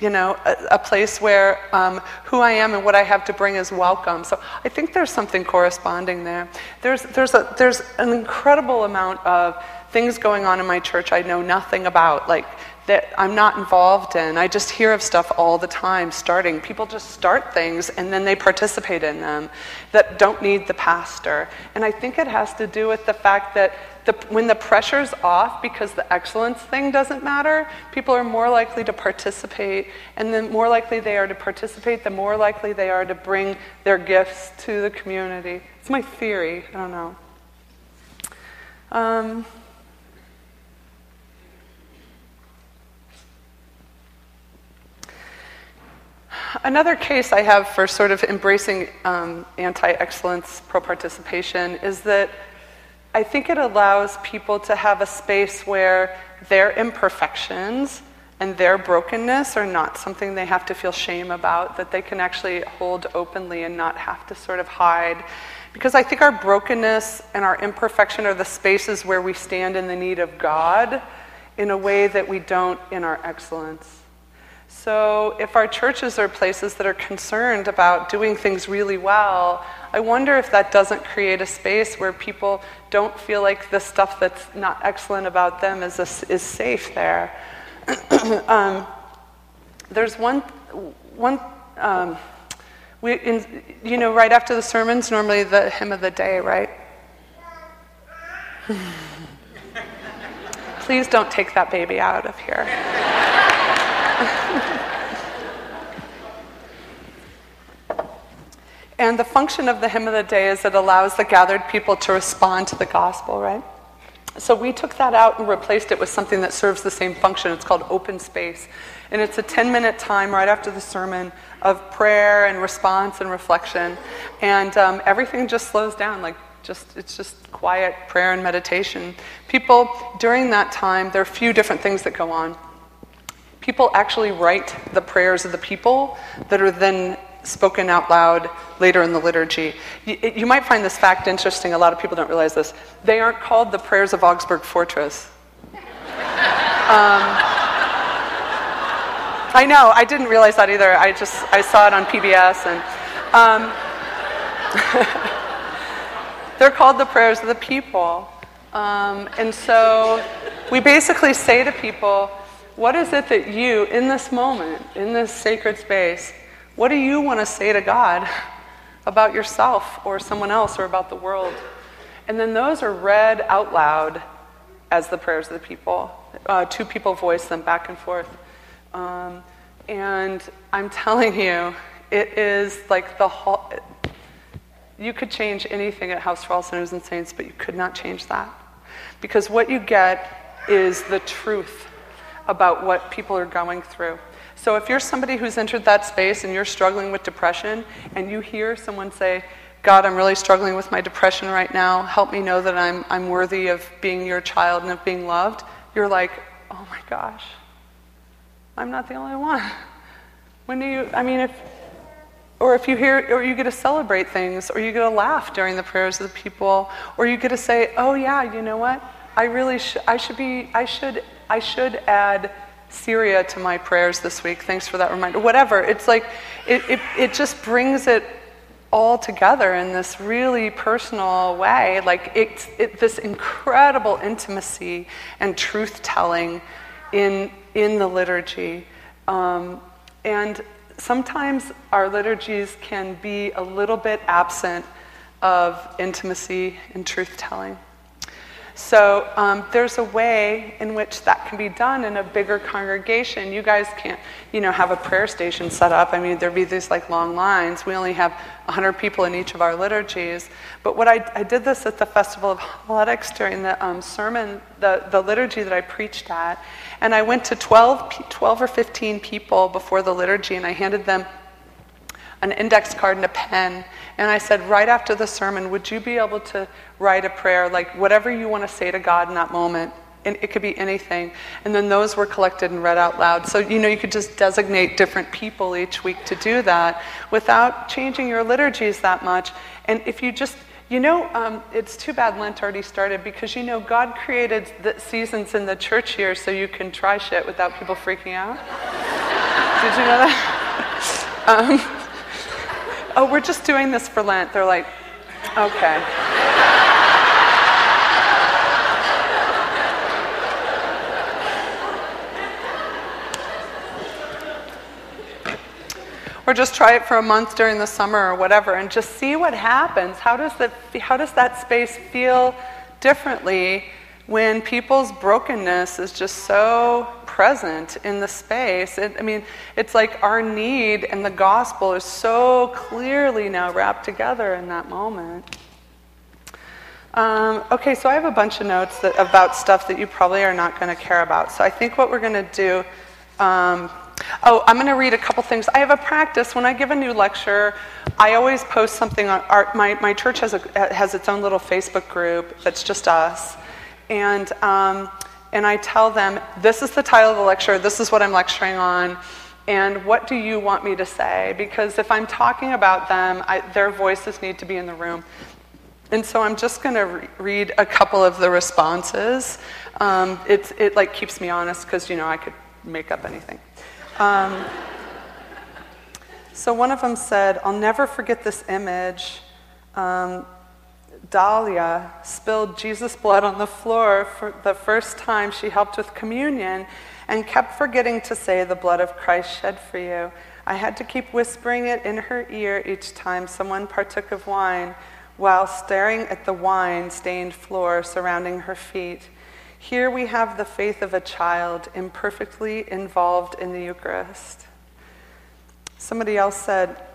you 0.00 0.10
know, 0.10 0.36
a, 0.44 0.54
a 0.72 0.78
place 0.78 1.18
where 1.18 1.58
um, 1.74 2.02
who 2.26 2.40
I 2.40 2.50
am 2.50 2.74
and 2.74 2.84
what 2.84 2.94
I 2.94 3.04
have 3.04 3.24
to 3.24 3.32
bring 3.32 3.54
is 3.54 3.72
welcome. 3.72 4.22
So 4.22 4.38
I 4.62 4.68
think 4.68 4.92
there's 4.92 5.10
something 5.10 5.44
corresponding 5.44 6.24
there. 6.24 6.46
There's, 6.82 7.04
there's, 7.04 7.32
a, 7.32 7.54
there's 7.56 7.80
an 7.98 8.10
incredible 8.10 8.84
amount 8.84 9.24
of 9.24 9.64
things 9.92 10.18
going 10.18 10.44
on 10.44 10.60
in 10.60 10.66
my 10.66 10.80
church 10.80 11.10
I 11.10 11.22
know 11.22 11.40
nothing 11.40 11.86
about, 11.86 12.28
like 12.28 12.44
that 12.86 13.12
I'm 13.18 13.34
not 13.34 13.58
involved 13.58 14.16
in. 14.16 14.38
I 14.38 14.48
just 14.48 14.70
hear 14.70 14.92
of 14.92 15.02
stuff 15.02 15.30
all 15.36 15.58
the 15.58 15.66
time 15.66 16.10
starting. 16.12 16.60
People 16.60 16.86
just 16.86 17.10
start 17.10 17.52
things 17.52 17.90
and 17.90 18.12
then 18.12 18.24
they 18.24 18.36
participate 18.36 19.02
in 19.02 19.20
them 19.20 19.50
that 19.92 20.18
don't 20.18 20.40
need 20.40 20.66
the 20.66 20.74
pastor. 20.74 21.48
And 21.74 21.84
I 21.84 21.90
think 21.90 22.18
it 22.18 22.28
has 22.28 22.54
to 22.54 22.66
do 22.66 22.86
with 22.88 23.04
the 23.04 23.12
fact 23.14 23.54
that 23.56 23.72
the, 24.04 24.12
when 24.28 24.46
the 24.46 24.54
pressure's 24.54 25.12
off 25.24 25.60
because 25.60 25.92
the 25.92 26.10
excellence 26.12 26.58
thing 26.58 26.92
doesn't 26.92 27.24
matter, 27.24 27.68
people 27.90 28.14
are 28.14 28.22
more 28.22 28.48
likely 28.48 28.84
to 28.84 28.92
participate. 28.92 29.88
And 30.16 30.32
the 30.32 30.42
more 30.42 30.68
likely 30.68 31.00
they 31.00 31.16
are 31.16 31.26
to 31.26 31.34
participate, 31.34 32.04
the 32.04 32.10
more 32.10 32.36
likely 32.36 32.72
they 32.72 32.88
are 32.88 33.04
to 33.04 33.14
bring 33.14 33.56
their 33.82 33.98
gifts 33.98 34.52
to 34.64 34.80
the 34.80 34.90
community. 34.90 35.60
It's 35.80 35.90
my 35.90 36.02
theory. 36.02 36.64
I 36.68 36.72
don't 36.72 36.90
know. 36.92 37.16
Um, 38.92 39.44
Another 46.64 46.96
case 46.96 47.32
I 47.32 47.42
have 47.42 47.68
for 47.68 47.86
sort 47.86 48.10
of 48.10 48.22
embracing 48.24 48.88
um, 49.04 49.46
anti 49.58 49.90
excellence, 49.90 50.62
pro 50.68 50.80
participation, 50.80 51.76
is 51.76 52.00
that 52.02 52.30
I 53.14 53.22
think 53.22 53.48
it 53.48 53.58
allows 53.58 54.18
people 54.18 54.60
to 54.60 54.76
have 54.76 55.00
a 55.00 55.06
space 55.06 55.66
where 55.66 56.18
their 56.48 56.72
imperfections 56.72 58.02
and 58.40 58.56
their 58.58 58.76
brokenness 58.76 59.56
are 59.56 59.66
not 59.66 59.96
something 59.96 60.34
they 60.34 60.44
have 60.44 60.66
to 60.66 60.74
feel 60.74 60.92
shame 60.92 61.30
about, 61.30 61.78
that 61.78 61.90
they 61.90 62.02
can 62.02 62.20
actually 62.20 62.60
hold 62.62 63.06
openly 63.14 63.62
and 63.62 63.76
not 63.76 63.96
have 63.96 64.26
to 64.26 64.34
sort 64.34 64.60
of 64.60 64.68
hide. 64.68 65.24
Because 65.72 65.94
I 65.94 66.02
think 66.02 66.20
our 66.20 66.32
brokenness 66.32 67.22
and 67.32 67.44
our 67.44 67.58
imperfection 67.62 68.26
are 68.26 68.34
the 68.34 68.44
spaces 68.44 69.04
where 69.04 69.22
we 69.22 69.32
stand 69.32 69.76
in 69.76 69.86
the 69.86 69.96
need 69.96 70.18
of 70.18 70.36
God 70.36 71.00
in 71.56 71.70
a 71.70 71.76
way 71.76 72.08
that 72.08 72.28
we 72.28 72.38
don't 72.38 72.78
in 72.90 73.04
our 73.04 73.18
excellence. 73.24 74.02
So, 74.86 75.34
if 75.40 75.56
our 75.56 75.66
churches 75.66 76.16
are 76.16 76.28
places 76.28 76.74
that 76.74 76.86
are 76.86 76.94
concerned 76.94 77.66
about 77.66 78.08
doing 78.08 78.36
things 78.36 78.68
really 78.68 78.98
well, 78.98 79.66
I 79.92 79.98
wonder 79.98 80.36
if 80.36 80.52
that 80.52 80.70
doesn't 80.70 81.02
create 81.02 81.42
a 81.42 81.46
space 81.46 81.96
where 81.96 82.12
people 82.12 82.62
don't 82.90 83.18
feel 83.18 83.42
like 83.42 83.68
the 83.70 83.80
stuff 83.80 84.20
that's 84.20 84.46
not 84.54 84.78
excellent 84.84 85.26
about 85.26 85.60
them 85.60 85.82
is, 85.82 85.98
a, 85.98 86.06
is 86.32 86.40
safe 86.40 86.94
there. 86.94 87.36
um, 88.46 88.86
there's 89.90 90.16
one, 90.20 90.38
one 91.16 91.40
um, 91.78 92.16
we, 93.00 93.14
in, 93.14 93.64
you 93.82 93.98
know, 93.98 94.14
right 94.14 94.30
after 94.30 94.54
the 94.54 94.62
sermons, 94.62 95.10
normally 95.10 95.42
the 95.42 95.68
hymn 95.68 95.90
of 95.90 96.00
the 96.00 96.12
day, 96.12 96.38
right? 96.38 96.70
Please 100.78 101.08
don't 101.08 101.28
take 101.28 101.54
that 101.54 101.72
baby 101.72 101.98
out 101.98 102.24
of 102.24 102.38
here. 102.38 102.68
And 108.98 109.18
the 109.18 109.24
function 109.24 109.68
of 109.68 109.80
the 109.80 109.88
hymn 109.88 110.06
of 110.06 110.14
the 110.14 110.22
day 110.22 110.48
is 110.48 110.64
it 110.64 110.74
allows 110.74 111.16
the 111.16 111.24
gathered 111.24 111.68
people 111.68 111.96
to 111.96 112.12
respond 112.12 112.68
to 112.68 112.76
the 112.76 112.86
gospel, 112.86 113.40
right? 113.40 113.62
So 114.38 114.54
we 114.54 114.72
took 114.72 114.96
that 114.96 115.14
out 115.14 115.38
and 115.38 115.48
replaced 115.48 115.92
it 115.92 115.98
with 115.98 116.08
something 116.08 116.40
that 116.42 116.52
serves 116.52 116.82
the 116.82 116.90
same 116.90 117.14
function. 117.14 117.52
It's 117.52 117.64
called 117.64 117.84
open 117.88 118.18
space. 118.18 118.68
And 119.10 119.20
it's 119.20 119.38
a 119.38 119.42
10 119.42 119.72
minute 119.72 119.98
time 119.98 120.30
right 120.30 120.48
after 120.48 120.70
the 120.70 120.80
sermon 120.80 121.32
of 121.62 121.90
prayer 121.90 122.46
and 122.46 122.60
response 122.60 123.20
and 123.20 123.30
reflection. 123.30 123.96
And 124.42 124.76
um, 124.76 125.00
everything 125.06 125.48
just 125.48 125.68
slows 125.70 125.94
down, 125.94 126.22
like 126.22 126.36
just, 126.62 126.96
it's 126.96 127.16
just 127.16 127.50
quiet 127.52 127.94
prayer 128.08 128.32
and 128.32 128.42
meditation. 128.42 129.14
People, 129.48 129.88
during 130.18 130.50
that 130.50 130.72
time, 130.72 131.10
there 131.12 131.20
are 131.20 131.22
a 131.22 131.26
few 131.26 131.52
different 131.52 131.80
things 131.80 132.02
that 132.02 132.12
go 132.12 132.30
on. 132.30 132.56
People 133.60 133.90
actually 133.94 134.32
write 134.32 134.74
the 134.92 135.00
prayers 135.00 135.44
of 135.44 135.52
the 135.52 135.58
people 135.58 136.18
that 136.48 136.60
are 136.60 136.70
then 136.70 137.16
spoken 137.46 137.88
out 137.88 138.10
loud 138.10 138.50
later 138.80 139.02
in 139.02 139.12
the 139.12 139.18
liturgy. 139.18 139.74
You, 140.04 140.18
you, 140.36 140.46
might 140.46 140.64
find 140.64 140.84
this 140.84 140.98
fact 140.98 141.28
interesting. 141.28 141.72
A 141.72 141.78
lot 141.78 141.92
of 141.92 141.98
people 141.98 142.16
don't 142.16 142.28
realize 142.28 142.54
this. 142.54 142.74
They 143.04 143.20
aren't 143.20 143.40
called 143.40 143.72
the 143.72 143.78
prayers 143.78 144.12
of 144.12 144.22
Augsburg 144.24 144.62
Fortress. 144.62 145.28
Um, 146.86 147.22
I 149.56 149.64
know. 149.66 149.90
I 149.92 150.04
didn't 150.04 150.28
realize 150.28 150.54
that 150.56 150.70
either. 150.70 150.96
I 150.96 151.12
just 151.12 151.34
I 151.52 151.62
saw 151.62 151.86
it 151.88 151.94
on 151.94 152.04
PBS, 152.04 152.66
and 152.66 152.78
um, 153.34 153.72
they're 156.58 156.70
called 156.70 156.98
the 156.98 157.06
prayers 157.06 157.40
of 157.40 157.46
the 157.46 157.54
people. 157.54 158.28
Um, 158.72 159.28
and 159.38 159.54
so 159.54 160.22
we 160.70 160.80
basically 160.80 161.32
say 161.32 161.64
to 161.64 161.72
people, 161.72 162.30
what 162.76 162.94
is 162.94 163.14
it 163.14 163.30
that 163.30 163.48
you, 163.48 163.84
in 163.84 164.08
this 164.08 164.30
moment, 164.30 164.82
in 164.94 165.14
this 165.14 165.32
sacred 165.32 165.78
space, 165.78 166.34
what 166.76 166.88
do 166.88 166.94
you 166.94 167.20
want 167.20 167.40
to 167.40 167.46
say 167.46 167.72
to 167.72 167.80
God 167.80 168.28
about 169.06 169.34
yourself 169.34 170.04
or 170.06 170.18
someone 170.18 170.50
else 170.50 170.78
or 170.78 170.84
about 170.84 171.08
the 171.08 171.16
world? 171.16 171.54
And 172.28 172.38
then 172.38 172.54
those 172.54 172.82
are 172.82 172.92
read 172.92 173.40
out 173.42 173.72
loud 173.72 174.22
as 174.90 175.08
the 175.08 175.18
prayers 175.18 175.48
of 175.48 175.54
the 175.54 175.66
people. 175.66 176.10
Uh, 176.46 176.64
two 176.66 176.84
people 176.84 177.14
voice 177.14 177.46
them 177.46 177.62
back 177.62 177.88
and 177.88 177.98
forth. 177.98 178.28
Um, 178.94 179.42
And 179.88 180.42
I'm 180.72 180.90
telling 180.90 181.38
you, 181.40 181.74
it 182.10 182.36
is 182.36 182.78
like 182.90 183.18
the 183.18 183.28
whole. 183.28 183.72
You 184.98 185.12
could 185.12 185.30
change 185.30 185.66
anything 185.70 186.10
at 186.10 186.18
House 186.18 186.42
for 186.42 186.54
All 186.54 186.62
Sinners 186.62 186.92
and 186.92 187.02
Saints, 187.02 187.32
but 187.32 187.46
you 187.46 187.52
could 187.56 187.76
not 187.76 187.94
change 187.94 188.26
that. 188.26 188.48
Because 189.20 189.48
what 189.48 189.70
you 189.70 189.78
get 189.78 190.64
is 190.68 191.02
the 191.04 191.20
truth 191.20 191.86
about 192.48 192.84
what 192.84 193.10
people 193.10 193.36
are 193.36 193.46
going 193.46 193.82
through. 193.82 194.18
So 194.56 194.74
if 194.74 194.88
you're 194.88 194.98
somebody 194.98 195.36
who's 195.36 195.58
entered 195.58 195.84
that 195.84 196.04
space 196.04 196.42
and 196.42 196.52
you're 196.52 196.64
struggling 196.64 197.12
with 197.12 197.22
depression, 197.22 197.84
and 198.16 198.30
you 198.30 198.40
hear 198.40 198.74
someone 198.74 199.12
say, 199.12 199.44
God, 199.82 200.04
I'm 200.04 200.16
really 200.16 200.34
struggling 200.34 200.74
with 200.74 200.90
my 200.90 201.00
depression 201.00 201.48
right 201.48 201.72
now. 201.72 202.02
Help 202.02 202.32
me 202.32 202.40
know 202.40 202.60
that 202.60 202.76
I'm, 202.76 203.04
I'm 203.08 203.28
worthy 203.28 203.68
of 203.68 203.88
being 204.00 204.26
your 204.26 204.40
child 204.40 204.82
and 204.82 204.90
of 204.90 205.04
being 205.04 205.26
loved. 205.26 205.62
You're 205.94 206.08
like, 206.08 206.32
oh 206.72 206.86
my 206.90 206.98
gosh, 207.08 207.44
I'm 208.76 208.90
not 208.90 209.08
the 209.08 209.14
only 209.14 209.36
one. 209.36 209.62
When 210.64 210.80
do 210.80 210.86
you, 210.86 211.08
I 211.14 211.22
mean, 211.22 211.38
if, 211.38 211.52
or 212.58 212.74
if 212.74 212.88
you 212.88 212.96
hear, 212.96 213.28
or 213.30 213.44
you 213.44 213.54
get 213.54 213.64
to 213.64 213.70
celebrate 213.70 214.30
things, 214.30 214.70
or 214.70 214.80
you 214.80 214.90
get 214.90 215.00
to 215.00 215.10
laugh 215.10 215.54
during 215.54 215.76
the 215.76 215.82
prayers 215.82 216.20
of 216.20 216.32
the 216.32 216.34
people, 216.34 216.90
or 217.16 217.26
you 217.26 217.36
get 217.36 217.50
to 217.50 217.56
say, 217.56 217.94
oh 217.96 218.14
yeah, 218.14 218.42
you 218.42 218.62
know 218.62 218.78
what? 218.78 219.00
I 219.36 219.44
really 219.44 219.78
should, 219.78 220.02
I 220.08 220.16
should 220.16 220.36
be, 220.36 220.70
I 220.74 220.86
should, 220.86 221.22
I 221.48 221.60
should 221.60 221.96
add 222.08 222.50
Syria 222.96 223.44
to 223.44 223.60
my 223.60 223.78
prayers 223.78 224.20
this 224.20 224.42
week. 224.42 224.62
Thanks 224.62 224.88
for 224.88 224.98
that 224.98 225.10
reminder. 225.10 225.38
Whatever. 225.38 225.80
It's 225.80 226.08
like, 226.08 226.26
it, 226.66 226.82
it, 226.88 227.00
it 227.18 227.34
just 227.34 227.62
brings 227.62 228.06
it 228.06 228.24
all 228.90 229.18
together 229.18 229.74
in 229.74 229.92
this 229.92 230.20
really 230.20 230.70
personal 230.70 231.56
way. 231.56 232.00
Like, 232.00 232.32
it's 232.34 232.68
it, 232.78 232.98
this 232.98 233.18
incredible 233.18 234.18
intimacy 234.22 235.06
and 235.40 235.56
truth 235.56 236.02
telling 236.02 236.60
in, 237.12 237.50
in 237.74 237.98
the 237.98 238.06
liturgy. 238.06 238.86
Um, 239.28 239.80
and 240.24 240.60
sometimes 240.98 241.72
our 241.92 242.08
liturgies 242.08 242.76
can 242.80 243.18
be 243.20 243.52
a 243.52 243.62
little 243.62 243.96
bit 243.96 244.20
absent 244.26 244.84
of 245.42 245.94
intimacy 245.98 246.76
and 246.94 247.06
truth 247.06 247.34
telling. 247.36 247.76
So 248.76 249.26
um, 249.36 249.64
there's 249.72 249.96
a 249.96 250.04
way 250.04 250.74
in 250.80 250.94
which 250.94 251.22
that 251.22 251.46
can 251.48 251.56
be 251.56 251.70
done 251.70 252.04
in 252.04 252.18
a 252.18 252.22
bigger 252.22 252.58
congregation. 252.58 253.50
You 253.50 253.62
guys 253.62 253.86
can't, 253.96 254.20
you 254.52 254.60
know, 254.60 254.70
have 254.70 254.90
a 254.90 254.96
prayer 254.96 255.26
station 255.26 255.70
set 255.70 255.92
up. 255.92 256.12
I 256.12 256.20
mean, 256.20 256.36
there'd 256.36 256.54
be 256.54 256.64
these 256.64 256.90
like 256.90 257.08
long 257.08 257.34
lines. 257.34 257.86
We 257.86 257.94
only 257.94 258.12
have 258.12 258.32
100 258.66 258.92
people 258.92 259.24
in 259.24 259.34
each 259.34 259.54
of 259.54 259.62
our 259.62 259.74
liturgies. 259.74 260.50
But 260.82 260.94
what 260.94 261.08
I, 261.08 261.26
I 261.34 261.42
did 261.42 261.64
this 261.64 261.86
at 261.86 261.96
the 261.96 262.04
Festival 262.04 262.50
of 262.50 262.58
Homiletics 262.58 263.30
during 263.30 263.62
the 263.62 263.82
um, 263.82 264.02
sermon, 264.02 264.60
the, 264.78 265.06
the 265.10 265.22
liturgy 265.22 265.62
that 265.62 265.72
I 265.72 265.80
preached 265.80 266.30
at. 266.30 266.62
And 267.00 267.14
I 267.14 267.22
went 267.22 267.46
to 267.46 267.56
12, 267.56 268.28
12 268.28 268.60
or 268.60 268.68
15 268.68 269.20
people 269.20 269.70
before 269.70 270.02
the 270.02 270.12
liturgy 270.12 270.54
and 270.54 270.66
I 270.66 270.72
handed 270.72 271.06
them 271.06 271.24
an 272.42 272.52
index 272.52 272.94
card 272.94 273.16
and 273.16 273.24
a 273.24 273.30
pen. 273.30 273.84
And 274.18 274.30
I 274.30 274.38
said, 274.38 274.60
right 274.68 274.88
after 274.88 275.14
the 275.14 275.26
sermon, 275.26 275.70
would 275.70 275.90
you 275.90 276.00
be 276.00 276.18
able 276.18 276.40
to 276.40 276.66
write 276.98 277.24
a 277.24 277.30
prayer, 277.30 277.68
like 277.68 277.96
whatever 277.98 278.30
you 278.30 278.48
want 278.48 278.62
to 278.62 278.68
say 278.68 278.90
to 278.90 278.98
God 278.98 279.28
in 279.28 279.34
that 279.34 279.52
moment? 279.52 279.92
And 280.24 280.36
it 280.42 280.50
could 280.50 280.62
be 280.62 280.76
anything. 280.76 281.30
And 281.64 281.74
then 281.74 281.88
those 281.88 282.16
were 282.16 282.26
collected 282.26 282.72
and 282.72 282.82
read 282.82 282.98
out 282.98 283.18
loud. 283.18 283.46
So, 283.46 283.58
you 283.58 283.78
know, 283.78 283.86
you 283.86 283.96
could 283.96 284.10
just 284.10 284.36
designate 284.36 284.96
different 284.96 285.30
people 285.30 285.76
each 285.76 286.02
week 286.02 286.24
to 286.24 286.34
do 286.36 286.62
that 286.62 287.02
without 287.30 287.88
changing 287.88 288.26
your 288.26 288.42
liturgies 288.42 289.00
that 289.00 289.24
much. 289.24 289.52
And 289.84 290.02
if 290.04 290.22
you 290.22 290.32
just, 290.32 290.56
you 290.88 290.98
know, 290.98 291.28
um, 291.32 291.62
it's 291.72 291.96
too 291.96 292.12
bad 292.12 292.40
Lent 292.40 292.60
already 292.62 292.82
started 292.82 293.22
because, 293.22 293.54
you 293.54 293.62
know, 293.62 293.78
God 293.78 294.16
created 294.16 294.72
the 294.82 294.98
seasons 294.98 295.54
in 295.54 295.64
the 295.64 295.76
church 295.76 296.18
year 296.18 296.34
so 296.34 296.50
you 296.50 296.66
can 296.66 296.90
try 296.90 297.18
shit 297.18 297.46
without 297.46 297.74
people 297.74 297.94
freaking 297.94 298.34
out. 298.34 298.56
Did 299.82 299.92
you 299.92 300.06
know 300.06 300.18
that? 300.26 301.44
um, 301.46 302.05
oh, 303.16 303.30
we're 303.30 303.40
just 303.40 303.64
doing 303.64 303.90
this 303.90 304.06
for 304.06 304.22
Lent. 304.22 304.52
They're 304.52 304.64
like, 304.64 304.86
okay. 305.56 306.02
or 316.46 316.54
just 316.54 316.76
try 316.76 316.94
it 316.94 317.04
for 317.04 317.16
a 317.16 317.22
month 317.22 317.56
during 317.56 317.78
the 317.78 317.86
summer 317.86 318.30
or 318.30 318.36
whatever 318.36 318.74
and 318.74 318.88
just 318.88 319.16
see 319.16 319.34
what 319.34 319.52
happens. 319.52 320.16
How 320.18 320.36
does 320.36 320.56
that, 320.58 320.72
how 321.00 321.16
does 321.16 321.32
that 321.32 321.60
space 321.60 321.96
feel 321.96 322.54
differently 323.00 323.84
when 324.26 324.62
people's 324.62 325.10
brokenness 325.12 325.98
is 325.98 326.12
just 326.12 326.44
so 326.44 327.08
present 327.36 327.98
in 328.02 328.18
the 328.18 328.26
space. 328.26 328.96
It, 328.96 329.14
I 329.18 329.22
mean, 329.22 329.44
it's 329.76 329.94
like 329.94 330.22
our 330.22 330.40
need 330.40 331.04
and 331.04 331.22
the 331.22 331.30
gospel 331.30 331.92
is 331.92 332.02
so 332.02 332.68
clearly 332.74 333.50
now 333.50 333.70
wrapped 333.74 334.06
together 334.06 334.54
in 334.54 334.68
that 334.68 334.88
moment. 334.88 335.44
Um, 337.12 337.62
okay, 337.70 337.94
so 337.94 338.08
I 338.08 338.14
have 338.14 338.24
a 338.24 338.30
bunch 338.30 338.62
of 338.62 338.66
notes 338.66 339.00
that, 339.00 339.14
about 339.18 339.54
stuff 339.54 339.86
that 339.88 339.98
you 339.98 340.06
probably 340.06 340.44
are 340.44 340.54
not 340.54 340.80
going 340.80 340.88
to 340.88 341.00
care 341.00 341.20
about. 341.20 341.52
So 341.52 341.62
I 341.62 341.68
think 341.68 341.98
what 341.98 342.10
we're 342.10 342.20
going 342.20 342.32
to 342.42 342.48
do. 342.54 342.78
Um, 343.38 343.90
oh, 344.42 344.64
I'm 344.66 344.76
going 344.76 344.86
to 344.86 344.92
read 344.92 345.12
a 345.12 345.18
couple 345.18 345.42
things. 345.42 345.68
I 345.74 345.78
have 345.80 345.90
a 345.90 345.98
practice 345.98 346.54
when 346.54 346.64
I 346.64 346.72
give 346.72 346.90
a 346.90 346.96
new 346.96 347.12
lecture. 347.12 347.74
I 348.18 348.32
always 348.32 348.64
post 348.64 348.94
something 348.96 349.28
on 349.28 349.42
our, 349.50 349.70
my 349.74 349.92
my 350.00 350.14
church 350.14 350.40
has 350.40 350.54
a 350.54 350.60
has 350.94 351.14
its 351.14 351.28
own 351.28 351.42
little 351.42 351.58
Facebook 351.58 352.08
group 352.08 352.58
that's 352.62 352.82
just 352.82 353.08
us, 353.08 353.58
and 354.08 354.50
um, 354.62 355.10
and 355.56 355.66
I 355.66 355.78
tell 355.78 356.10
them, 356.10 356.38
this 356.60 356.82
is 356.82 356.90
the 356.90 357.02
title 357.02 357.30
of 357.30 357.38
the 357.38 357.42
lecture, 357.42 357.78
this 357.78 357.98
is 357.98 358.12
what 358.12 358.20
I'm 358.20 358.30
lecturing 358.30 358.74
on, 358.74 359.16
and 359.66 360.04
what 360.04 360.26
do 360.26 360.34
you 360.34 360.60
want 360.60 360.84
me 360.84 360.94
to 360.96 361.06
say? 361.06 361.54
Because 361.56 361.98
if 361.98 362.10
I'm 362.10 362.26
talking 362.26 362.74
about 362.74 363.08
them, 363.08 363.42
I, 363.48 363.60
their 363.72 363.90
voices 363.90 364.42
need 364.42 364.58
to 364.58 364.66
be 364.66 364.76
in 364.76 364.84
the 364.84 364.92
room. 364.92 365.24
And 366.10 366.24
so 366.26 366.42
I'm 366.42 366.56
just 366.56 366.82
going 366.82 366.94
to 366.94 367.06
re- 367.06 367.28
read 367.38 367.72
a 367.78 367.86
couple 367.86 368.22
of 368.22 368.38
the 368.38 368.50
responses. 368.50 369.56
Um, 369.98 370.38
it, 370.46 370.72
it 370.78 370.94
like 370.94 371.14
keeps 371.14 371.40
me 371.40 371.48
honest 371.48 371.86
because 371.86 372.10
you 372.10 372.16
know 372.16 372.26
I 372.26 372.36
could 372.36 372.52
make 372.84 373.10
up 373.10 373.24
anything. 373.24 373.58
Um, 374.18 374.62
so 376.52 376.74
one 376.74 376.92
of 376.92 377.00
them 377.00 377.16
said, 377.16 377.60
"I'll 377.64 377.72
never 377.72 378.06
forget 378.06 378.44
this 378.44 378.62
image." 378.68 379.40
Um, 379.94 380.44
Dahlia 381.30 382.12
spilled 382.22 382.78
Jesus' 382.78 383.16
blood 383.16 383.42
on 383.42 383.58
the 383.58 383.66
floor 383.66 384.24
for 384.24 384.54
the 384.62 384.74
first 384.74 385.18
time 385.18 385.50
she 385.50 385.70
helped 385.70 385.96
with 385.96 386.14
communion 386.14 386.86
and 387.28 387.46
kept 387.46 387.76
forgetting 387.76 388.20
to 388.22 388.34
say 388.34 388.64
the 388.64 388.74
blood 388.74 389.00
of 389.00 389.16
Christ 389.16 389.60
shed 389.60 389.78
for 389.80 389.98
you. 389.98 390.30
I 390.66 390.74
had 390.74 390.96
to 390.98 391.04
keep 391.04 391.32
whispering 391.32 391.86
it 391.86 392.04
in 392.04 392.16
her 392.16 392.46
ear 392.50 392.82
each 392.84 393.14
time 393.14 393.46
someone 393.46 393.86
partook 393.86 394.32
of 394.32 394.46
wine 394.46 394.94
while 395.36 395.66
staring 395.66 396.20
at 396.22 396.44
the 396.44 396.52
wine 396.52 397.10
stained 397.10 397.54
floor 397.54 398.02
surrounding 398.02 398.60
her 398.60 398.74
feet. 398.74 399.28
Here 399.78 400.10
we 400.10 400.26
have 400.26 400.56
the 400.56 400.64
faith 400.64 401.02
of 401.02 401.14
a 401.14 401.20
child 401.20 401.88
imperfectly 401.94 402.90
involved 402.90 403.56
in 403.60 403.72
the 403.72 403.82
Eucharist. 403.82 404.66
Somebody 405.98 406.36
else 406.36 406.56
said, 406.56 407.05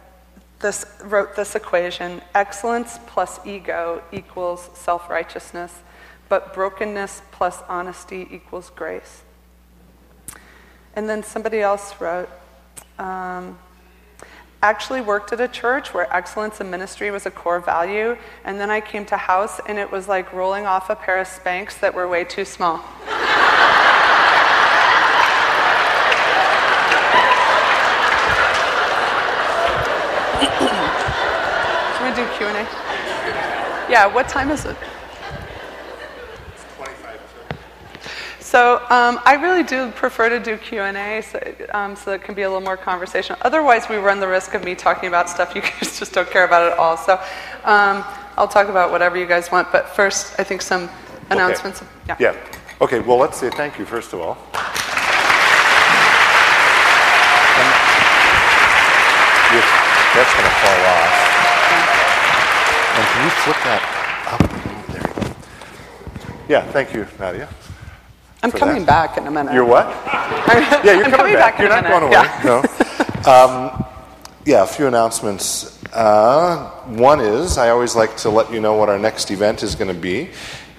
this, 0.62 0.86
wrote 1.04 1.36
this 1.36 1.56
equation 1.56 2.22
excellence 2.36 3.00
plus 3.08 3.40
ego 3.46 4.02
equals 4.12 4.70
self 4.74 5.10
righteousness, 5.10 5.80
but 6.30 6.54
brokenness 6.54 7.22
plus 7.32 7.62
honesty 7.68 8.28
equals 8.32 8.72
grace. 8.76 9.24
And 10.96 11.10
then 11.10 11.24
somebody 11.24 11.62
else 11.62 12.00
wrote, 12.00 12.30
um, 13.00 13.58
actually 14.62 15.02
worked 15.02 15.34
at 15.34 15.42
a 15.42 15.48
church 15.48 15.94
where 15.94 16.14
excellence 16.16 16.62
in 16.62 16.70
ministry 16.70 17.10
was 17.10 17.26
a 17.26 17.32
core 17.32 17.60
value, 17.60 18.16
and 18.46 18.60
then 18.60 18.70
I 18.70 18.82
came 18.82 19.06
to 19.06 19.18
house 19.18 19.60
and 19.68 19.80
it 19.80 19.92
was 19.92 20.08
like 20.08 20.32
rolling 20.34 20.66
off 20.66 20.90
a 20.90 20.96
pair 20.96 21.20
of 21.20 21.28
Spanx 21.28 21.80
that 21.80 21.94
were 21.94 22.08
way 22.08 22.24
too 22.24 22.46
small. 22.46 22.84
do 32.16 32.28
Q&A? 32.38 32.68
Yeah, 33.92 34.08
what 34.08 34.30
time 34.30 34.52
is 34.52 34.64
it? 34.66 34.78
So 38.40 38.78
um, 38.90 39.20
I 39.26 39.38
really 39.42 39.64
do 39.64 39.92
prefer 39.92 40.30
to 40.30 40.40
do 40.40 40.58
Q&A 40.58 41.22
so, 41.22 41.56
um, 41.74 41.96
so 41.96 42.12
it 42.12 42.22
can 42.22 42.34
be 42.34 42.42
a 42.42 42.50
little 42.50 42.64
more 42.64 42.76
conversational. 42.76 43.38
Otherwise, 43.44 43.88
we 43.90 43.98
run 43.98 44.20
the 44.20 44.28
risk 44.28 44.54
of 44.54 44.64
me 44.64 44.76
talking 44.76 45.08
about 45.08 45.30
stuff 45.30 45.56
you 45.56 45.62
guys 45.80 46.00
just 46.00 46.14
don't 46.14 46.30
care 46.30 46.46
about 46.46 46.72
at 46.72 46.78
all. 46.78 46.96
So 46.98 47.14
um, 47.66 48.04
I'll 48.38 48.48
talk 48.48 48.70
about 48.70 48.92
whatever 48.92 49.18
you 49.18 49.26
guys 49.26 49.52
want. 49.52 49.72
But 49.72 49.90
first, 49.90 50.40
I 50.40 50.44
think 50.44 50.62
some 50.62 50.90
announcements. 51.30 51.82
Okay. 51.82 51.92
Yeah. 52.08 52.16
yeah. 52.20 52.36
Okay, 52.82 53.00
well, 53.00 53.18
let's 53.18 53.38
say 53.38 53.50
thank 53.50 53.78
you, 53.78 53.86
first 53.86 54.14
of 54.14 54.22
all. 54.22 54.38
that's 60.14 60.34
going 60.34 60.44
to 60.44 60.56
fall 60.56 60.86
off. 60.88 61.31
And 62.94 63.06
can 63.08 63.24
you 63.24 63.30
flip 63.44 63.58
that 63.64 63.82
up? 64.32 64.42
There 64.92 65.02
you 65.02 65.30
go. 65.30 65.36
Yeah, 66.50 66.72
thank 66.72 66.94
you, 66.94 67.08
Nadia. 67.20 67.48
I'm 68.44 68.52
coming 68.52 68.86
that. 68.86 68.88
back 68.88 69.18
in 69.18 69.28
a 69.28 69.32
minute. 69.32 69.54
You're 69.54 69.66
what? 69.66 69.86
Yeah, 70.84 70.94
you're 70.94 71.04
coming, 71.04 71.18
coming 71.18 71.34
back. 71.36 71.60
in 71.60 71.66
You're 71.68 71.72
a 71.72 71.82
not 71.82 71.84
minute. 71.84 72.00
going 72.00 72.04
away. 72.04 72.24
Yeah. 72.44 73.22
No. 73.26 73.32
Um, 73.32 73.86
yeah, 74.46 74.64
a 74.64 74.68
few 74.68 74.88
announcements. 74.88 75.82
Uh, 75.94 76.70
one 76.88 77.20
is 77.22 77.58
I 77.60 77.70
always 77.70 77.96
like 77.96 78.18
to 78.18 78.30
let 78.30 78.52
you 78.52 78.60
know 78.60 78.74
what 78.74 78.90
our 78.90 78.98
next 78.98 79.30
event 79.30 79.62
is 79.62 79.76
going 79.76 79.94
to 79.94 80.00
be, 80.00 80.30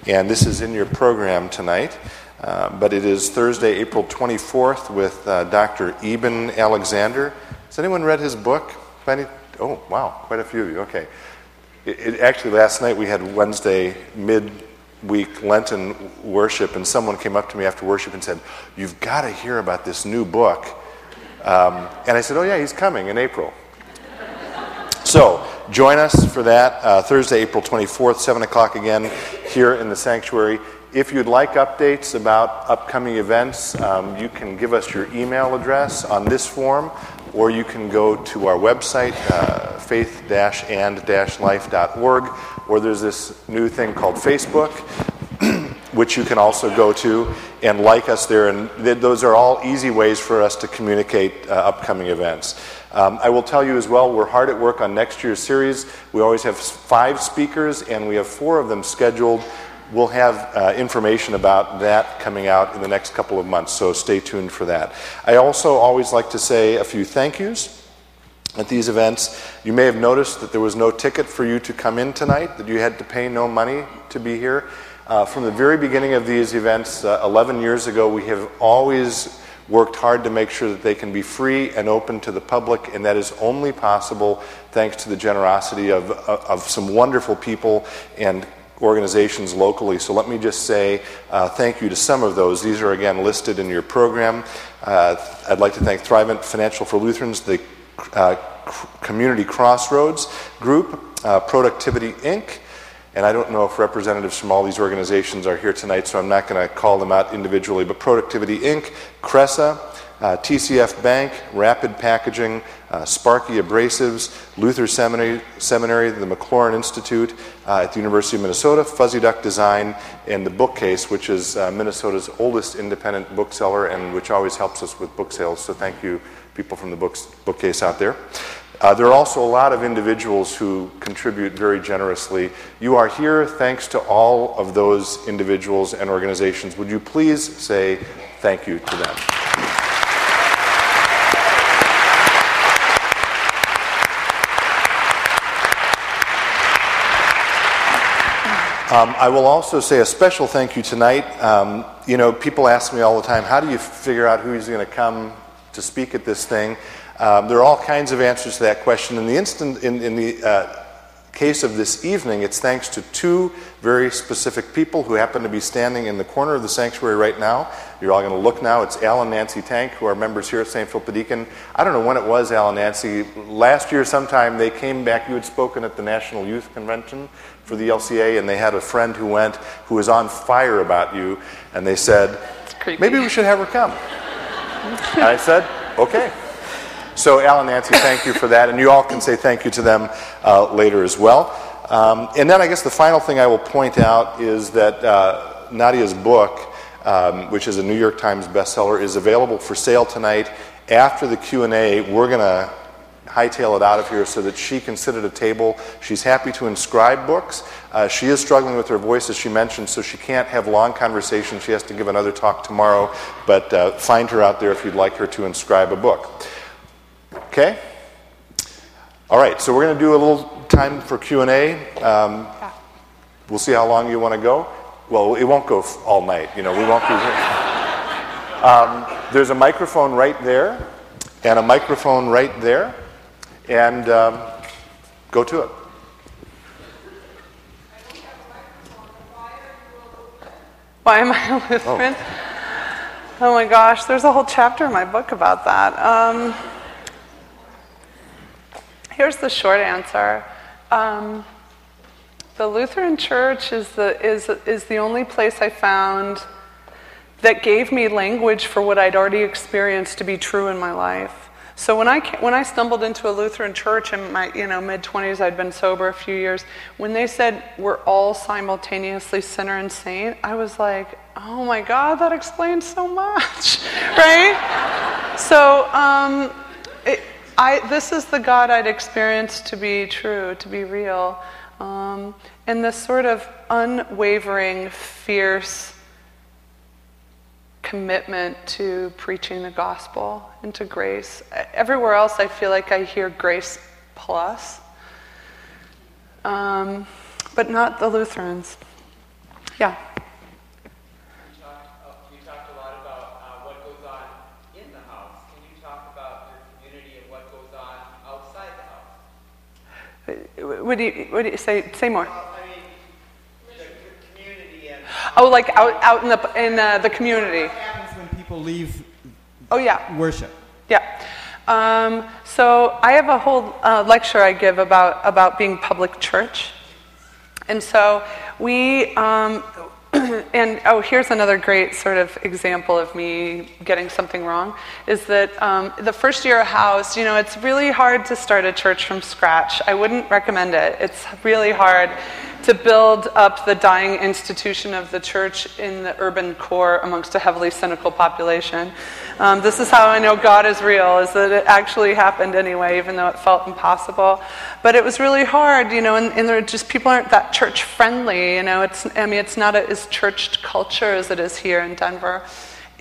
and 0.07 0.29
this 0.29 0.45
is 0.45 0.59
in 0.61 0.73
your 0.73 0.85
program 0.85 1.47
tonight. 1.49 1.97
Uh, 2.41 2.69
but 2.77 2.91
it 2.91 3.05
is 3.05 3.29
Thursday, 3.29 3.75
April 3.79 4.03
24th, 4.03 4.89
with 4.93 5.25
uh, 5.25 5.45
Dr. 5.45 5.95
Eben 6.03 6.51
Alexander. 6.51 7.33
Has 7.67 7.79
anyone 7.79 8.03
read 8.03 8.19
his 8.19 8.35
book? 8.35 8.73
Any- 9.07 9.25
Oh, 9.59 9.79
wow, 9.89 10.09
quite 10.23 10.39
a 10.39 10.43
few 10.43 10.63
of 10.63 10.69
you. 10.71 10.79
Okay. 10.81 11.07
It, 11.85 11.99
it, 11.99 12.19
actually, 12.21 12.51
last 12.51 12.81
night 12.81 12.95
we 12.95 13.05
had 13.05 13.35
Wednesday 13.35 13.95
mid-week 14.15 15.43
Lenten 15.43 15.95
worship, 16.23 16.75
and 16.75 16.87
someone 16.87 17.17
came 17.17 17.35
up 17.35 17.49
to 17.49 17.57
me 17.57 17.65
after 17.65 17.85
worship 17.85 18.13
and 18.13 18.23
said, 18.23 18.39
"You've 18.77 18.97
got 19.01 19.21
to 19.21 19.29
hear 19.29 19.59
about 19.59 19.83
this 19.83 20.05
new 20.05 20.23
book." 20.23 20.65
Um, 21.43 21.89
and 22.07 22.15
I 22.15 22.21
said, 22.21 22.37
"Oh 22.37 22.43
yeah, 22.43 22.57
he's 22.57 22.71
coming 22.71 23.07
in 23.07 23.17
April." 23.17 23.53
So 25.03 25.45
join 25.69 25.99
us 25.99 26.33
for 26.33 26.41
that 26.43 26.83
uh, 26.83 27.01
Thursday, 27.01 27.41
April 27.41 27.61
24th, 27.61 28.17
7 28.17 28.41
o'clock 28.41 28.75
again 28.75 29.11
here 29.49 29.75
in 29.75 29.89
the 29.89 29.95
sanctuary. 29.95 30.59
If 30.93 31.11
you'd 31.11 31.27
like 31.27 31.53
updates 31.53 32.15
about 32.15 32.69
upcoming 32.69 33.17
events, 33.17 33.79
um, 33.81 34.17
you 34.17 34.29
can 34.29 34.55
give 34.55 34.73
us 34.73 34.93
your 34.93 35.13
email 35.13 35.53
address 35.55 36.05
on 36.05 36.23
this 36.25 36.47
form, 36.47 36.89
or 37.33 37.49
you 37.49 37.63
can 37.63 37.89
go 37.89 38.15
to 38.15 38.47
our 38.47 38.57
website, 38.57 39.13
uh, 39.31 39.79
faith-and-life.org, 39.79 42.23
or 42.67 42.79
there's 42.79 43.01
this 43.01 43.47
new 43.47 43.67
thing 43.67 43.93
called 43.93 44.15
Facebook, 44.15 44.71
which 45.93 46.17
you 46.17 46.23
can 46.23 46.37
also 46.37 46.73
go 46.75 46.93
to 46.93 47.33
and 47.61 47.81
like 47.81 48.07
us 48.09 48.27
there. 48.27 48.49
And 48.49 48.69
th- 48.83 48.99
those 48.99 49.23
are 49.23 49.35
all 49.35 49.59
easy 49.63 49.89
ways 49.89 50.19
for 50.19 50.41
us 50.41 50.55
to 50.57 50.67
communicate 50.67 51.47
uh, 51.47 51.53
upcoming 51.53 52.07
events. 52.07 52.61
Um, 52.91 53.17
I 53.23 53.29
will 53.29 53.41
tell 53.41 53.63
you 53.63 53.77
as 53.77 53.87
well, 53.87 54.13
we're 54.13 54.27
hard 54.27 54.49
at 54.49 54.59
work 54.59 54.79
on 54.79 54.93
next 54.93 55.23
year's 55.23 55.39
series. 55.39 55.87
We 56.11 56.21
always 56.21 56.43
have 56.43 56.57
five 56.57 57.19
speakers, 57.19 57.81
and 57.81 58.07
we 58.07 58.13
have 58.15 58.27
four 58.27 58.59
of 58.59 58.69
them 58.69 58.83
scheduled. 58.83 59.43
We'll 59.93 60.07
have 60.07 60.55
uh, 60.55 60.73
information 60.75 61.35
about 61.35 61.81
that 61.81 62.19
coming 62.19 62.47
out 62.47 62.73
in 62.73 62.81
the 62.81 62.87
next 62.87 63.13
couple 63.13 63.39
of 63.39 63.45
months, 63.45 63.73
so 63.73 63.93
stay 63.93 64.19
tuned 64.19 64.51
for 64.51 64.65
that. 64.65 64.91
I 65.23 65.35
also 65.35 65.75
always 65.75 66.11
like 66.11 66.31
to 66.31 66.39
say 66.39 66.77
a 66.77 66.83
few 66.83 67.05
thank 67.05 67.37
yous 67.37 67.87
at 68.57 68.67
these 68.67 68.89
events. 68.89 69.39
You 69.63 69.71
may 69.71 69.85
have 69.85 69.95
noticed 69.95 70.41
that 70.41 70.51
there 70.51 70.61
was 70.61 70.75
no 70.75 70.89
ticket 70.89 71.27
for 71.27 71.45
you 71.45 71.59
to 71.59 71.73
come 71.73 71.99
in 71.99 72.11
tonight, 72.11 72.57
that 72.57 72.67
you 72.67 72.79
had 72.79 72.97
to 72.97 73.03
pay 73.03 73.29
no 73.29 73.47
money 73.47 73.83
to 74.09 74.19
be 74.19 74.39
here. 74.39 74.67
Uh, 75.05 75.25
from 75.25 75.43
the 75.43 75.51
very 75.51 75.77
beginning 75.77 76.15
of 76.15 76.25
these 76.25 76.55
events, 76.55 77.05
uh, 77.05 77.21
11 77.23 77.61
years 77.61 77.85
ago, 77.85 78.11
we 78.11 78.25
have 78.25 78.49
always 78.59 79.39
worked 79.69 79.95
hard 79.95 80.23
to 80.23 80.31
make 80.31 80.49
sure 80.49 80.69
that 80.69 80.81
they 80.81 80.95
can 80.95 81.13
be 81.13 81.21
free 81.21 81.69
and 81.69 81.87
open 81.87 82.19
to 82.21 82.31
the 82.31 82.41
public, 82.41 82.95
and 82.95 83.05
that 83.05 83.15
is 83.15 83.31
only 83.33 83.71
possible 83.71 84.41
thanks 84.71 85.03
to 85.03 85.09
the 85.09 85.17
generosity 85.17 85.91
of, 85.91 86.09
of, 86.09 86.39
of 86.45 86.59
some 86.61 86.95
wonderful 86.95 87.35
people 87.35 87.85
and 88.17 88.47
organizations 88.81 89.53
locally. 89.53 89.99
So 89.99 90.13
let 90.13 90.27
me 90.27 90.37
just 90.37 90.65
say 90.65 91.01
uh, 91.29 91.49
thank 91.49 91.81
you 91.81 91.89
to 91.89 91.95
some 91.95 92.23
of 92.23 92.35
those. 92.35 92.61
These 92.61 92.81
are 92.81 92.91
again 92.91 93.23
listed 93.23 93.59
in 93.59 93.69
your 93.69 93.81
program. 93.81 94.43
Uh, 94.83 95.15
I'd 95.49 95.59
like 95.59 95.73
to 95.73 95.83
thank 95.83 96.01
Thrivent 96.01 96.43
Financial 96.43 96.85
for 96.85 96.97
Lutherans, 96.97 97.41
the 97.41 97.61
uh, 98.13 98.35
Community 99.01 99.43
Crossroads 99.43 100.27
Group, 100.59 100.99
uh, 101.23 101.39
Productivity 101.39 102.13
Inc., 102.13 102.59
and 103.15 103.27
I 103.27 103.31
don't 103.31 103.51
know 103.51 103.63
if 103.65 103.77
representatives 103.77 104.39
from 104.39 104.51
all 104.51 104.63
these 104.63 104.79
organizations 104.79 105.45
are 105.45 105.55
here 105.55 105.71
tonight, 105.71 106.07
so 106.07 106.17
I'm 106.17 106.27
not 106.27 106.47
going 106.47 106.67
to 106.67 106.73
call 106.73 106.97
them 106.97 107.11
out 107.11 107.31
individually, 107.31 107.85
but 107.85 107.99
Productivity 107.99 108.59
Inc., 108.59 108.91
Cressa, 109.21 109.77
uh, 110.19 110.37
TCF 110.37 111.03
Bank, 111.03 111.31
Rapid 111.53 111.97
Packaging, 111.97 112.63
uh, 112.93 113.03
Sparky 113.03 113.53
Abrasives, 113.53 114.31
Luther 114.55 114.85
Seminary, 114.85 115.41
Seminary 115.57 116.11
the 116.11 116.27
MacLaurin 116.27 116.75
Institute 116.75 117.33
uh, 117.65 117.81
at 117.81 117.91
the 117.91 117.99
University 117.99 118.37
of 118.37 118.43
Minnesota, 118.43 118.83
Fuzzy 118.83 119.19
Duck 119.19 119.41
Design, 119.41 119.95
and 120.27 120.45
the 120.45 120.51
Bookcase, 120.51 121.09
which 121.09 121.29
is 121.29 121.57
uh, 121.57 121.71
Minnesota's 121.71 122.29
oldest 122.37 122.75
independent 122.75 123.35
bookseller 123.35 123.87
and 123.87 124.13
which 124.13 124.29
always 124.29 124.55
helps 124.55 124.83
us 124.83 124.99
with 124.99 125.13
book 125.17 125.31
sales. 125.31 125.59
So 125.59 125.73
thank 125.73 126.03
you, 126.03 126.21
people 126.53 126.77
from 126.77 126.91
the 126.91 126.95
books, 126.95 127.27
Bookcase 127.45 127.81
out 127.81 127.97
there. 127.97 128.15
Uh, 128.79 128.93
there 128.93 129.07
are 129.07 129.13
also 129.13 129.43
a 129.43 129.47
lot 129.47 129.73
of 129.73 129.83
individuals 129.83 130.55
who 130.55 130.91
contribute 130.99 131.53
very 131.53 131.79
generously. 131.79 132.51
You 132.79 132.95
are 132.95 133.07
here 133.07 133.47
thanks 133.47 133.87
to 133.89 133.99
all 133.99 134.55
of 134.59 134.75
those 134.75 135.27
individuals 135.27 135.95
and 135.95 136.11
organizations. 136.11 136.77
Would 136.77 136.89
you 136.89 136.99
please 136.99 137.43
say 137.43 137.99
thank 138.39 138.67
you 138.67 138.77
to 138.77 138.95
them? 138.97 139.42
Um, 148.93 149.15
I 149.17 149.27
will 149.27 149.47
also 149.47 149.79
say 149.79 150.01
a 150.01 150.05
special 150.05 150.45
thank 150.45 150.75
you 150.75 150.83
tonight. 150.83 151.23
Um, 151.41 151.83
you 152.05 152.15
know, 152.15 152.31
people 152.31 152.67
ask 152.67 152.93
me 152.93 153.01
all 153.01 153.19
the 153.19 153.25
time, 153.25 153.43
how 153.43 153.59
do 153.59 153.71
you 153.71 153.79
figure 153.79 154.27
out 154.27 154.41
who's 154.41 154.67
going 154.67 154.85
to 154.85 154.91
come 154.91 155.33
to 155.71 155.81
speak 155.81 156.13
at 156.13 156.25
this 156.25 156.45
thing? 156.45 156.77
Um, 157.17 157.47
there 157.47 157.57
are 157.57 157.63
all 157.63 157.81
kinds 157.81 158.11
of 158.11 158.21
answers 158.21 158.57
to 158.57 158.63
that 158.65 158.81
question. 158.81 159.17
In 159.17 159.25
the 159.25 159.35
instant, 159.35 159.83
in, 159.83 160.03
in 160.03 160.15
the 160.15 160.43
uh, 160.43 160.82
case 161.33 161.63
of 161.63 161.77
this 161.77 162.05
evening, 162.05 162.43
it's 162.43 162.59
thanks 162.59 162.87
to 162.89 163.01
two 163.11 163.51
very 163.81 164.11
specific 164.11 164.71
people 164.73 165.01
who 165.01 165.15
happen 165.15 165.41
to 165.41 165.49
be 165.49 165.59
standing 165.59 166.05
in 166.05 166.17
the 166.17 166.23
corner 166.23 166.53
of 166.53 166.61
the 166.61 166.69
sanctuary 166.69 167.15
right 167.15 167.39
now. 167.39 167.69
You're 167.99 168.11
all 168.11 168.21
going 168.21 168.31
to 168.31 168.37
look 168.37 168.61
now. 168.61 168.83
It's 168.83 169.01
Al 169.01 169.23
and 169.23 169.31
Nancy 169.31 169.61
Tank, 169.61 169.93
who 169.93 170.05
are 170.05 170.13
members 170.13 170.49
here 170.49 170.61
at 170.61 170.67
St. 170.67 170.87
Philip 170.87 171.11
Deacon. 171.11 171.47
I 171.75 171.83
don't 171.83 171.93
know 171.93 172.05
when 172.05 172.17
it 172.17 172.23
was, 172.23 172.51
Al 172.51 172.69
and 172.69 172.75
Nancy. 172.75 173.23
Last 173.47 173.91
year, 173.91 174.05
sometime, 174.05 174.59
they 174.59 174.69
came 174.69 175.03
back. 175.03 175.27
You 175.27 175.33
had 175.33 175.43
spoken 175.43 175.83
at 175.83 175.97
the 175.97 176.03
National 176.03 176.45
Youth 176.45 176.71
Convention 176.73 177.27
for 177.63 177.75
the 177.75 177.89
LCA, 177.89 178.37
and 178.37 178.47
they 178.47 178.57
had 178.57 178.75
a 178.75 178.81
friend 178.81 179.15
who 179.15 179.25
went 179.25 179.55
who 179.87 179.95
was 179.95 180.09
on 180.09 180.29
fire 180.29 180.81
about 180.81 181.15
you, 181.15 181.39
and 181.73 181.85
they 181.85 181.95
said, 181.95 182.37
maybe 182.99 183.17
we 183.17 183.27
should 183.27 183.45
have 183.45 183.57
her 183.57 183.65
come. 183.65 183.91
and 185.15 185.23
I 185.23 185.37
said, 185.37 185.67
okay. 185.97 186.31
So, 187.15 187.39
Al 187.39 187.59
and 187.59 187.69
Nancy, 187.69 187.93
thank 187.93 188.25
you 188.25 188.33
for 188.33 188.47
that, 188.47 188.69
and 188.69 188.79
you 188.79 188.89
all 188.89 189.03
can 189.03 189.21
say 189.21 189.35
thank 189.35 189.63
you 189.65 189.71
to 189.71 189.83
them 189.83 190.09
uh, 190.43 190.73
later 190.73 191.03
as 191.03 191.15
well. 191.15 191.51
Um, 191.89 192.27
and 192.35 192.49
then 192.49 192.59
I 192.59 192.67
guess 192.67 192.81
the 192.81 192.89
final 192.89 193.19
thing 193.19 193.39
I 193.39 193.45
will 193.45 193.59
point 193.59 193.99
out 193.99 194.41
is 194.41 194.71
that 194.71 195.03
uh, 195.03 195.67
Nadia's 195.71 196.15
book, 196.15 196.73
um, 197.05 197.51
which 197.51 197.67
is 197.67 197.77
a 197.77 197.83
New 197.83 197.97
York 197.97 198.17
Times 198.17 198.47
bestseller, 198.47 198.99
is 198.99 199.15
available 199.15 199.59
for 199.59 199.75
sale 199.75 200.05
tonight. 200.05 200.49
After 200.89 201.27
the 201.27 201.37
Q&A, 201.37 202.01
we're 202.01 202.27
going 202.27 202.39
to 202.39 202.73
hightail 203.27 203.75
it 203.75 203.83
out 203.83 203.99
of 203.99 204.09
here 204.09 204.25
so 204.25 204.41
that 204.41 204.57
she 204.57 204.79
can 204.79 204.97
sit 204.97 205.13
at 205.13 205.23
a 205.23 205.29
table. 205.29 205.77
She's 206.01 206.23
happy 206.23 206.51
to 206.53 206.65
inscribe 206.65 207.27
books. 207.27 207.63
Uh, 207.91 208.07
she 208.07 208.25
is 208.25 208.39
struggling 208.39 208.75
with 208.75 208.87
her 208.87 208.97
voice, 208.97 209.29
as 209.29 209.37
she 209.37 209.49
mentioned, 209.49 209.87
so 209.87 210.01
she 210.01 210.17
can't 210.17 210.47
have 210.47 210.67
long 210.67 210.93
conversations. 210.93 211.63
She 211.63 211.71
has 211.73 211.83
to 211.83 211.93
give 211.93 212.07
another 212.07 212.31
talk 212.31 212.63
tomorrow, 212.63 213.13
but 213.45 213.71
uh, 213.71 213.91
find 213.91 214.29
her 214.31 214.41
out 214.41 214.59
there 214.59 214.71
if 214.71 214.83
you'd 214.83 214.95
like 214.95 215.15
her 215.17 215.27
to 215.27 215.45
inscribe 215.45 215.91
a 215.91 215.95
book. 215.95 216.43
Okay? 217.35 217.79
All 219.29 219.37
right, 219.37 219.59
so 219.61 219.73
we're 219.73 219.83
going 219.83 219.97
to 219.97 219.99
do 219.99 220.11
a 220.11 220.17
little 220.17 220.49
time 220.69 221.01
for 221.01 221.17
Q&A. 221.17 221.93
Um, 222.01 222.47
we'll 223.49 223.59
see 223.59 223.71
how 223.73 223.87
long 223.87 224.09
you 224.09 224.19
want 224.19 224.33
to 224.33 224.39
go. 224.39 224.67
Well, 225.09 225.35
it 225.35 225.43
won't 225.43 225.67
go 225.67 225.79
f- 225.79 225.97
all 226.05 226.25
night. 226.25 226.49
You 226.55 226.63
know, 226.63 226.71
we 226.71 226.85
won't 226.85 227.03
be 227.07 227.15
here. 227.15 227.59
Um, 228.63 229.05
there's 229.33 229.49
a 229.49 229.55
microphone 229.55 230.13
right 230.13 230.41
there 230.41 230.87
and 231.43 231.59
a 231.59 231.61
microphone 231.61 232.29
right 232.29 232.61
there. 232.61 232.95
And 233.67 234.07
um, 234.07 234.39
go 235.31 235.43
to 235.43 235.63
it. 235.63 235.69
Why 241.03 241.19
am 241.19 241.33
I 241.33 241.47
a 241.49 241.73
Lutheran? 241.73 242.15
Oh. 243.41 243.53
my 243.53 243.65
gosh, 243.65 244.05
there's 244.05 244.23
a 244.23 244.31
whole 244.31 244.45
chapter 244.45 244.85
in 244.85 244.93
my 244.93 245.03
book 245.03 245.33
about 245.33 245.65
that. 245.65 245.99
Um, 245.99 246.53
here's 249.15 249.37
the 249.37 249.49
short 249.49 249.79
answer. 249.79 250.43
Um, 250.91 251.45
the 252.57 252.67
Lutheran 252.67 253.17
Church 253.17 253.71
is 253.71 253.89
the, 253.89 254.19
is, 254.25 254.49
is 254.65 254.85
the 254.85 254.97
only 254.97 255.23
place 255.23 255.61
I 255.61 255.69
found 255.69 256.43
that 257.41 257.63
gave 257.63 257.91
me 257.91 258.07
language 258.07 258.67
for 258.67 258.81
what 258.81 258.97
I'd 258.97 259.15
already 259.15 259.41
experienced 259.41 260.17
to 260.19 260.23
be 260.23 260.37
true 260.37 260.67
in 260.67 260.77
my 260.77 260.91
life. 260.91 261.49
So 261.75 261.97
when 261.97 262.07
I, 262.07 262.19
when 262.39 262.53
I 262.53 262.61
stumbled 262.63 263.03
into 263.03 263.27
a 263.27 263.33
Lutheran 263.33 263.73
church 263.73 264.13
in 264.13 264.31
my 264.31 264.53
you 264.53 264.67
know, 264.67 264.79
mid 264.79 265.01
20s, 265.01 265.41
I'd 265.41 265.57
been 265.57 265.71
sober 265.71 266.07
a 266.07 266.13
few 266.13 266.35
years, 266.35 266.63
when 266.97 267.13
they 267.13 267.25
said 267.25 267.63
we're 267.77 267.97
all 268.01 268.33
simultaneously 268.33 269.41
sinner 269.41 269.77
and 269.77 269.91
saint, 269.91 270.37
I 270.43 270.53
was 270.53 270.77
like, 270.77 271.17
oh 271.35 271.65
my 271.65 271.81
God, 271.81 272.15
that 272.15 272.31
explains 272.31 272.85
so 272.85 273.07
much, 273.07 273.83
right? 274.17 275.35
so 275.37 275.87
um, 275.91 276.51
it, 277.05 277.21
I, 277.57 277.87
this 277.87 278.11
is 278.11 278.25
the 278.25 278.39
God 278.39 278.69
I'd 278.71 278.87
experienced 278.87 279.67
to 279.67 279.77
be 279.77 280.07
true, 280.07 280.55
to 280.55 280.67
be 280.67 280.83
real. 280.83 281.37
Um, 281.79 282.33
and 282.65 282.83
this 282.83 282.95
sort 282.95 283.25
of 283.25 283.47
unwavering, 283.69 284.89
fierce, 284.89 285.93
commitment 287.81 288.57
to 288.65 289.13
preaching 289.17 289.61
the 289.61 289.69
gospel 289.69 290.49
and 290.63 290.73
to 290.73 290.85
grace. 290.85 291.43
Everywhere 291.73 292.13
else, 292.13 292.39
I 292.39 292.47
feel 292.47 292.69
like 292.69 292.91
I 292.91 293.03
hear 293.03 293.29
grace 293.29 293.77
plus, 294.15 294.79
um, 296.45 297.05
but 297.55 297.69
not 297.69 297.99
the 297.99 298.07
Lutherans. 298.07 298.77
Yeah. 299.79 299.95
What 310.63 310.97
do 310.97 311.03
you, 311.03 311.27
what 311.29 311.43
do 311.43 311.49
you 311.49 311.57
say? 311.57 311.91
Say 311.93 312.09
more. 312.09 312.27
Oh, 315.35 315.49
like 315.49 315.69
out, 315.69 316.01
out 316.01 316.23
in 316.23 316.29
the 316.29 316.39
in 316.55 316.79
uh, 316.79 316.97
the 316.99 317.09
community. 317.09 317.63
What 317.63 317.71
happens 317.71 318.17
when 318.17 318.27
people 318.37 318.59
leave? 318.61 319.03
Oh 319.71 319.77
yeah. 319.77 320.17
Worship. 320.17 320.51
Yeah. 320.89 321.01
Um, 321.67 322.25
so 322.45 322.97
I 323.01 323.13
have 323.13 323.29
a 323.29 323.37
whole 323.37 323.75
uh, 323.83 324.03
lecture 324.07 324.39
I 324.39 324.53
give 324.53 324.77
about 324.77 325.21
about 325.23 325.57
being 325.57 325.77
public 325.77 326.19
church, 326.19 326.71
and 327.67 327.81
so 327.81 328.23
we 328.59 329.15
um, 329.15 329.63
and 330.53 330.81
oh, 330.85 331.01
here's 331.01 331.31
another 331.31 331.57
great 331.57 331.95
sort 331.95 332.17
of 332.17 332.37
example 332.43 332.97
of 332.97 333.13
me 333.15 333.67
getting 333.83 334.09
something 334.09 334.45
wrong 334.45 334.75
is 335.07 335.25
that 335.25 335.61
um, 335.61 335.93
the 335.99 336.13
first 336.13 336.45
year 336.45 336.61
of 336.61 336.67
house, 336.67 337.17
you 337.17 337.23
know, 337.23 337.35
it's 337.35 337.57
really 337.57 337.91
hard 337.91 338.25
to 338.25 338.35
start 338.35 338.65
a 338.65 338.71
church 338.71 339.05
from 339.05 339.21
scratch. 339.21 339.81
I 339.87 339.93
wouldn't 339.93 340.29
recommend 340.29 340.73
it. 340.73 340.97
It's 340.99 341.25
really 341.43 341.71
hard 341.71 342.09
to 342.63 342.73
build 342.73 343.27
up 343.35 343.65
the 343.65 343.75
dying 343.75 344.19
institution 344.19 344.93
of 344.93 345.11
the 345.11 345.19
church 345.19 345.67
in 345.79 346.03
the 346.03 346.15
urban 346.19 346.55
core 346.55 346.97
amongst 346.99 347.35
a 347.35 347.39
heavily 347.39 347.69
cynical 347.69 348.11
population. 348.11 348.91
Um, 349.39 349.61
this 349.61 349.79
is 349.79 349.89
how 349.89 350.07
I 350.07 350.19
know 350.19 350.35
God 350.35 350.65
is 350.65 350.81
real, 350.81 351.19
is 351.19 351.33
that 351.33 351.51
it 351.51 351.65
actually 351.65 352.13
happened 352.13 352.55
anyway, 352.55 352.97
even 352.97 353.15
though 353.15 353.27
it 353.27 353.39
felt 353.39 353.67
impossible. 353.67 354.41
But 354.81 354.95
it 354.95 355.03
was 355.03 355.19
really 355.19 355.43
hard, 355.43 355.91
you 355.91 356.01
know, 356.01 356.15
and, 356.15 356.31
and 356.33 356.47
there 356.47 356.61
just 356.61 356.87
people 356.87 357.11
aren't 357.11 357.31
that 357.31 357.51
church 357.51 357.83
friendly, 357.83 358.55
you 358.55 358.63
know. 358.63 358.81
It's, 358.81 359.05
I 359.17 359.25
mean, 359.25 359.39
it's 359.39 359.57
not 359.57 359.75
a, 359.75 359.89
as 359.89 360.07
churched 360.07 360.63
culture 360.63 361.13
as 361.13 361.31
it 361.31 361.39
is 361.39 361.57
here 361.57 361.81
in 361.81 361.95
Denver. 361.95 362.43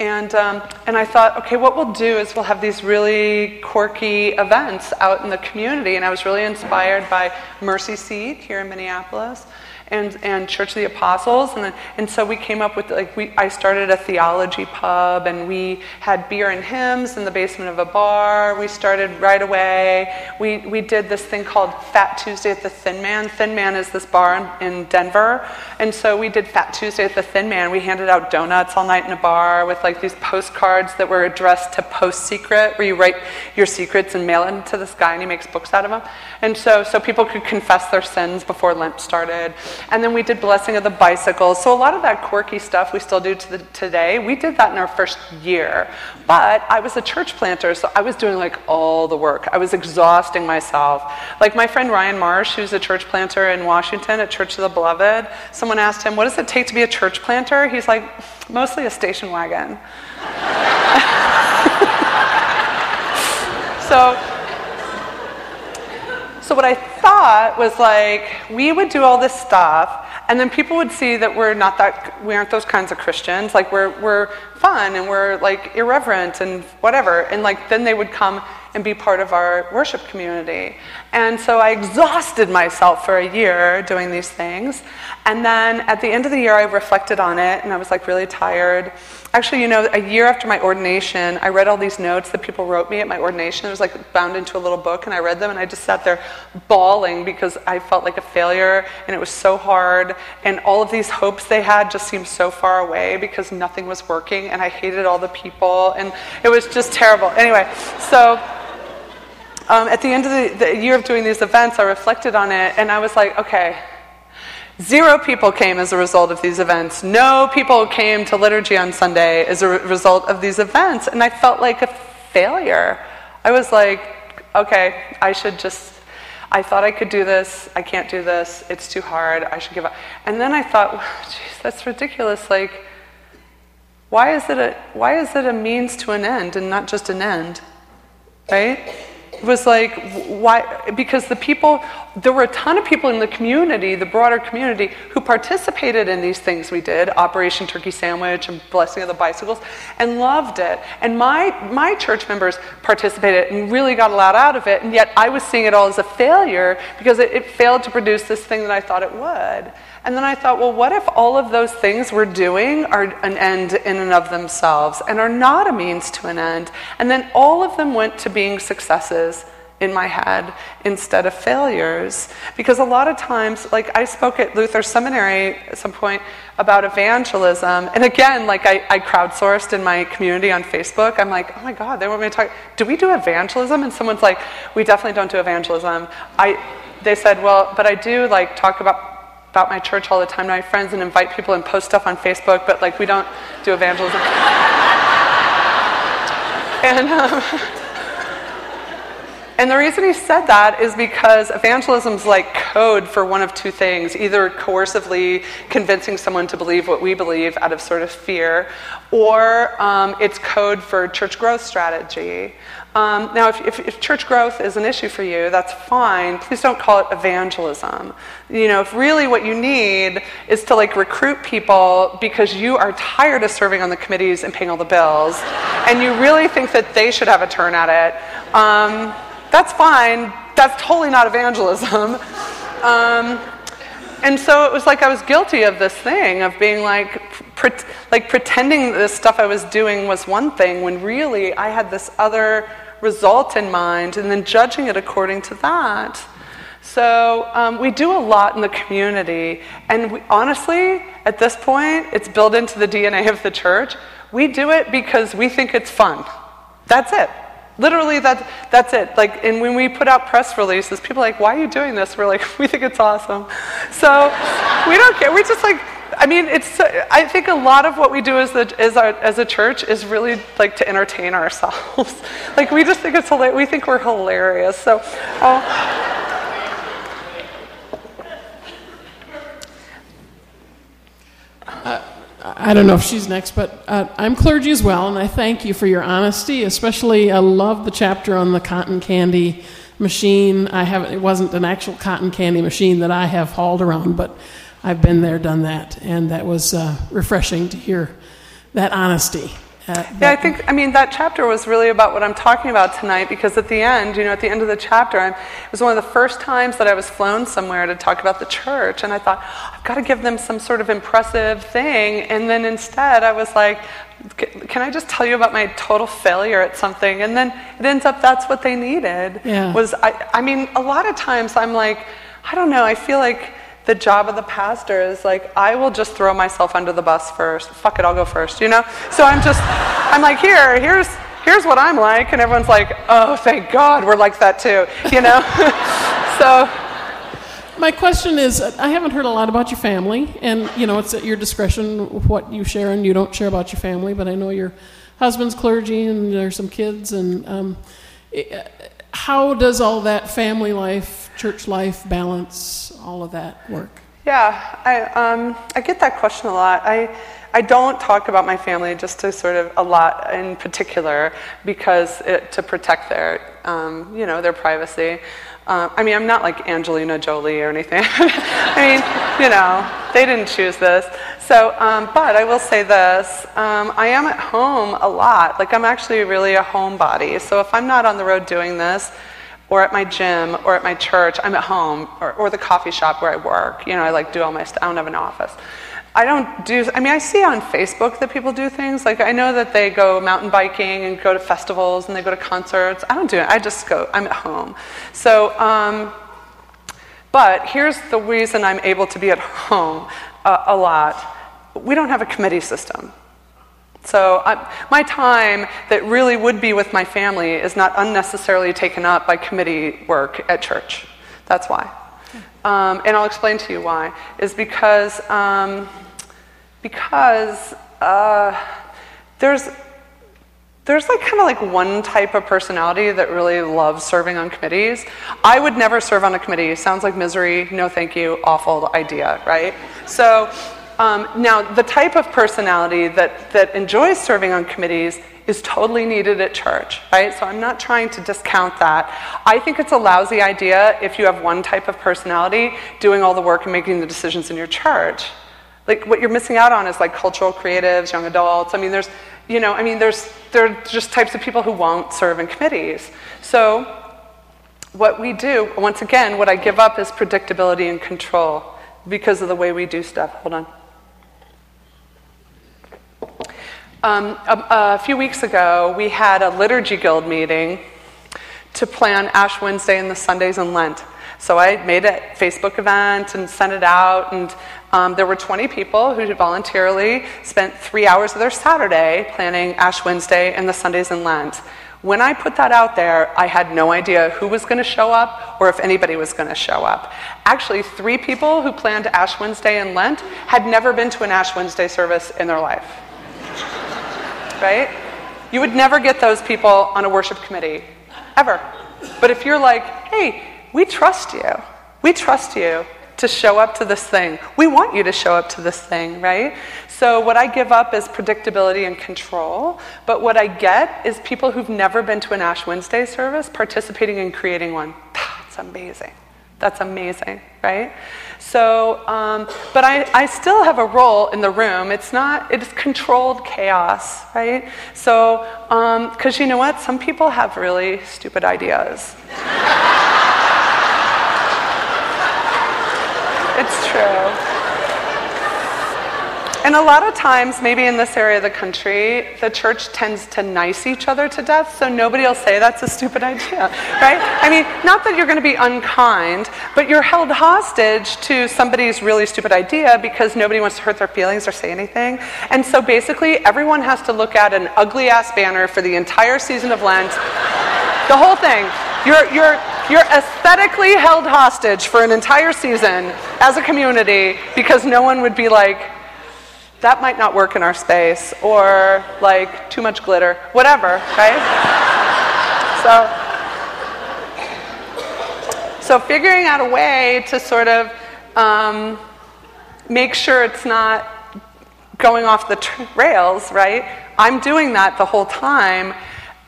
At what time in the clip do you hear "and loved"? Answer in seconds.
149.99-150.59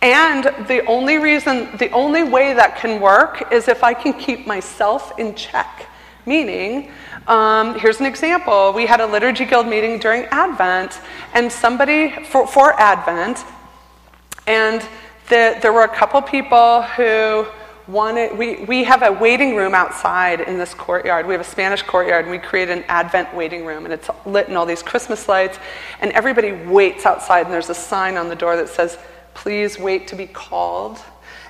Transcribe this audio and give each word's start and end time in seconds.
And 0.03 0.45
the 0.67 0.85
only 0.87 1.19
reason, 1.19 1.77
the 1.79 1.91
only 1.93 2.25
way 2.25 2.55
that 2.55 2.77
can 2.77 3.01
work 3.01 3.53
is 3.53 3.69
if 3.69 3.85
I 3.85 3.95
can 3.95 4.13
keep 4.13 4.49
myself 4.49 5.17
in 5.17 5.37
check. 5.37 5.87
Meaning, 6.27 6.91
um, 7.27 7.79
here's 7.79 8.01
an 8.01 8.07
example. 8.07 8.73
We 8.73 8.87
had 8.87 9.01
a 9.01 9.07
liturgy 9.07 9.45
guild 9.45 9.67
meeting 9.67 9.99
during 9.99 10.25
Advent, 10.27 11.01
and 11.33 11.51
somebody 11.51 12.11
for, 12.11 12.47
for 12.47 12.79
Advent, 12.79 13.45
and 14.47 14.83
the, 15.31 15.59
there 15.63 15.73
were 15.73 15.85
a 15.85 15.97
couple 15.97 16.21
people 16.21 16.83
who 16.83 17.47
wanted. 17.89 18.37
We, 18.37 18.65
we 18.65 18.85
have 18.85 19.03
a 19.03 19.11
waiting 19.11 19.57
room 19.57 19.75
outside 19.75 20.43
in 20.43 20.59
this 20.59 20.75
courtyard. 20.75 21.27
We 21.27 21.33
have 21.33 21.41
a 21.41 21.45
Spanish 21.45 21.83
courtyard, 21.83 22.27
and 22.27 22.31
we 22.31 22.39
create 22.39 22.69
an 22.69 22.85
Advent 22.89 23.35
waiting 23.35 23.65
room, 23.65 23.85
and 23.85 23.95
it's 23.95 24.11
lit 24.27 24.49
in 24.49 24.57
all 24.57 24.67
these 24.67 24.83
Christmas 24.83 25.27
lights, 25.27 25.59
and 26.01 26.13
everybody 26.13 26.53
waits 26.53 27.07
outside, 27.07 27.47
and 27.47 27.55
there's 27.55 27.71
a 27.71 27.75
sign 27.75 28.17
on 28.17 28.29
the 28.29 28.37
door 28.37 28.57
that 28.57 28.69
says, 28.69 28.99
Please 29.33 29.79
wait 29.79 30.07
to 30.09 30.17
be 30.17 30.27
called. 30.27 30.99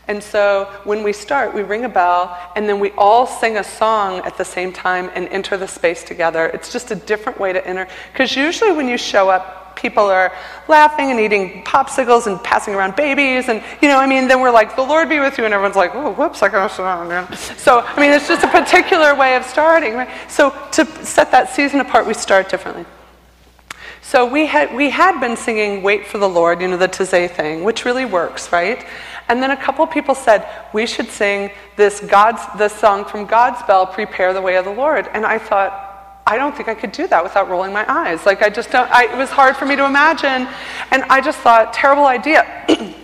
And 0.06 0.22
so 0.22 0.70
when 0.84 1.02
we 1.02 1.12
start, 1.12 1.54
we 1.54 1.62
ring 1.62 1.84
a 1.84 1.88
bell, 1.88 2.38
and 2.56 2.68
then 2.68 2.78
we 2.78 2.90
all 2.92 3.26
sing 3.26 3.56
a 3.56 3.64
song 3.64 4.18
at 4.20 4.36
the 4.36 4.44
same 4.44 4.72
time 4.72 5.10
and 5.14 5.28
enter 5.28 5.56
the 5.56 5.68
space 5.68 6.04
together. 6.04 6.46
It's 6.46 6.72
just 6.72 6.90
a 6.90 6.94
different 6.94 7.40
way 7.40 7.52
to 7.52 7.66
enter. 7.66 7.88
Because 8.12 8.36
usually 8.36 8.72
when 8.72 8.88
you 8.88 8.98
show 8.98 9.30
up, 9.30 9.76
people 9.76 10.04
are 10.04 10.32
laughing 10.68 11.10
and 11.10 11.18
eating 11.18 11.62
popsicles 11.64 12.26
and 12.26 12.42
passing 12.42 12.74
around 12.74 12.96
babies. 12.96 13.48
And, 13.48 13.62
you 13.82 13.88
know, 13.88 13.98
I 13.98 14.06
mean, 14.06 14.28
then 14.28 14.40
we're 14.40 14.50
like, 14.50 14.76
the 14.76 14.82
Lord 14.82 15.08
be 15.08 15.20
with 15.20 15.36
you. 15.38 15.44
And 15.44 15.52
everyone's 15.52 15.76
like, 15.76 15.94
oh, 15.94 16.12
whoops, 16.12 16.42
I 16.42 16.48
gotta 16.48 16.72
sit 16.72 16.82
down. 16.82 17.36
So, 17.58 17.80
I 17.80 18.00
mean, 18.00 18.10
it's 18.10 18.28
just 18.28 18.44
a 18.44 18.48
particular 18.48 19.14
way 19.14 19.36
of 19.36 19.44
starting, 19.44 19.94
right? 19.94 20.08
So 20.28 20.50
to 20.72 20.86
set 21.04 21.30
that 21.32 21.50
season 21.50 21.80
apart, 21.80 22.06
we 22.06 22.14
start 22.14 22.48
differently. 22.48 22.84
So 24.02 24.26
we 24.26 24.46
had, 24.46 24.74
we 24.74 24.90
had 24.90 25.18
been 25.18 25.36
singing 25.36 25.82
Wait 25.82 26.06
for 26.06 26.18
the 26.18 26.28
Lord, 26.28 26.60
you 26.60 26.68
know, 26.68 26.76
the 26.76 26.88
Taizé 26.88 27.28
thing, 27.28 27.64
which 27.64 27.84
really 27.84 28.04
works, 28.04 28.52
right? 28.52 28.86
And 29.28 29.42
then 29.42 29.50
a 29.50 29.56
couple 29.56 29.86
people 29.86 30.14
said, 30.14 30.46
we 30.72 30.86
should 30.86 31.08
sing 31.08 31.50
this, 31.76 32.00
God's, 32.00 32.42
this 32.58 32.74
song 32.74 33.04
from 33.04 33.26
Godspell, 33.26 33.92
Prepare 33.92 34.34
the 34.34 34.42
Way 34.42 34.56
of 34.56 34.64
the 34.64 34.70
Lord. 34.70 35.08
And 35.12 35.24
I 35.24 35.38
thought, 35.38 36.22
I 36.26 36.36
don't 36.36 36.54
think 36.54 36.68
I 36.68 36.74
could 36.74 36.92
do 36.92 37.06
that 37.08 37.22
without 37.22 37.48
rolling 37.48 37.72
my 37.72 37.90
eyes. 37.90 38.26
Like, 38.26 38.42
I 38.42 38.50
just 38.50 38.70
don't, 38.70 38.90
I, 38.90 39.12
it 39.12 39.16
was 39.16 39.30
hard 39.30 39.56
for 39.56 39.64
me 39.64 39.76
to 39.76 39.84
imagine. 39.84 40.48
And 40.90 41.02
I 41.04 41.20
just 41.22 41.38
thought, 41.38 41.72
terrible 41.72 42.06
idea. 42.06 42.46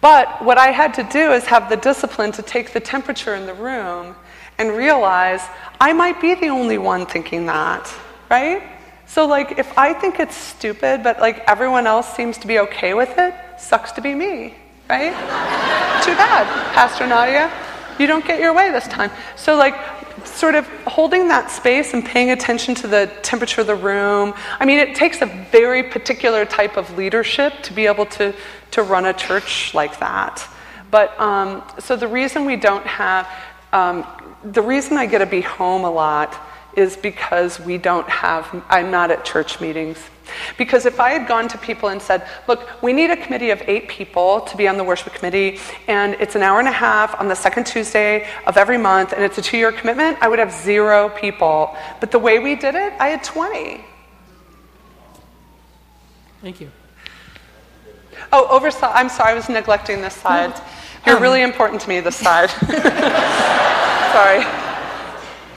but 0.00 0.44
what 0.44 0.58
I 0.58 0.68
had 0.68 0.92
to 0.94 1.02
do 1.04 1.32
is 1.32 1.44
have 1.46 1.70
the 1.70 1.76
discipline 1.76 2.32
to 2.32 2.42
take 2.42 2.72
the 2.72 2.80
temperature 2.80 3.34
in 3.34 3.46
the 3.46 3.54
room 3.54 4.14
and 4.58 4.70
realize 4.70 5.42
I 5.80 5.92
might 5.94 6.20
be 6.20 6.34
the 6.34 6.48
only 6.48 6.78
one 6.78 7.06
thinking 7.06 7.46
that, 7.46 7.92
right? 8.30 8.62
So, 9.06 9.26
like, 9.26 9.58
if 9.58 9.76
I 9.76 9.92
think 9.92 10.20
it's 10.20 10.36
stupid, 10.36 11.02
but 11.02 11.20
like 11.20 11.40
everyone 11.46 11.86
else 11.86 12.14
seems 12.14 12.38
to 12.38 12.46
be 12.46 12.58
okay 12.60 12.94
with 12.94 13.18
it, 13.18 13.34
sucks 13.58 13.92
to 13.92 14.00
be 14.00 14.14
me 14.14 14.54
right? 14.88 15.12
Too 16.04 16.14
bad, 16.14 16.46
Pastor 16.74 17.06
Nadia. 17.06 17.50
You 17.98 18.06
don't 18.06 18.24
get 18.24 18.40
your 18.40 18.52
way 18.52 18.70
this 18.70 18.86
time. 18.88 19.10
So, 19.36 19.56
like, 19.56 19.74
sort 20.26 20.54
of 20.54 20.66
holding 20.86 21.28
that 21.28 21.50
space 21.50 21.94
and 21.94 22.04
paying 22.04 22.30
attention 22.30 22.74
to 22.76 22.88
the 22.88 23.10
temperature 23.22 23.60
of 23.60 23.66
the 23.66 23.74
room. 23.74 24.34
I 24.58 24.64
mean, 24.64 24.78
it 24.78 24.94
takes 24.94 25.22
a 25.22 25.26
very 25.26 25.82
particular 25.82 26.44
type 26.44 26.76
of 26.76 26.96
leadership 26.96 27.62
to 27.62 27.72
be 27.72 27.86
able 27.86 28.06
to, 28.06 28.34
to 28.72 28.82
run 28.82 29.06
a 29.06 29.12
church 29.12 29.74
like 29.74 29.98
that. 30.00 30.46
But 30.90 31.18
um, 31.20 31.62
so 31.78 31.96
the 31.96 32.08
reason 32.08 32.44
we 32.44 32.56
don't 32.56 32.86
have, 32.86 33.28
um, 33.72 34.06
the 34.44 34.62
reason 34.62 34.96
I 34.96 35.06
get 35.06 35.18
to 35.18 35.26
be 35.26 35.40
home 35.40 35.84
a 35.84 35.90
lot 35.90 36.36
is 36.76 36.96
because 36.96 37.60
we 37.60 37.78
don't 37.78 38.08
have, 38.08 38.48
I'm 38.68 38.90
not 38.90 39.10
at 39.10 39.24
church 39.24 39.60
meetings. 39.60 39.98
Because 40.56 40.86
if 40.86 41.00
I 41.00 41.10
had 41.10 41.26
gone 41.26 41.48
to 41.48 41.58
people 41.58 41.88
and 41.88 42.00
said, 42.00 42.26
look, 42.48 42.82
we 42.82 42.92
need 42.92 43.10
a 43.10 43.16
committee 43.16 43.50
of 43.50 43.62
eight 43.66 43.88
people 43.88 44.40
to 44.42 44.56
be 44.56 44.68
on 44.68 44.76
the 44.76 44.84
worship 44.84 45.12
committee, 45.14 45.58
and 45.88 46.14
it's 46.14 46.34
an 46.34 46.42
hour 46.42 46.58
and 46.58 46.68
a 46.68 46.72
half 46.72 47.18
on 47.20 47.28
the 47.28 47.34
second 47.34 47.64
Tuesday 47.66 48.26
of 48.46 48.56
every 48.56 48.78
month, 48.78 49.12
and 49.12 49.22
it's 49.22 49.38
a 49.38 49.42
two 49.42 49.56
year 49.56 49.72
commitment, 49.72 50.18
I 50.20 50.28
would 50.28 50.38
have 50.38 50.52
zero 50.52 51.08
people. 51.10 51.76
But 52.00 52.10
the 52.10 52.18
way 52.18 52.38
we 52.38 52.54
did 52.54 52.74
it, 52.74 52.92
I 52.98 53.08
had 53.08 53.22
20. 53.24 53.84
Thank 56.42 56.60
you. 56.60 56.70
Oh, 58.32 58.46
oversight. 58.50 58.92
I'm 58.94 59.08
sorry, 59.08 59.32
I 59.32 59.34
was 59.34 59.48
neglecting 59.48 60.00
this 60.02 60.14
side. 60.14 60.54
You're 61.06 61.16
um, 61.16 61.22
really 61.22 61.42
important 61.42 61.80
to 61.82 61.88
me, 61.88 62.00
this 62.00 62.16
side. 62.16 62.50
sorry 64.12 64.73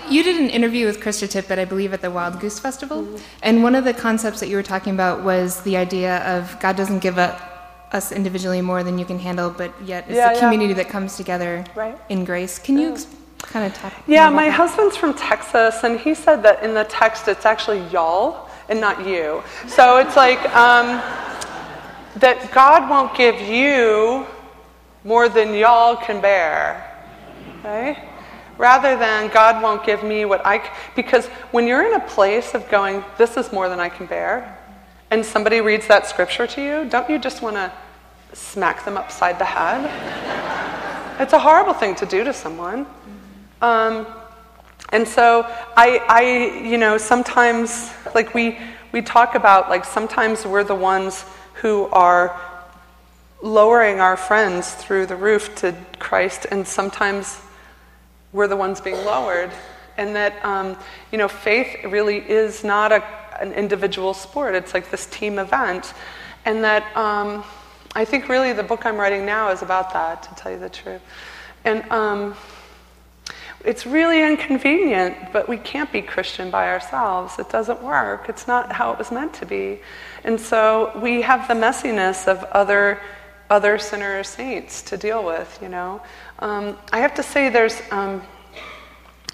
you 0.10 0.24
did 0.24 0.39
an 0.39 0.49
interview 0.49 0.86
with 0.86 0.99
Krista 0.99 1.28
Tippett, 1.28 1.60
I 1.60 1.66
believe, 1.66 1.93
at 1.93 2.01
the 2.01 2.12
Wild 2.12 2.39
Goose 2.39 2.60
Festival, 2.60 3.03
mm-hmm. 3.03 3.18
and 3.43 3.64
one 3.64 3.76
of 3.76 3.84
the 3.84 3.93
concepts 3.93 4.39
that 4.39 4.47
you 4.47 4.55
were 4.55 4.64
talking 4.64 4.93
about 4.93 5.24
was 5.24 5.62
the 5.62 5.78
idea 5.78 6.20
of 6.26 6.60
God 6.60 6.76
doesn't 6.76 6.99
give 6.99 7.18
us 7.18 8.12
individually 8.12 8.62
more 8.62 8.84
than 8.84 8.97
you 8.97 9.05
can 9.05 9.20
handle, 9.20 9.49
but 9.49 9.74
yet 9.84 10.05
it's 10.08 10.16
yeah, 10.16 10.32
a 10.32 10.39
community 10.39 10.70
yeah. 10.70 10.84
that 10.84 10.89
comes 10.89 11.16
together 11.16 11.66
right. 11.76 11.97
in 12.10 12.26
grace. 12.26 12.60
Can 12.60 12.78
you 12.78 12.97
kind 13.39 13.66
of 13.66 13.74
talk? 13.78 13.93
Yeah, 14.08 14.30
my 14.30 14.45
that? 14.45 14.51
husband's 14.51 14.97
from 14.97 15.14
Texas, 15.14 15.84
and 15.84 15.99
he 15.99 16.14
said 16.14 16.43
that 16.43 16.64
in 16.64 16.74
the 16.74 16.84
text 16.86 17.28
it's 17.28 17.45
actually 17.45 17.86
y'all 17.88 18.49
and 18.70 18.82
not 18.82 19.08
you. 19.08 19.41
So 19.68 19.97
it's 19.97 20.16
like 20.16 20.39
um, 20.55 21.01
that 22.18 22.51
God 22.51 22.89
won't 22.89 23.16
give 23.16 23.39
you 23.41 24.26
more 25.03 25.30
than 25.30 25.53
y'all 25.53 25.95
can 25.95 26.20
bear, 26.20 26.84
right? 27.64 27.97
Rather 28.58 28.97
than 28.97 29.30
God 29.30 29.62
won't 29.62 29.86
give 29.86 30.03
me 30.03 30.26
what 30.26 30.41
I 30.45 30.70
because 30.95 31.28
when 31.51 31.68
you're 31.68 31.86
in 31.86 31.93
a 31.93 32.05
place 32.08 32.53
of 32.53 32.68
going 32.70 33.03
this 33.18 33.38
is 33.38 33.51
more 33.51 33.70
than 33.70 33.80
I 33.80 33.89
can 33.89 34.05
bear 34.05 34.58
and 35.12 35.26
somebody 35.26 35.62
reads 35.62 35.88
that 35.88 36.08
scripture 36.08 36.47
to 36.47 36.62
you 36.62 36.89
don't 36.89 37.10
you 37.10 37.20
just 37.20 37.41
want 37.41 37.55
to 37.55 37.72
smack 38.34 38.86
them 38.86 38.97
upside 38.97 39.39
the 39.39 39.45
head? 39.45 40.53
It's 41.20 41.34
a 41.34 41.39
horrible 41.39 41.74
thing 41.74 41.95
to 41.95 42.05
do 42.05 42.24
to 42.24 42.32
someone. 42.32 42.86
Um, 43.60 44.05
and 44.89 45.08
so 45.08 45.47
I, 45.76 45.97
I 46.08 46.62
you 46.64 46.78
know 46.78 46.99
sometimes 46.99 47.91
like 48.14 48.36
we 48.36 48.60
we 48.91 49.01
talk 49.01 49.34
about 49.34 49.68
like 49.68 49.84
sometimes 49.84 50.45
we're 50.45 50.64
the 50.64 50.76
ones 50.76 51.26
who 51.55 51.86
are 51.88 52.39
lowering 53.41 53.99
our 53.99 54.16
friends 54.16 54.74
through 54.76 55.08
the 55.08 55.16
roof 55.16 55.55
to 55.55 55.76
Christ 55.97 56.45
and 56.51 56.68
sometimes 56.68 57.41
we're 58.38 58.48
the 58.48 58.56
ones 58.56 58.80
being 58.80 59.04
lowered. 59.04 59.52
And 59.98 60.16
that, 60.16 60.46
um, 60.46 60.78
you 61.12 61.18
know, 61.18 61.28
faith 61.28 61.84
really 61.84 62.18
is 62.18 62.64
not 62.64 62.92
a, 62.92 63.04
an 63.42 63.52
individual 63.52 64.14
sport, 64.14 64.54
it's 64.54 64.74
like 64.74 64.92
this 64.92 65.08
team 65.08 65.40
event. 65.40 65.94
And 66.46 66.64
that 66.64 66.96
um, 66.96 67.44
I 67.96 68.06
think 68.06 68.30
really 68.30 68.54
the 68.54 68.64
book 68.64 68.86
I'm 68.86 68.98
writing 68.98 69.26
now 69.26 69.50
is 69.50 69.64
about 69.64 69.92
that, 69.94 70.24
to 70.24 70.36
tell 70.36 70.52
you 70.52 70.60
the 70.60 70.70
truth. 70.70 71.02
And 71.66 71.92
um, 71.92 72.36
it's 73.66 73.88
really 73.88 74.22
inconvenient, 74.22 75.34
but 75.34 75.50
we 75.50 75.58
can't 75.58 75.92
be 75.92 76.04
Christian 76.04 76.52
by 76.52 76.70
ourselves. 76.70 77.40
It 77.40 77.50
doesn't 77.50 77.82
work. 77.82 78.30
It's 78.30 78.48
not 78.48 78.72
how 78.72 78.92
it 78.92 79.00
was 79.00 79.12
meant 79.12 79.34
to 79.36 79.48
be. 79.48 79.80
And 80.24 80.40
so 80.40 80.98
we 81.02 81.24
have 81.24 81.48
the 81.48 81.56
messiness 81.56 82.28
of 82.28 82.44
other 82.46 83.02
other 83.50 83.78
sinner 83.78 84.24
saints 84.24 84.82
to 84.82 84.98
deal 84.98 85.24
with, 85.24 85.58
you 85.62 85.70
know. 85.70 86.02
Um, 86.40 86.78
I 86.92 87.00
have 87.00 87.16
to 87.16 87.24
say, 87.24 87.50
there's, 87.50 87.82
um, 87.90 88.22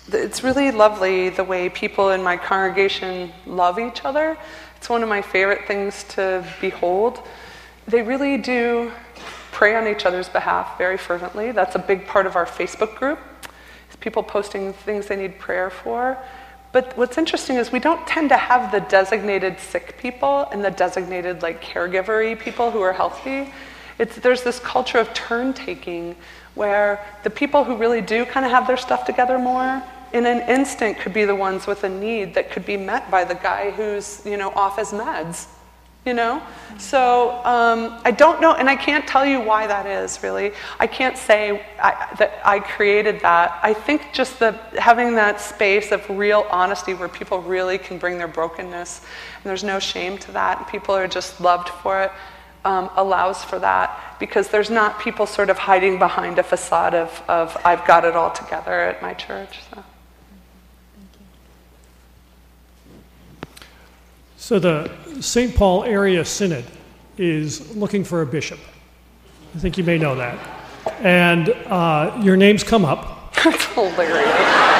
it's 0.07 0.41
really 0.41 0.71
lovely 0.71 1.29
the 1.29 1.43
way 1.43 1.67
people 1.67 2.11
in 2.11 2.23
my 2.23 2.37
congregation 2.37 3.33
love 3.45 3.77
each 3.77 4.05
other. 4.05 4.37
It's 4.77 4.89
one 4.89 5.03
of 5.03 5.09
my 5.09 5.21
favorite 5.21 5.67
things 5.67 6.05
to 6.09 6.45
behold. 6.61 7.19
They 7.87 8.01
really 8.01 8.37
do 8.37 8.91
pray 9.51 9.75
on 9.75 9.85
each 9.85 10.05
other's 10.05 10.29
behalf 10.29 10.77
very 10.77 10.97
fervently. 10.97 11.51
That's 11.51 11.75
a 11.75 11.79
big 11.79 12.07
part 12.07 12.25
of 12.25 12.37
our 12.37 12.45
Facebook 12.45 12.95
group. 12.95 13.19
It's 13.87 13.97
people 13.97 14.23
posting 14.23 14.71
things 14.71 15.07
they 15.07 15.17
need 15.17 15.39
prayer 15.39 15.69
for. 15.69 16.17
But 16.71 16.97
what's 16.97 17.17
interesting 17.17 17.57
is 17.57 17.71
we 17.71 17.79
don't 17.79 18.05
tend 18.07 18.29
to 18.29 18.37
have 18.37 18.71
the 18.71 18.79
designated 18.79 19.59
sick 19.59 19.97
people 19.97 20.47
and 20.53 20.63
the 20.63 20.71
designated 20.71 21.41
like 21.41 21.61
caregivery 21.61 22.39
people 22.39 22.71
who 22.71 22.81
are 22.81 22.93
healthy. 22.93 23.53
It's, 23.99 24.15
there's 24.15 24.43
this 24.43 24.59
culture 24.59 24.97
of 24.97 25.13
turn 25.13 25.53
taking 25.53 26.15
where 26.55 27.03
the 27.23 27.29
people 27.29 27.63
who 27.63 27.75
really 27.75 28.01
do 28.01 28.25
kind 28.25 28.45
of 28.45 28.51
have 28.51 28.67
their 28.67 28.77
stuff 28.77 29.05
together 29.05 29.39
more 29.39 29.81
in 30.13 30.25
an 30.27 30.47
instant 30.47 30.99
could 30.99 31.13
be 31.13 31.25
the 31.25 31.35
ones 31.35 31.65
with 31.65 31.83
a 31.83 31.89
need 31.89 32.35
that 32.35 32.51
could 32.51 32.65
be 32.65 32.77
met 32.77 33.09
by 33.09 33.23
the 33.23 33.35
guy 33.35 33.71
who's 33.71 34.21
you 34.25 34.37
know 34.37 34.51
off 34.51 34.77
his 34.77 34.89
meds 34.89 35.47
you 36.05 36.13
know? 36.13 36.41
So 36.77 37.31
um, 37.45 38.01
i 38.03 38.11
don't 38.11 38.41
know 38.41 38.55
and 38.55 38.69
i 38.69 38.75
can't 38.75 39.07
tell 39.07 39.25
you 39.25 39.39
why 39.39 39.67
that 39.67 39.85
is 39.85 40.21
really. 40.23 40.51
I 40.79 40.87
can't 40.87 41.17
say 41.17 41.65
I, 41.79 42.13
that 42.17 42.41
i 42.43 42.59
created 42.59 43.21
that. 43.21 43.59
I 43.63 43.73
think 43.73 44.07
just 44.11 44.39
the 44.39 44.51
having 44.77 45.15
that 45.15 45.39
space 45.39 45.91
of 45.91 46.07
real 46.09 46.45
honesty 46.49 46.93
where 46.93 47.09
people 47.09 47.41
really 47.41 47.77
can 47.77 47.97
bring 47.97 48.17
their 48.17 48.27
brokenness 48.27 49.01
and 49.01 49.43
there's 49.43 49.63
no 49.63 49.79
shame 49.79 50.17
to 50.19 50.31
that 50.31 50.57
and 50.57 50.67
people 50.67 50.95
are 50.95 51.07
just 51.07 51.39
loved 51.39 51.69
for 51.69 52.03
it 52.03 52.11
um, 52.65 52.89
allows 52.95 53.43
for 53.43 53.59
that 53.59 54.15
because 54.19 54.47
there's 54.49 54.69
not 54.69 54.99
people 54.99 55.25
sort 55.25 55.49
of 55.49 55.57
hiding 55.57 55.99
behind 55.99 56.39
a 56.39 56.43
facade 56.43 56.93
of, 56.93 57.21
of 57.27 57.57
I've 57.65 57.85
got 57.85 58.05
it 58.05 58.15
all 58.15 58.31
together 58.31 58.71
at 58.71 59.01
my 59.01 59.13
church. 59.13 59.59
So. 59.69 59.83
So 64.37 64.59
the 64.59 64.91
St. 65.21 65.55
Paul 65.55 65.85
Area 65.85 66.25
Synod 66.25 66.65
is 67.17 67.75
looking 67.75 68.03
for 68.03 68.21
a 68.21 68.25
bishop. 68.25 68.59
I 69.55 69.59
think 69.59 69.77
you 69.77 69.83
may 69.83 69.97
know 69.97 70.15
that. 70.15 70.37
And 70.99 71.49
uh, 71.49 72.19
your 72.21 72.35
names 72.35 72.63
come 72.63 72.83
up. 72.83 73.33
That's 73.43 73.65
hilarious. 73.67 74.72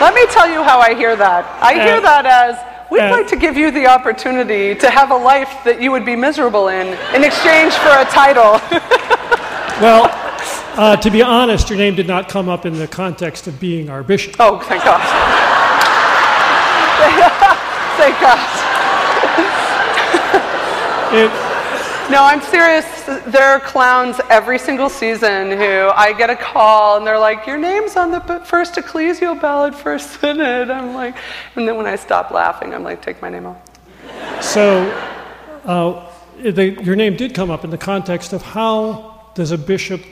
Let 0.00 0.14
me 0.14 0.24
tell 0.26 0.48
you 0.48 0.62
how 0.62 0.80
I 0.80 0.94
hear 0.94 1.14
that. 1.16 1.44
I 1.60 1.74
hear 1.74 2.00
that 2.00 2.24
as 2.24 2.56
we'd 2.90 3.00
uh, 3.00 3.10
like 3.10 3.26
to 3.28 3.36
give 3.36 3.56
you 3.56 3.70
the 3.70 3.86
opportunity 3.86 4.74
to 4.74 4.90
have 4.90 5.10
a 5.10 5.16
life 5.16 5.62
that 5.64 5.80
you 5.80 5.92
would 5.92 6.06
be 6.06 6.16
miserable 6.16 6.68
in 6.68 6.88
in 7.14 7.22
exchange 7.22 7.74
for 7.74 7.90
a 7.90 8.04
title. 8.06 8.60
Well, 9.80 10.10
uh, 10.76 10.96
to 10.96 11.10
be 11.10 11.22
honest, 11.22 11.70
your 11.70 11.78
name 11.78 11.94
did 11.94 12.06
not 12.06 12.28
come 12.28 12.50
up 12.50 12.66
in 12.66 12.74
the 12.74 12.86
context 12.86 13.46
of 13.46 13.58
being 13.58 13.88
our 13.88 14.02
bishop. 14.02 14.36
oh, 14.38 14.58
thank 14.58 14.84
God. 14.84 15.00
thank 17.96 18.20
God. 18.20 18.38
It, 21.12 21.28
No, 22.10 22.24
I'm 22.24 22.40
serious. 22.40 23.04
There 23.04 23.44
are 23.44 23.60
clowns 23.60 24.20
every 24.30 24.58
single 24.58 24.88
season 24.88 25.52
who 25.52 25.90
I 25.94 26.12
get 26.12 26.28
a 26.28 26.34
call 26.34 26.96
and 26.96 27.06
they're 27.06 27.18
like, 27.18 27.46
Your 27.46 27.56
name's 27.56 27.96
on 27.96 28.10
the 28.10 28.20
first 28.44 28.74
ecclesial 28.74 29.40
ballot 29.40 29.76
for 29.76 29.94
a 29.94 29.98
synod. 30.00 30.70
I'm 30.70 30.92
like, 30.92 31.14
and 31.54 31.68
then 31.68 31.76
when 31.76 31.86
I 31.86 31.94
stop 31.94 32.32
laughing, 32.32 32.74
I'm 32.74 32.82
like, 32.82 33.00
Take 33.00 33.22
my 33.22 33.28
name 33.28 33.46
off. 33.46 33.58
so 34.42 34.90
uh, 35.64 36.10
the, 36.42 36.82
your 36.82 36.96
name 36.96 37.14
did 37.16 37.32
come 37.32 37.48
up 37.48 37.62
in 37.62 37.70
the 37.70 37.78
context 37.78 38.32
of 38.32 38.42
how 38.42 39.30
does 39.36 39.52
a 39.52 39.58
bishop 39.58 40.02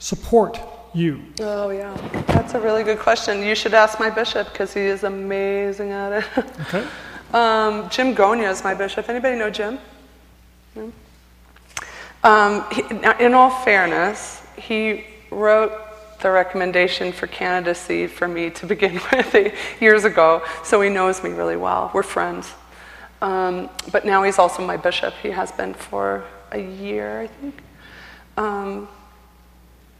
support 0.00 0.58
you? 0.94 1.22
Oh, 1.38 1.70
yeah. 1.70 1.94
That's 2.26 2.54
a 2.54 2.60
really 2.60 2.82
good 2.82 2.98
question. 2.98 3.42
You 3.44 3.54
should 3.54 3.74
ask 3.74 4.00
my 4.00 4.10
bishop 4.10 4.50
because 4.50 4.74
he 4.74 4.80
is 4.80 5.04
amazing 5.04 5.92
at 5.92 6.12
it. 6.12 6.44
Okay. 6.62 6.86
Um, 7.34 7.90
Jim 7.90 8.14
Gonia 8.14 8.48
is 8.48 8.62
my 8.62 8.72
bishop. 8.72 9.08
Anybody 9.08 9.36
know 9.36 9.50
Jim? 9.50 9.80
No? 10.76 10.92
Um, 12.24 12.64
he, 12.70 12.82
in 13.20 13.34
all 13.34 13.50
fairness, 13.50 14.42
he 14.56 15.04
wrote 15.30 15.72
the 16.20 16.30
recommendation 16.30 17.12
for 17.12 17.26
candidacy 17.26 18.06
for 18.06 18.26
me 18.26 18.50
to 18.50 18.66
begin 18.74 19.00
with 19.12 19.54
years 19.80 20.04
ago, 20.04 20.42
so 20.64 20.80
he 20.80 20.90
knows 20.90 21.22
me 21.22 21.30
really 21.30 21.56
well. 21.56 21.90
We're 21.94 22.02
friends. 22.02 22.52
Um, 23.22 23.70
but 23.92 24.04
now 24.04 24.22
he's 24.22 24.38
also 24.38 24.66
my 24.66 24.76
bishop. 24.76 25.14
He 25.22 25.30
has 25.30 25.50
been 25.52 25.74
for 25.74 26.24
a 26.52 26.60
year, 26.60 27.20
I 27.20 27.26
think. 27.26 27.54
Um, 28.36 28.88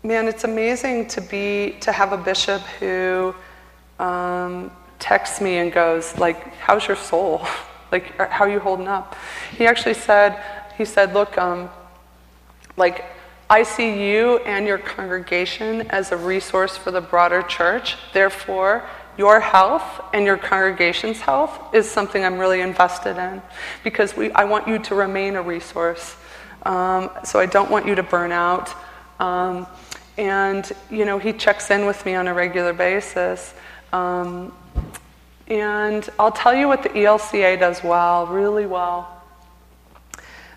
man, 0.02 0.28
it's 0.28 0.44
amazing 0.44 1.08
to 1.08 1.20
be 1.20 1.76
to 1.80 1.92
have 1.92 2.12
a 2.12 2.18
bishop 2.18 2.62
who 2.78 3.34
um, 3.98 4.70
texts 4.98 5.40
me 5.40 5.56
and 5.56 5.72
goes 5.72 6.16
like, 6.18 6.54
"How's 6.56 6.86
your 6.86 6.96
soul? 6.96 7.46
like, 7.92 8.16
how 8.18 8.44
are 8.44 8.50
you 8.50 8.60
holding 8.60 8.88
up?" 8.88 9.16
He 9.56 9.66
actually 9.66 9.94
said, 9.94 10.42
he 10.76 10.84
said, 10.84 11.14
"Look, 11.14 11.38
um, 11.38 11.70
like." 12.76 13.04
I 13.48 13.62
see 13.62 14.10
you 14.10 14.38
and 14.38 14.66
your 14.66 14.78
congregation 14.78 15.82
as 15.82 16.10
a 16.10 16.16
resource 16.16 16.76
for 16.76 16.90
the 16.90 17.00
broader 17.00 17.42
church. 17.42 17.96
Therefore, 18.12 18.82
your 19.16 19.38
health 19.38 20.02
and 20.12 20.26
your 20.26 20.36
congregation's 20.36 21.20
health 21.20 21.72
is 21.72 21.88
something 21.88 22.24
I'm 22.24 22.38
really 22.38 22.60
invested 22.60 23.16
in 23.16 23.40
because 23.84 24.16
we, 24.16 24.32
I 24.32 24.44
want 24.44 24.66
you 24.66 24.80
to 24.80 24.94
remain 24.96 25.36
a 25.36 25.42
resource. 25.42 26.16
Um, 26.64 27.10
so 27.24 27.38
I 27.38 27.46
don't 27.46 27.70
want 27.70 27.86
you 27.86 27.94
to 27.94 28.02
burn 28.02 28.32
out. 28.32 28.74
Um, 29.20 29.68
and, 30.18 30.70
you 30.90 31.04
know, 31.04 31.18
he 31.18 31.32
checks 31.32 31.70
in 31.70 31.86
with 31.86 32.04
me 32.04 32.14
on 32.14 32.26
a 32.26 32.34
regular 32.34 32.72
basis. 32.72 33.54
Um, 33.92 34.52
and 35.46 36.08
I'll 36.18 36.32
tell 36.32 36.54
you 36.54 36.66
what 36.66 36.82
the 36.82 36.88
ELCA 36.88 37.60
does 37.60 37.84
well, 37.84 38.26
really 38.26 38.66
well. 38.66 39.15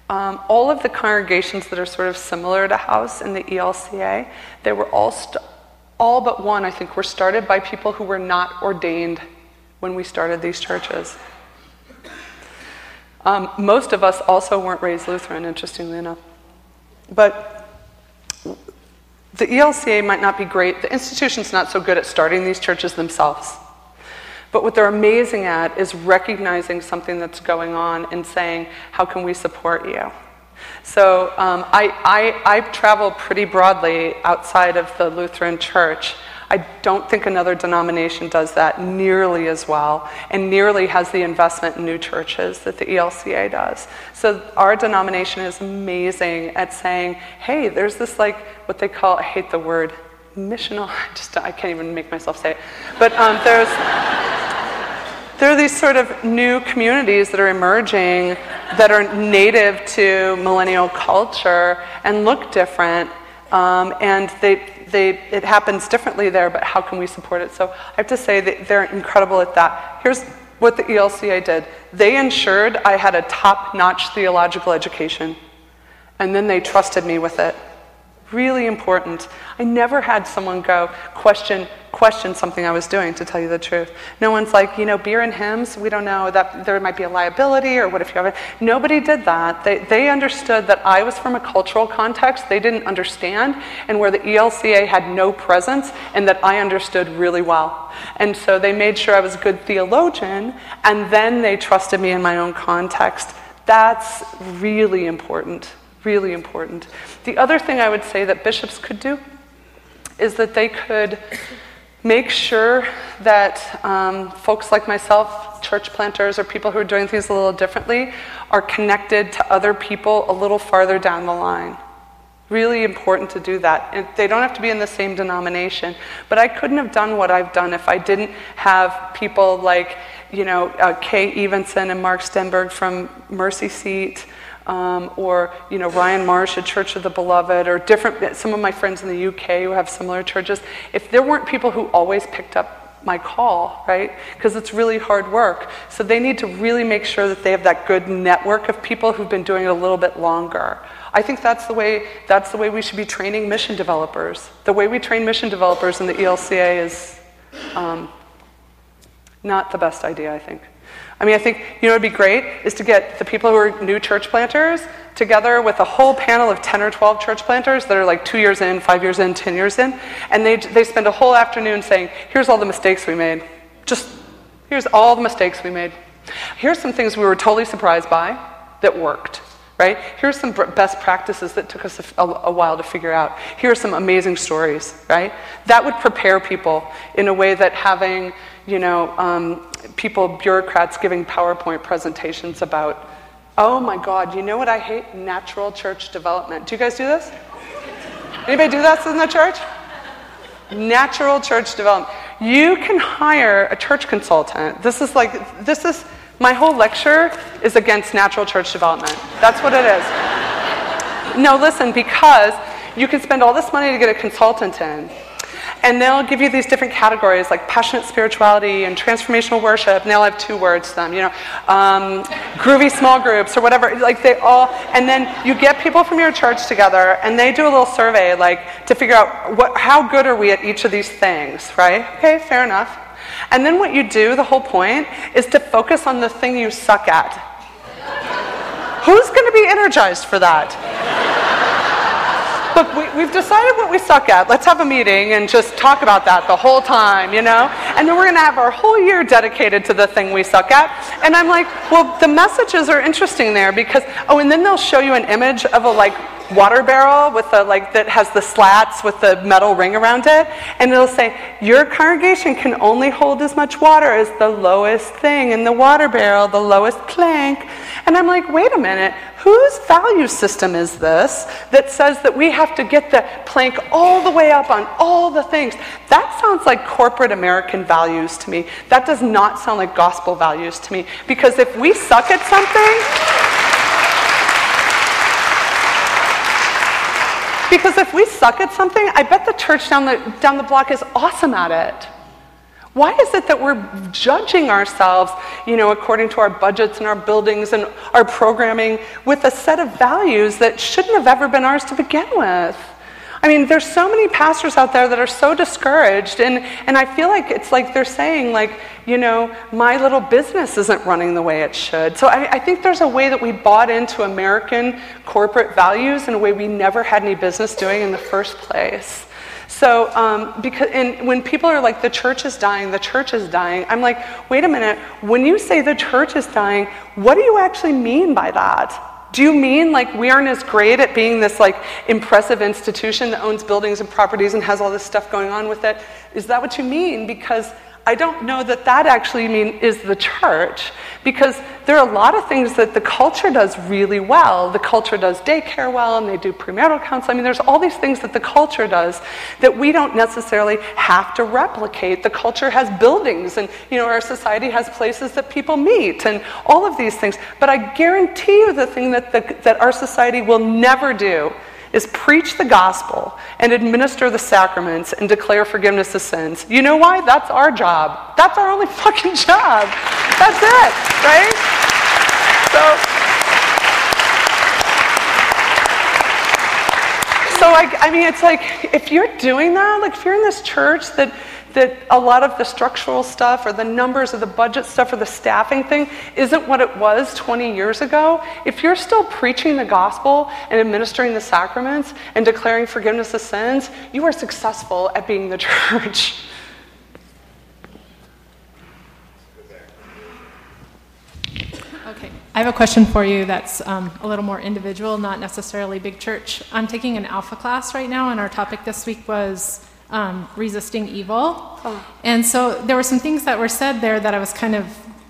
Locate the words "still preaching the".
388.95-389.85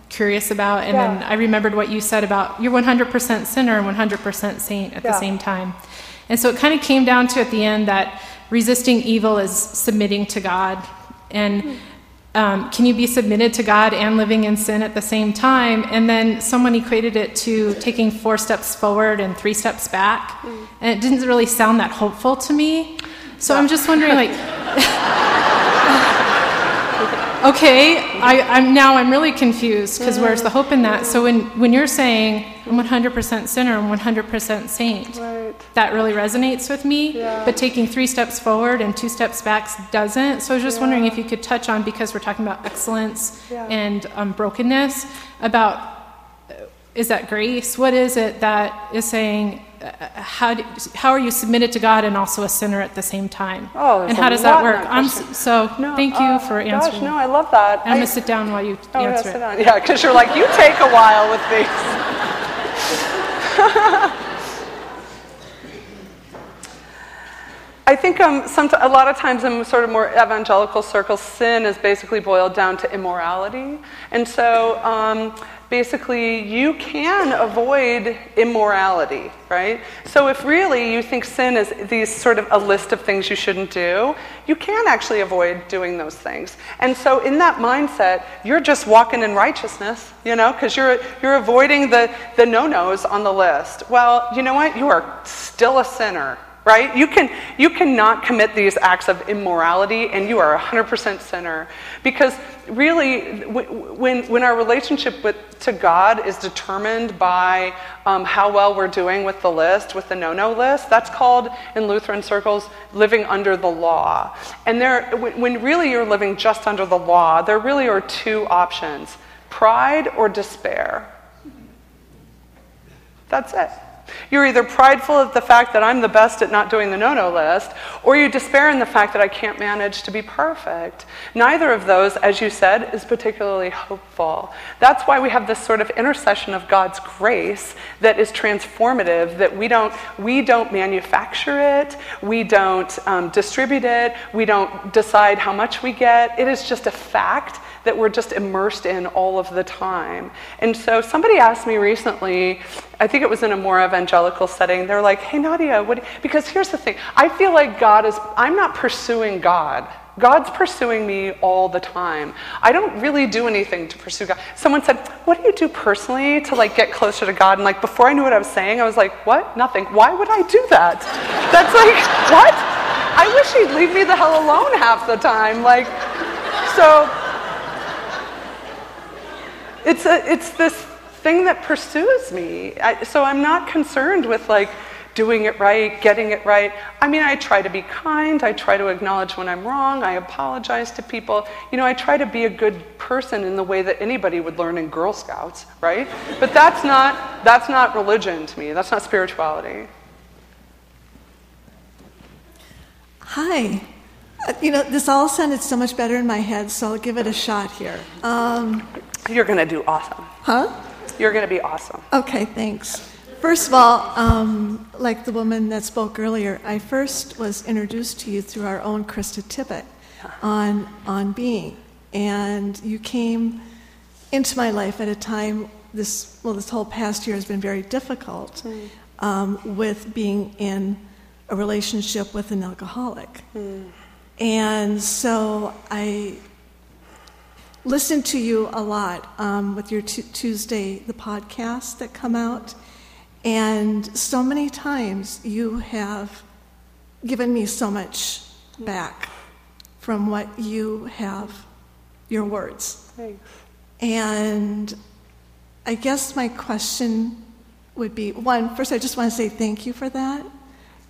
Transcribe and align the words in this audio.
curious 0.10 0.50
about, 0.50 0.84
and 0.84 0.96
yeah. 0.96 1.16
then 1.16 1.24
I 1.24 1.34
remembered 1.36 1.76
what 1.76 1.90
you 1.90 2.02
said 2.02 2.24
about 2.24 2.62
you're 2.62 2.72
100% 2.72 3.46
sinner 3.46 3.78
and 3.78 3.98
100% 3.98 4.60
saint 4.60 4.94
at 4.94 5.04
yeah. 5.04 5.12
the 5.12 5.20
same 5.20 5.38
time. 5.38 5.74
And 6.30 6.40
so 6.40 6.50
it 6.50 6.58
kind 6.58 6.74
of 6.74 6.82
came 6.82 7.06
down 7.06 7.28
to 7.30 7.40
at 7.42 7.52
the 7.52 7.64
end 7.64 7.88
that 7.88 8.22
resisting 8.50 9.02
evil 9.02 9.38
is 9.38 9.56
submitting 9.56 10.26
to 10.28 10.40
God. 10.40 10.84
And 11.32 11.64
mm 11.64 11.78
um, 12.36 12.70
can 12.70 12.86
you 12.86 12.94
be 12.94 13.08
submitted 13.08 13.54
to 13.56 13.64
God 13.64 13.94
and 13.94 14.16
living 14.16 14.44
in 14.44 14.56
sin 14.56 14.84
at 14.84 14.94
the 14.94 15.02
same 15.02 15.34
time? 15.34 15.84
And 15.90 16.08
then 16.08 16.42
someone 16.42 16.76
equated 16.76 17.16
it 17.16 17.36
to 17.38 17.74
taking 17.76 18.12
four 18.12 18.38
steps 18.38 18.76
forward 18.76 19.20
and 19.20 19.36
three 19.36 19.54
steps 19.54 19.88
back. 19.88 20.30
Mm. 20.42 20.68
And 20.82 20.98
it 20.98 21.02
didn't 21.02 21.28
really 21.28 21.48
sound 21.48 21.80
that 21.80 21.92
hopeful 21.92 22.36
to 22.36 22.54
me. 22.54 23.00
So 23.40 23.56
I'm 23.56 23.68
just 23.68 23.88
wondering, 23.88 24.16
like, 24.16 24.30
okay, 27.46 28.00
I, 28.20 28.58
am 28.58 28.74
now 28.74 28.98
I'm 28.98 29.10
really 29.10 29.32
confused 29.32 30.00
because 30.00 30.20
where's 30.20 30.42
the 30.42 30.50
hope 30.50 30.74
in 30.74 30.82
that? 30.82 31.06
So 31.06 31.24
when, 31.24 31.44
when 31.58 31.72
you're 31.72 31.88
saying 31.88 32.54
I'm 32.66 32.78
100% 32.78 33.48
sinner, 33.48 33.78
I'm 33.78 33.98
100% 33.98 34.68
saint, 34.68 35.16
right. 35.16 35.56
that 35.74 35.94
really 35.94 36.12
resonates 36.12 36.70
with 36.70 36.84
me. 36.84 37.18
Yeah. 37.18 37.46
But 37.46 37.56
taking 37.56 37.88
three 37.88 38.08
steps 38.08 38.40
forward 38.40 38.82
and 38.82 38.96
two 38.96 39.08
steps 39.08 39.42
back 39.42 39.70
doesn't. 39.92 40.42
So 40.42 40.54
I 40.54 40.56
was 40.56 40.64
just 40.64 40.78
yeah. 40.78 40.82
wondering 40.82 41.06
if 41.06 41.18
you 41.18 41.24
could 41.24 41.42
touch 41.42 41.70
on 41.70 41.84
because 41.84 42.14
we're 42.14 42.20
talking 42.20 42.46
about 42.46 42.66
excellence 42.66 43.50
and 43.52 44.06
um, 44.16 44.34
brokenness 44.34 45.06
about 45.40 45.99
is 47.00 47.08
that 47.08 47.30
grace? 47.30 47.78
What 47.78 47.94
is 47.94 48.18
it 48.18 48.42
that 48.42 48.94
is 48.94 49.06
saying 49.06 49.66
how, 49.82 50.54
do, 50.54 50.64
how 50.94 51.12
are 51.12 51.20
you 51.20 51.32
submitted 51.32 51.72
to 51.72 51.80
God 51.80 52.04
and 52.04 52.18
also 52.18 52.44
a 52.44 52.50
sinner 52.50 52.82
at 52.82 52.96
the 52.96 53.02
same 53.02 53.30
time? 53.30 53.70
Oh, 53.74 54.02
and 54.02 54.18
how 54.18 54.30
does 54.30 54.42
that 54.42 54.62
work? 54.62 54.84
That 54.84 55.08
so 55.34 55.74
no, 55.80 55.96
thank 55.96 56.16
you 56.16 56.26
uh, 56.26 56.40
for 56.40 56.60
answering. 56.60 57.02
Gosh, 57.02 57.02
no, 57.02 57.16
I 57.16 57.26
love 57.26 57.50
that. 57.52 57.80
I'm 57.86 57.96
gonna 57.96 58.08
sit 58.08 58.26
down 58.26 58.52
while 58.52 58.64
you 58.64 58.78
oh, 58.94 59.06
answer 59.06 59.30
yeah, 59.30 59.36
it. 59.36 59.40
Down. 59.40 59.60
Yeah, 59.60 59.80
because 59.80 60.04
you're 60.04 60.14
like 60.14 60.36
you 60.36 60.46
take 60.58 60.78
a 60.82 60.90
while 60.92 61.30
with 61.32 61.42
these. 61.50 61.68
I 67.88 67.96
think 67.96 68.20
um, 68.20 68.48
some, 68.48 68.70
a 68.82 68.88
lot 68.88 69.08
of 69.08 69.18
times 69.18 69.44
in 69.44 69.66
sort 69.66 69.84
of 69.84 69.90
more 69.90 70.10
evangelical 70.12 70.84
circles, 70.84 71.22
sin 71.22 71.66
is 71.66 71.76
basically 71.80 72.20
boiled 72.20 72.54
down 72.54 72.78
to 72.78 72.94
immorality. 72.94 73.80
And 74.12 74.28
so 74.28 74.78
um, 74.84 75.34
basically 75.70 76.40
you 76.40 76.74
can 76.76 77.32
avoid 77.32 78.18
immorality, 78.36 79.32
right? 79.50 79.82
So 80.06 80.28
if 80.28 80.44
really 80.44 80.94
you 80.94 81.04
think 81.04 81.26
sin 81.26 81.58
is 81.58 81.74
these 81.90 82.14
sort 82.14 82.40
of 82.40 82.48
a 82.52 82.58
list 82.58 82.92
of 82.92 83.02
things 83.02 83.30
you 83.30 83.36
shouldn't 83.36 83.72
do, 83.72 84.16
you 84.48 84.56
can 84.56 84.88
actually 84.88 85.22
avoid 85.22 85.68
doing 85.68 85.98
those 85.98 86.16
things. 86.16 86.58
And 86.80 86.96
so 86.98 87.20
in 87.20 87.38
that 87.40 87.58
mindset, 87.58 88.24
you're 88.44 88.62
just 88.62 88.88
walking 88.88 89.22
in 89.22 89.36
righteousness, 89.36 90.12
you 90.26 90.36
know, 90.36 90.52
because 90.52 90.76
you're 90.76 91.00
you're 91.22 91.36
avoiding 91.36 91.90
the, 91.90 92.10
the 92.36 92.46
no-nos 92.46 93.06
on 93.06 93.24
the 93.24 93.34
list. 93.34 93.90
Well, 93.90 94.28
you 94.36 94.42
know 94.42 94.54
what? 94.54 94.76
You 94.76 94.88
are 94.88 95.22
still 95.24 95.80
a 95.80 95.86
sinner, 95.86 96.38
right? 96.70 96.96
You 96.96 97.08
can 97.08 97.32
you 97.58 97.72
cannot 97.72 98.22
commit 98.22 98.54
these 98.54 98.78
acts 98.78 99.10
of 99.10 99.28
immorality 99.28 100.10
and 100.10 100.30
you 100.30 100.38
are 100.38 100.54
a 100.56 100.60
100% 100.60 101.20
sinner 101.20 101.68
because 102.04 102.36
really 102.68 103.42
when 103.48 104.28
when 104.30 104.44
our 104.44 104.56
relationship 104.56 105.24
with 105.24 105.36
to 105.62 105.72
God 105.74 106.28
is 106.28 106.38
determined 106.38 107.18
by 107.18 107.74
um, 108.06 108.24
how 108.24 108.54
well 108.54 108.76
we're 108.76 108.88
doing 109.04 109.24
with 109.24 109.42
the 109.42 109.50
list, 109.50 109.96
with 109.96 110.08
the 110.10 110.16
no-no 110.16 110.54
list, 110.54 110.92
that's 110.92 111.10
called 111.10 111.50
in 111.76 111.88
Lutheran 111.88 112.22
circles 112.22 112.70
living 112.94 113.24
under 113.26 113.58
the 113.58 113.74
law. 113.88 114.38
And 114.68 114.80
there 114.80 115.10
when 115.18 115.64
really 115.64 115.90
you're 115.90 116.06
living 116.06 116.38
just 116.38 116.68
under 116.68 116.86
the 116.86 117.00
law, 117.00 117.42
there 117.42 117.58
really 117.58 117.88
are 117.88 118.02
two 118.02 118.46
options: 118.46 119.18
pride 119.50 120.08
or 120.10 120.30
despair. 120.30 121.12
That's 123.30 123.54
it. 123.56 123.72
You're 124.32 124.46
either 124.46 124.64
prideful 124.64 125.16
of 125.16 125.34
the 125.34 125.42
fact 125.42 125.74
that 125.74 125.84
I'm 125.84 126.02
the 126.02 126.08
best 126.08 126.42
at 126.42 126.52
not 126.52 126.70
doing 126.70 126.92
the 126.92 126.98
no 126.98 127.14
no 127.14 127.32
list, 127.32 127.72
or 128.04 128.16
you 128.16 128.30
despair 128.30 128.70
in 128.70 128.80
the 128.80 128.86
fact 128.86 129.14
that 129.14 129.22
I 129.22 129.28
can't 129.28 129.60
manage 129.60 130.04
to 130.04 130.12
be 130.12 130.22
perfect. 130.22 131.06
Neither 131.36 131.72
of 131.72 131.86
those, 131.86 132.16
as 132.18 132.42
you 132.42 132.50
said, 132.50 132.94
is 132.94 133.06
particularly 133.06 133.70
hopeful. 133.70 134.52
That's 134.80 135.04
why 135.04 135.20
we 135.20 135.30
have 135.30 135.48
this 135.48 135.60
sort 135.60 135.82
of 135.82 135.90
intercession 135.92 136.54
of 136.54 136.68
God's 136.68 137.00
grace 137.00 137.76
that 138.02 138.20
is 138.20 138.32
transformative, 138.32 139.38
that 139.38 139.56
we 139.56 139.68
don't, 139.68 139.94
we 140.18 140.42
don't 140.42 140.72
manufacture 140.72 141.60
it, 141.82 141.98
we 142.22 142.44
don't 142.44 142.98
um, 143.08 143.30
distribute 143.30 143.84
it, 143.84 144.16
we 144.34 144.46
don't 144.46 144.94
decide 144.94 145.38
how 145.38 145.54
much 145.54 145.84
we 145.84 145.92
get. 145.92 146.38
It 146.40 146.48
is 146.48 146.68
just 146.68 146.88
a 146.88 146.92
fact 146.92 147.60
that 147.84 147.98
we're 147.98 148.10
just 148.10 148.32
immersed 148.32 148.86
in 148.86 149.06
all 149.08 149.40
of 149.40 149.50
the 149.54 149.64
time. 149.64 150.32
And 150.60 150.76
so 150.76 151.02
somebody 151.02 151.38
asked 151.38 151.68
me 151.68 151.78
recently, 151.78 152.62
I 153.00 153.08
think 153.08 153.24
it 153.24 153.30
was 153.30 153.44
in 153.44 153.52
a 153.52 153.58
more 153.58 153.84
evangelical 153.84 154.48
setting, 154.48 154.88
they're 154.88 155.02
like, 155.02 155.20
hey, 155.20 155.40
Nadia, 155.40 155.84
what? 155.84 156.04
Because 156.22 156.48
here's 156.48 156.70
the 156.70 156.78
thing 156.78 156.96
I 157.16 157.30
feel 157.30 157.54
like 157.54 157.80
God 157.80 158.06
is, 158.06 158.18
I'm 158.36 158.56
not 158.56 158.76
pursuing 158.76 159.40
God. 159.40 159.88
God's 160.20 160.50
pursuing 160.50 161.08
me 161.08 161.32
all 161.40 161.70
the 161.70 161.80
time. 161.80 162.34
I 162.62 162.74
don't 162.74 163.00
really 163.00 163.26
do 163.26 163.48
anything 163.48 163.88
to 163.88 163.98
pursue 163.98 164.26
God. 164.26 164.38
Someone 164.56 164.84
said, 164.84 164.98
"What 165.24 165.38
do 165.38 165.44
you 165.44 165.54
do 165.54 165.70
personally 165.70 166.42
to 166.42 166.56
like 166.56 166.76
get 166.76 166.92
closer 166.92 167.26
to 167.26 167.32
God?" 167.32 167.58
And 167.58 167.64
like 167.64 167.80
before 167.80 168.10
I 168.10 168.14
knew 168.14 168.24
what 168.24 168.34
I 168.34 168.38
was 168.38 168.48
saying, 168.48 168.82
I 168.82 168.84
was 168.84 168.98
like, 168.98 169.14
"What? 169.26 169.56
Nothing. 169.56 169.86
Why 169.86 170.14
would 170.14 170.30
I 170.30 170.42
do 170.42 170.68
that?" 170.72 171.00
That's 171.54 171.74
like, 171.74 171.96
"What? 172.30 172.54
I 172.54 173.32
wish 173.34 173.54
he'd 173.54 173.74
leave 173.74 173.94
me 173.96 174.04
the 174.04 174.16
hell 174.16 174.44
alone 174.44 174.74
half 174.78 175.08
the 175.08 175.16
time." 175.16 175.64
Like 175.64 175.88
so 176.76 177.10
it's, 179.86 180.06
a, 180.06 180.26
it's 180.32 180.52
this 180.52 180.74
thing 181.22 181.46
that 181.46 181.64
pursues 181.64 182.32
me. 182.32 182.78
I, 182.80 183.04
so 183.04 183.24
I'm 183.24 183.42
not 183.42 183.68
concerned 183.68 184.26
with 184.26 184.48
like 184.50 184.70
doing 185.16 185.46
it 185.46 185.60
right, 185.60 186.02
getting 186.02 186.32
it 186.32 186.46
right. 186.46 186.72
I 187.02 187.08
mean, 187.08 187.22
I 187.22 187.36
try 187.36 187.62
to 187.62 187.70
be 187.70 187.82
kind. 187.82 188.42
I 188.42 188.54
try 188.54 188.78
to 188.78 188.88
acknowledge 188.88 189.36
when 189.36 189.50
I'm 189.50 189.66
wrong. 189.66 190.02
I 190.02 190.14
apologize 190.14 190.92
to 190.92 191.02
people. 191.02 191.46
You 191.72 191.78
know, 191.78 191.86
I 191.86 191.94
try 191.94 192.18
to 192.18 192.26
be 192.26 192.46
a 192.46 192.50
good 192.50 192.82
person 192.98 193.44
in 193.44 193.56
the 193.58 193.64
way 193.64 193.82
that 193.82 194.02
anybody 194.02 194.40
would 194.40 194.58
learn 194.58 194.78
in 194.78 194.88
Girl 194.88 195.12
Scouts, 195.12 195.66
right? 195.82 196.08
But 196.40 196.54
that's 196.54 196.86
not, 196.86 197.44
that's 197.44 197.68
not 197.68 197.96
religion 197.96 198.46
to 198.46 198.60
me. 198.60 198.72
That's 198.72 198.92
not 198.92 199.02
spirituality. 199.02 199.88
Hi. 203.20 203.82
Uh, 204.48 204.54
you 204.62 204.72
know, 204.72 204.84
this 204.84 205.10
all 205.10 205.28
sounded 205.28 205.62
so 205.62 205.76
much 205.76 205.98
better 205.98 206.16
in 206.16 206.26
my 206.26 206.38
head, 206.38 206.72
so 206.72 206.94
I'll 206.94 206.98
give 206.98 207.18
it 207.18 207.28
a 207.28 207.34
shot 207.34 207.70
here. 207.72 208.00
Um, 208.24 208.88
You're 209.30 209.46
going 209.46 209.60
to 209.60 209.66
do 209.66 209.84
awesome. 209.86 210.24
Huh? 210.42 210.74
You're 211.18 211.34
going 211.34 211.44
to 211.44 211.50
be 211.50 211.62
awesome. 211.62 212.02
Okay, 212.14 212.46
thanks. 212.46 213.00
First 213.42 213.68
of 213.68 213.74
all, 213.74 214.12
um, 214.18 214.90
like 214.98 215.26
the 215.26 215.32
woman 215.32 215.70
that 215.70 215.84
spoke 215.84 216.20
earlier, 216.20 216.60
I 216.66 216.80
first 216.80 217.40
was 217.40 217.66
introduced 217.66 218.20
to 218.22 218.32
you 218.32 218.42
through 218.42 218.66
our 218.66 218.82
own 218.82 219.06
Krista 219.06 219.42
Tippett 219.44 219.86
on, 220.42 220.88
on 221.06 221.32
being. 221.32 221.78
And 222.14 222.82
you 222.84 223.00
came 223.00 223.62
into 224.32 224.58
my 224.58 224.72
life 224.72 225.00
at 225.00 225.08
a 225.08 225.16
time, 225.16 225.70
this, 225.94 226.40
well, 226.44 226.54
this 226.54 226.70
whole 226.70 226.86
past 226.86 227.28
year 227.28 227.36
has 227.36 227.46
been 227.46 227.62
very 227.62 227.82
difficult 227.82 228.62
mm. 228.66 228.90
um, 229.20 229.78
with 229.78 230.14
being 230.14 230.54
in 230.58 230.98
a 231.50 231.56
relationship 231.56 232.34
with 232.34 232.52
an 232.52 232.64
alcoholic. 232.64 233.42
Mm. 233.56 233.90
And 234.40 235.02
so 235.02 235.74
I 235.90 236.38
listened 237.86 238.26
to 238.28 238.38
you 238.38 238.70
a 238.74 238.82
lot 238.82 239.34
um, 239.40 239.76
with 239.76 239.92
your 239.92 240.02
t- 240.02 240.24
Tuesday, 240.34 241.00
the 241.00 241.14
podcasts 241.14 241.98
that 242.00 242.14
come 242.14 242.36
out. 242.36 242.76
And 243.44 244.06
so 244.18 244.44
many 244.44 244.70
times 244.70 245.40
you 245.44 245.78
have 245.78 246.44
given 247.26 247.54
me 247.54 247.66
so 247.66 247.90
much 247.90 248.42
back 248.80 249.30
from 250.00 250.28
what 250.28 250.48
you 250.60 251.06
have, 251.06 251.66
your 252.30 252.46
words. 252.46 253.12
Thanks. 253.16 253.50
And 254.02 254.94
I 255.86 255.96
guess 255.96 256.36
my 256.36 256.48
question 256.48 257.44
would 257.96 258.16
be 258.16 258.32
one, 258.32 258.76
first, 258.76 258.92
I 258.92 258.98
just 258.98 259.18
want 259.18 259.30
to 259.32 259.36
say 259.36 259.50
thank 259.50 259.86
you 259.86 259.94
for 259.94 260.10
that. 260.10 260.46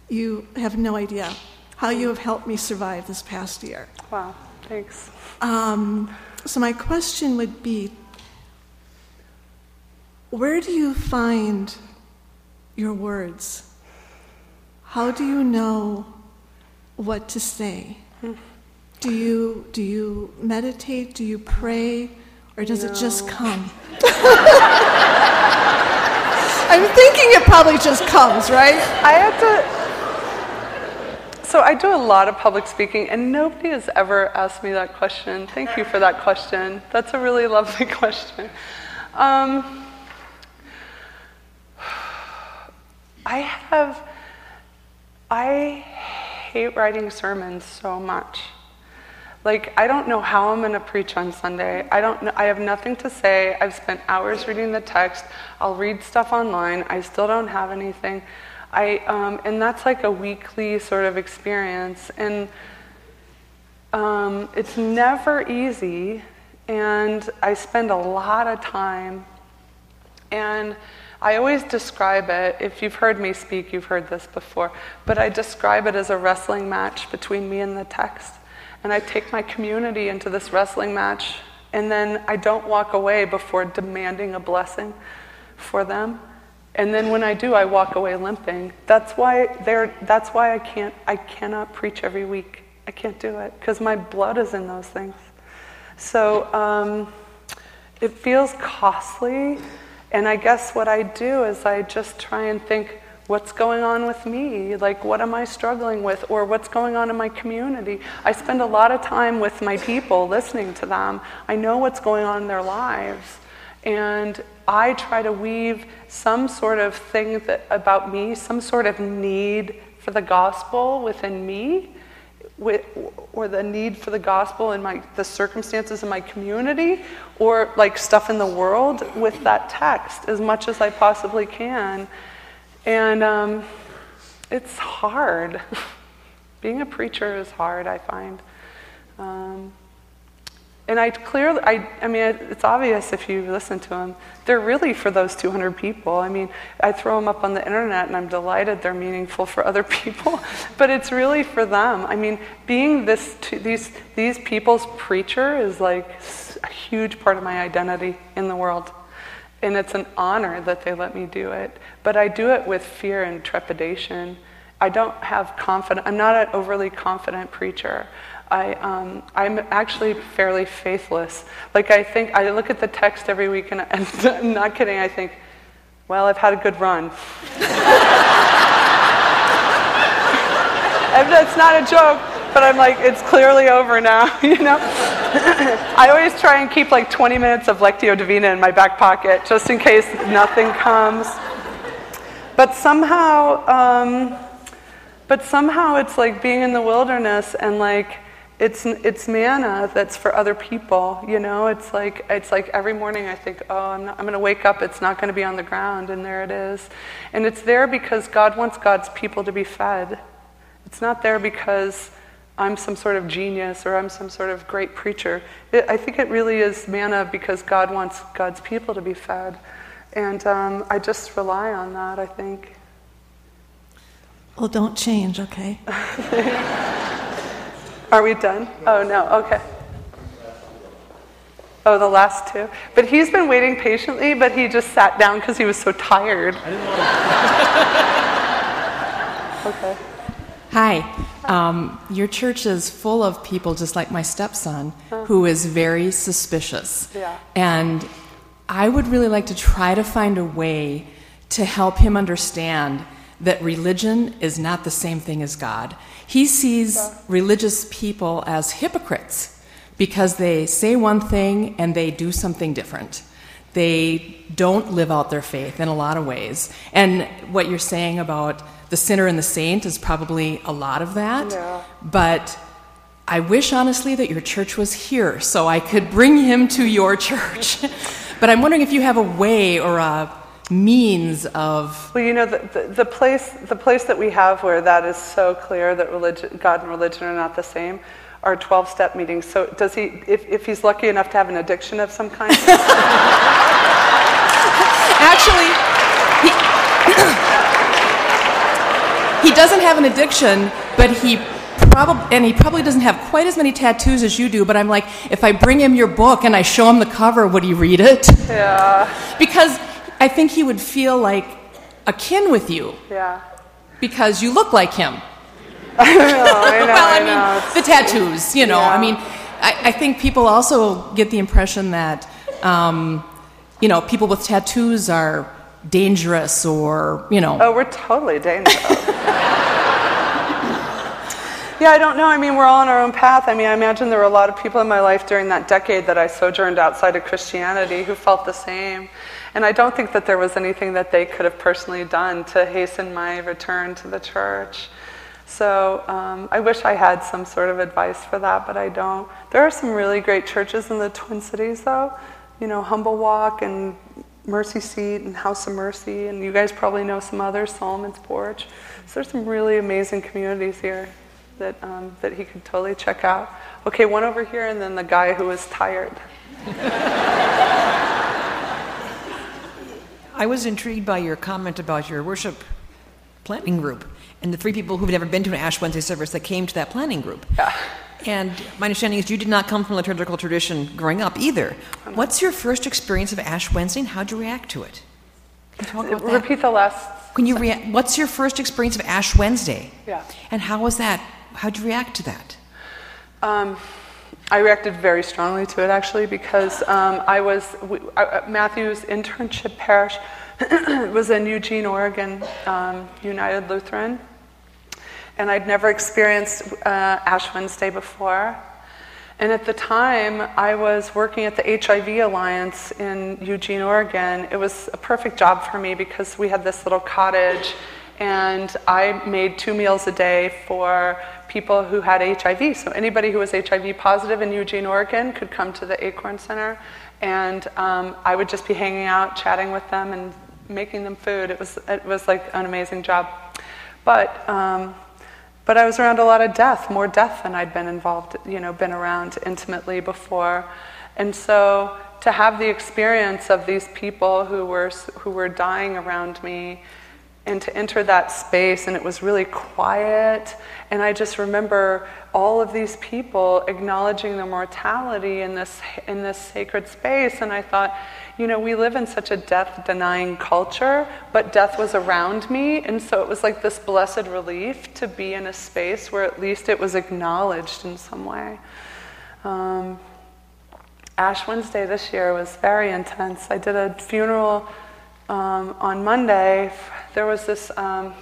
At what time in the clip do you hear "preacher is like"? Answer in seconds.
154.97-156.09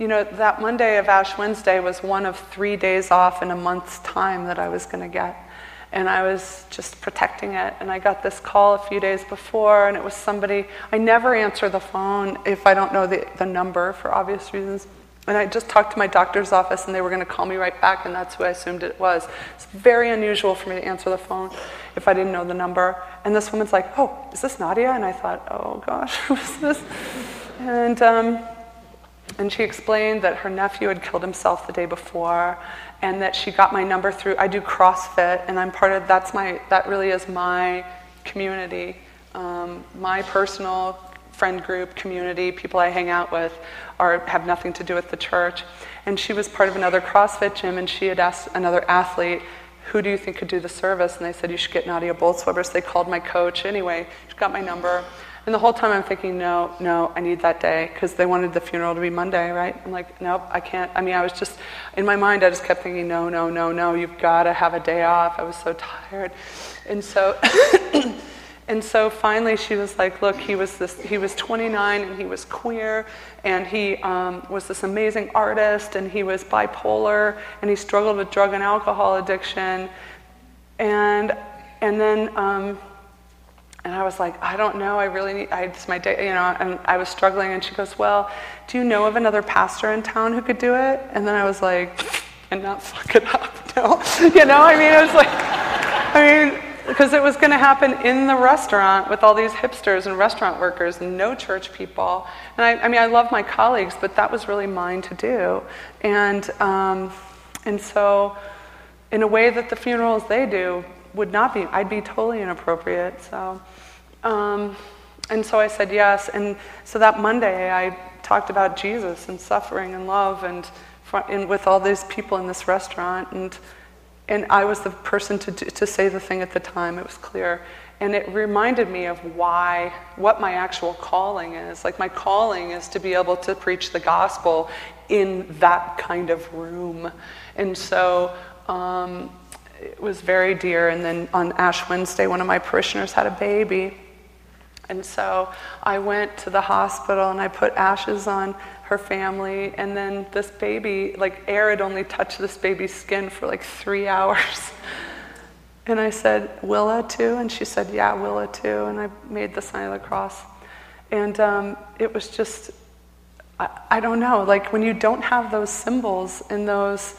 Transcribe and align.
you 0.00 0.08
know, 0.08 0.24
that 0.24 0.62
Monday 0.62 0.96
of 0.96 1.08
Ash 1.08 1.36
Wednesday 1.36 1.78
was 1.78 2.02
one 2.02 2.24
of 2.24 2.38
three 2.48 2.74
days 2.74 3.10
off 3.10 3.42
in 3.42 3.50
a 3.50 3.56
month's 3.56 3.98
time 3.98 4.46
that 4.46 4.58
I 4.58 4.70
was 4.70 4.86
going 4.86 5.02
to 5.02 5.12
get. 5.12 5.36
And 5.92 6.08
I 6.08 6.22
was 6.22 6.64
just 6.70 6.98
protecting 7.02 7.52
it. 7.52 7.74
And 7.80 7.90
I 7.90 7.98
got 7.98 8.22
this 8.22 8.40
call 8.40 8.76
a 8.76 8.78
few 8.78 8.98
days 8.98 9.22
before, 9.24 9.88
and 9.88 9.98
it 9.98 10.02
was 10.02 10.14
somebody. 10.14 10.64
I 10.90 10.96
never 10.96 11.34
answer 11.34 11.68
the 11.68 11.80
phone 11.80 12.38
if 12.46 12.66
I 12.66 12.72
don't 12.72 12.94
know 12.94 13.06
the, 13.06 13.26
the 13.36 13.44
number 13.44 13.92
for 13.92 14.10
obvious 14.10 14.54
reasons. 14.54 14.86
And 15.26 15.36
I 15.36 15.44
just 15.44 15.68
talked 15.68 15.92
to 15.92 15.98
my 15.98 16.06
doctor's 16.06 16.50
office, 16.50 16.86
and 16.86 16.94
they 16.94 17.02
were 17.02 17.10
going 17.10 17.20
to 17.20 17.26
call 17.26 17.44
me 17.44 17.56
right 17.56 17.78
back, 17.82 18.06
and 18.06 18.14
that's 18.14 18.36
who 18.36 18.44
I 18.44 18.50
assumed 18.50 18.82
it 18.82 18.98
was. 18.98 19.28
It's 19.56 19.66
very 19.66 20.08
unusual 20.08 20.54
for 20.54 20.70
me 20.70 20.76
to 20.76 20.84
answer 20.84 21.10
the 21.10 21.18
phone 21.18 21.50
if 21.94 22.08
I 22.08 22.14
didn't 22.14 22.32
know 22.32 22.46
the 22.46 22.54
number. 22.54 22.96
And 23.26 23.36
this 23.36 23.52
woman's 23.52 23.72
like, 23.72 23.98
"Oh, 23.98 24.16
is 24.32 24.40
this 24.40 24.58
Nadia?" 24.58 24.92
And 24.92 25.04
I 25.04 25.12
thought, 25.12 25.46
"Oh 25.50 25.82
gosh, 25.86 26.16
who's 26.26 26.56
this?" 26.56 26.82
And 27.58 28.00
um, 28.00 28.38
and 29.38 29.52
she 29.52 29.62
explained 29.62 30.22
that 30.22 30.36
her 30.36 30.50
nephew 30.50 30.88
had 30.88 31.02
killed 31.02 31.22
himself 31.22 31.66
the 31.66 31.72
day 31.72 31.86
before, 31.86 32.58
and 33.02 33.20
that 33.22 33.34
she 33.34 33.50
got 33.50 33.72
my 33.72 33.82
number 33.82 34.12
through. 34.12 34.36
I 34.38 34.48
do 34.48 34.60
CrossFit, 34.60 35.42
and 35.46 35.58
I'm 35.58 35.72
part 35.72 35.92
of 35.92 36.06
that's 36.06 36.34
my 36.34 36.60
that 36.68 36.88
really 36.88 37.10
is 37.10 37.28
my 37.28 37.84
community, 38.24 38.96
um, 39.34 39.84
my 39.98 40.22
personal 40.22 40.98
friend 41.32 41.62
group 41.62 41.94
community. 41.94 42.52
People 42.52 42.80
I 42.80 42.88
hang 42.88 43.08
out 43.08 43.32
with 43.32 43.56
are 43.98 44.18
have 44.26 44.46
nothing 44.46 44.72
to 44.74 44.84
do 44.84 44.94
with 44.94 45.10
the 45.10 45.16
church. 45.16 45.64
And 46.06 46.18
she 46.18 46.32
was 46.32 46.48
part 46.48 46.68
of 46.68 46.76
another 46.76 47.00
CrossFit 47.00 47.54
gym, 47.54 47.78
and 47.78 47.88
she 47.88 48.06
had 48.06 48.18
asked 48.18 48.48
another 48.54 48.88
athlete. 48.90 49.42
Who 49.92 50.02
do 50.02 50.10
you 50.10 50.18
think 50.18 50.36
could 50.36 50.48
do 50.48 50.60
the 50.60 50.68
service? 50.68 51.16
And 51.16 51.24
they 51.24 51.32
said, 51.32 51.50
You 51.50 51.56
should 51.56 51.72
get 51.72 51.86
Nadia 51.86 52.14
Bolz-Weber. 52.14 52.62
So 52.62 52.72
they 52.72 52.80
called 52.80 53.08
my 53.08 53.20
coach. 53.20 53.64
Anyway, 53.64 54.06
she 54.28 54.36
got 54.36 54.52
my 54.52 54.60
number. 54.60 55.04
And 55.46 55.54
the 55.54 55.58
whole 55.58 55.72
time 55.72 55.90
I'm 55.90 56.02
thinking, 56.02 56.36
no, 56.36 56.74
no, 56.80 57.12
I 57.16 57.20
need 57.20 57.40
that 57.40 57.60
day 57.60 57.90
because 57.92 58.14
they 58.14 58.26
wanted 58.26 58.52
the 58.52 58.60
funeral 58.60 58.94
to 58.94 59.00
be 59.00 59.08
Monday, 59.08 59.50
right? 59.50 59.74
I'm 59.84 59.90
like, 59.90 60.20
nope, 60.20 60.42
I 60.50 60.60
can't. 60.60 60.90
I 60.94 61.00
mean, 61.00 61.14
I 61.14 61.22
was 61.22 61.32
just, 61.32 61.58
in 61.96 62.04
my 62.04 62.16
mind, 62.16 62.44
I 62.44 62.50
just 62.50 62.62
kept 62.62 62.82
thinking, 62.82 63.08
no, 63.08 63.30
no, 63.30 63.48
no, 63.48 63.72
no, 63.72 63.94
you've 63.94 64.18
got 64.18 64.42
to 64.42 64.52
have 64.52 64.74
a 64.74 64.80
day 64.80 65.02
off. 65.02 65.38
I 65.38 65.42
was 65.42 65.56
so 65.56 65.72
tired. 65.72 66.32
And 66.86 67.02
so, 67.02 67.38
and 68.68 68.84
so 68.84 69.08
finally 69.08 69.56
she 69.56 69.76
was 69.76 69.98
like, 69.98 70.20
look, 70.20 70.36
he 70.36 70.56
was 70.56 70.76
this, 70.76 71.00
he 71.00 71.16
was 71.16 71.34
29 71.36 72.02
and 72.02 72.18
he 72.18 72.26
was 72.26 72.44
queer 72.44 73.06
and 73.42 73.66
he 73.66 73.96
um, 73.98 74.46
was 74.50 74.68
this 74.68 74.82
amazing 74.82 75.30
artist 75.34 75.96
and 75.96 76.10
he 76.10 76.22
was 76.22 76.44
bipolar 76.44 77.38
and 77.62 77.70
he 77.70 77.76
struggled 77.76 78.18
with 78.18 78.30
drug 78.30 78.52
and 78.52 78.62
alcohol 78.62 79.16
addiction. 79.16 79.88
And, 80.78 81.34
and 81.80 81.98
then, 81.98 82.36
um, 82.36 82.78
and 83.84 83.94
I 83.94 84.02
was 84.02 84.20
like, 84.20 84.40
I 84.42 84.56
don't 84.56 84.76
know. 84.76 84.98
I 84.98 85.06
really 85.06 85.32
need. 85.32 85.50
I, 85.50 85.62
it's 85.62 85.88
my 85.88 85.98
day, 85.98 86.26
you 86.26 86.34
know. 86.34 86.54
And 86.60 86.78
I 86.84 86.98
was 86.98 87.08
struggling. 87.08 87.52
And 87.52 87.64
she 87.64 87.74
goes, 87.74 87.98
Well, 87.98 88.30
do 88.66 88.78
you 88.78 88.84
know 88.84 89.06
of 89.06 89.16
another 89.16 89.42
pastor 89.42 89.92
in 89.92 90.02
town 90.02 90.32
who 90.34 90.42
could 90.42 90.58
do 90.58 90.74
it? 90.74 91.00
And 91.12 91.26
then 91.26 91.34
I 91.34 91.44
was 91.44 91.62
like, 91.62 91.98
and 92.50 92.62
not 92.62 92.82
fuck 92.82 93.14
it 93.14 93.34
up. 93.34 93.56
No, 93.76 94.02
you 94.18 94.44
know. 94.44 94.60
I 94.60 94.76
mean, 94.76 94.92
it 94.92 95.00
was 95.00 95.14
like, 95.14 95.28
I 95.30 96.50
mean, 96.50 96.62
because 96.88 97.12
it 97.12 97.22
was 97.22 97.36
going 97.36 97.52
to 97.52 97.56
happen 97.56 97.92
in 98.04 98.26
the 98.26 98.34
restaurant 98.34 99.08
with 99.08 99.22
all 99.22 99.32
these 99.32 99.52
hipsters 99.52 100.06
and 100.06 100.18
restaurant 100.18 100.60
workers 100.60 101.00
and 101.00 101.16
no 101.16 101.36
church 101.36 101.72
people. 101.72 102.26
And 102.58 102.64
I, 102.64 102.84
I 102.84 102.88
mean, 102.88 103.00
I 103.00 103.06
love 103.06 103.30
my 103.30 103.44
colleagues, 103.44 103.94
but 104.00 104.16
that 104.16 104.30
was 104.30 104.48
really 104.48 104.66
mine 104.66 105.02
to 105.02 105.14
do. 105.14 105.62
And 106.00 106.50
um, 106.60 107.12
and 107.64 107.80
so, 107.80 108.36
in 109.12 109.22
a 109.22 109.26
way 109.26 109.50
that 109.50 109.70
the 109.70 109.76
funerals 109.76 110.26
they 110.26 110.46
do 110.46 110.84
would 111.14 111.32
not 111.32 111.54
be, 111.54 111.64
I'd 111.64 111.88
be 111.88 112.00
totally 112.00 112.42
inappropriate. 112.42 113.20
So, 113.22 113.60
um, 114.22 114.76
And 115.30 115.46
so 115.46 115.60
I 115.60 115.68
said 115.68 115.92
yes. 115.92 116.28
And 116.28 116.56
so 116.84 116.98
that 116.98 117.20
Monday, 117.20 117.70
I 117.70 117.96
talked 118.22 118.50
about 118.50 118.76
Jesus 118.76 119.28
and 119.28 119.40
suffering 119.40 119.94
and 119.94 120.06
love 120.06 120.42
and, 120.44 120.68
and 121.28 121.48
with 121.48 121.66
all 121.66 121.80
these 121.80 122.04
people 122.04 122.38
in 122.38 122.46
this 122.48 122.66
restaurant. 122.66 123.30
And, 123.32 123.56
and 124.28 124.46
I 124.50 124.64
was 124.64 124.80
the 124.80 124.90
person 124.90 125.38
to, 125.38 125.52
to 125.52 125.86
say 125.86 126.08
the 126.08 126.20
thing 126.20 126.42
at 126.42 126.52
the 126.52 126.60
time. 126.60 126.98
It 126.98 127.06
was 127.06 127.16
clear. 127.16 127.62
And 128.00 128.14
it 128.14 128.28
reminded 128.28 128.88
me 128.88 129.06
of 129.06 129.18
why, 129.36 129.92
what 130.16 130.40
my 130.40 130.52
actual 130.54 130.94
calling 130.94 131.54
is. 131.54 131.84
Like, 131.84 131.98
my 131.98 132.08
calling 132.08 132.72
is 132.72 132.88
to 132.88 132.98
be 132.98 133.14
able 133.14 133.36
to 133.36 133.54
preach 133.54 133.92
the 133.92 134.00
gospel 134.00 134.68
in 135.08 135.46
that 135.60 135.98
kind 135.98 136.30
of 136.30 136.52
room. 136.52 137.12
And 137.56 137.76
so 137.76 138.34
um, 138.68 139.30
it 139.80 140.00
was 140.00 140.20
very 140.20 140.54
dear. 140.54 140.88
And 140.88 141.02
then 141.02 141.28
on 141.32 141.52
Ash 141.52 141.88
Wednesday, 141.88 142.26
one 142.26 142.40
of 142.40 142.46
my 142.46 142.58
parishioners 142.58 143.12
had 143.12 143.26
a 143.26 143.30
baby. 143.30 143.96
And 144.88 145.04
so 145.04 145.48
I 145.82 145.98
went 145.98 146.36
to 146.38 146.50
the 146.50 146.60
hospital 146.60 147.30
and 147.30 147.40
I 147.40 147.48
put 147.48 147.72
ashes 147.74 148.26
on 148.26 148.54
her 148.84 148.98
family. 148.98 149.72
And 149.76 149.96
then 149.96 150.26
this 150.32 150.50
baby, 150.50 151.14
like 151.16 151.42
air 151.46 151.70
had 151.70 151.80
only 151.80 152.04
touched 152.04 152.38
this 152.38 152.56
baby's 152.56 152.94
skin 152.94 153.30
for 153.30 153.46
like 153.46 153.62
three 153.62 154.08
hours. 154.16 154.72
And 155.86 155.98
I 155.98 156.10
said, 156.10 156.50
Willa 156.62 157.06
too? 157.08 157.36
And 157.36 157.50
she 157.50 157.64
said, 157.64 157.92
Yeah, 157.92 158.14
Willa 158.14 158.48
too. 158.48 158.86
And 158.86 159.00
I 159.00 159.10
made 159.28 159.54
the 159.54 159.62
sign 159.62 159.86
of 159.86 159.92
the 159.92 160.06
cross. 160.06 160.42
And 161.10 161.38
um, 161.40 161.76
it 161.98 162.14
was 162.14 162.28
just, 162.28 162.70
I, 163.58 163.68
I 163.90 164.00
don't 164.00 164.20
know, 164.20 164.44
like 164.44 164.72
when 164.72 164.82
you 164.82 164.94
don't 164.94 165.22
have 165.22 165.50
those 165.50 165.70
symbols 165.70 166.42
and 166.50 166.68
those, 166.68 167.14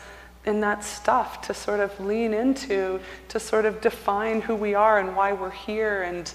in 0.45 0.59
that 0.61 0.83
stuff 0.83 1.41
to 1.47 1.53
sort 1.53 1.79
of 1.79 1.97
lean 1.99 2.33
into, 2.33 2.99
to 3.29 3.39
sort 3.39 3.65
of 3.65 3.79
define 3.81 4.41
who 4.41 4.55
we 4.55 4.73
are 4.73 4.99
and 4.99 5.15
why 5.15 5.33
we're 5.33 5.51
here 5.51 6.03
and 6.03 6.33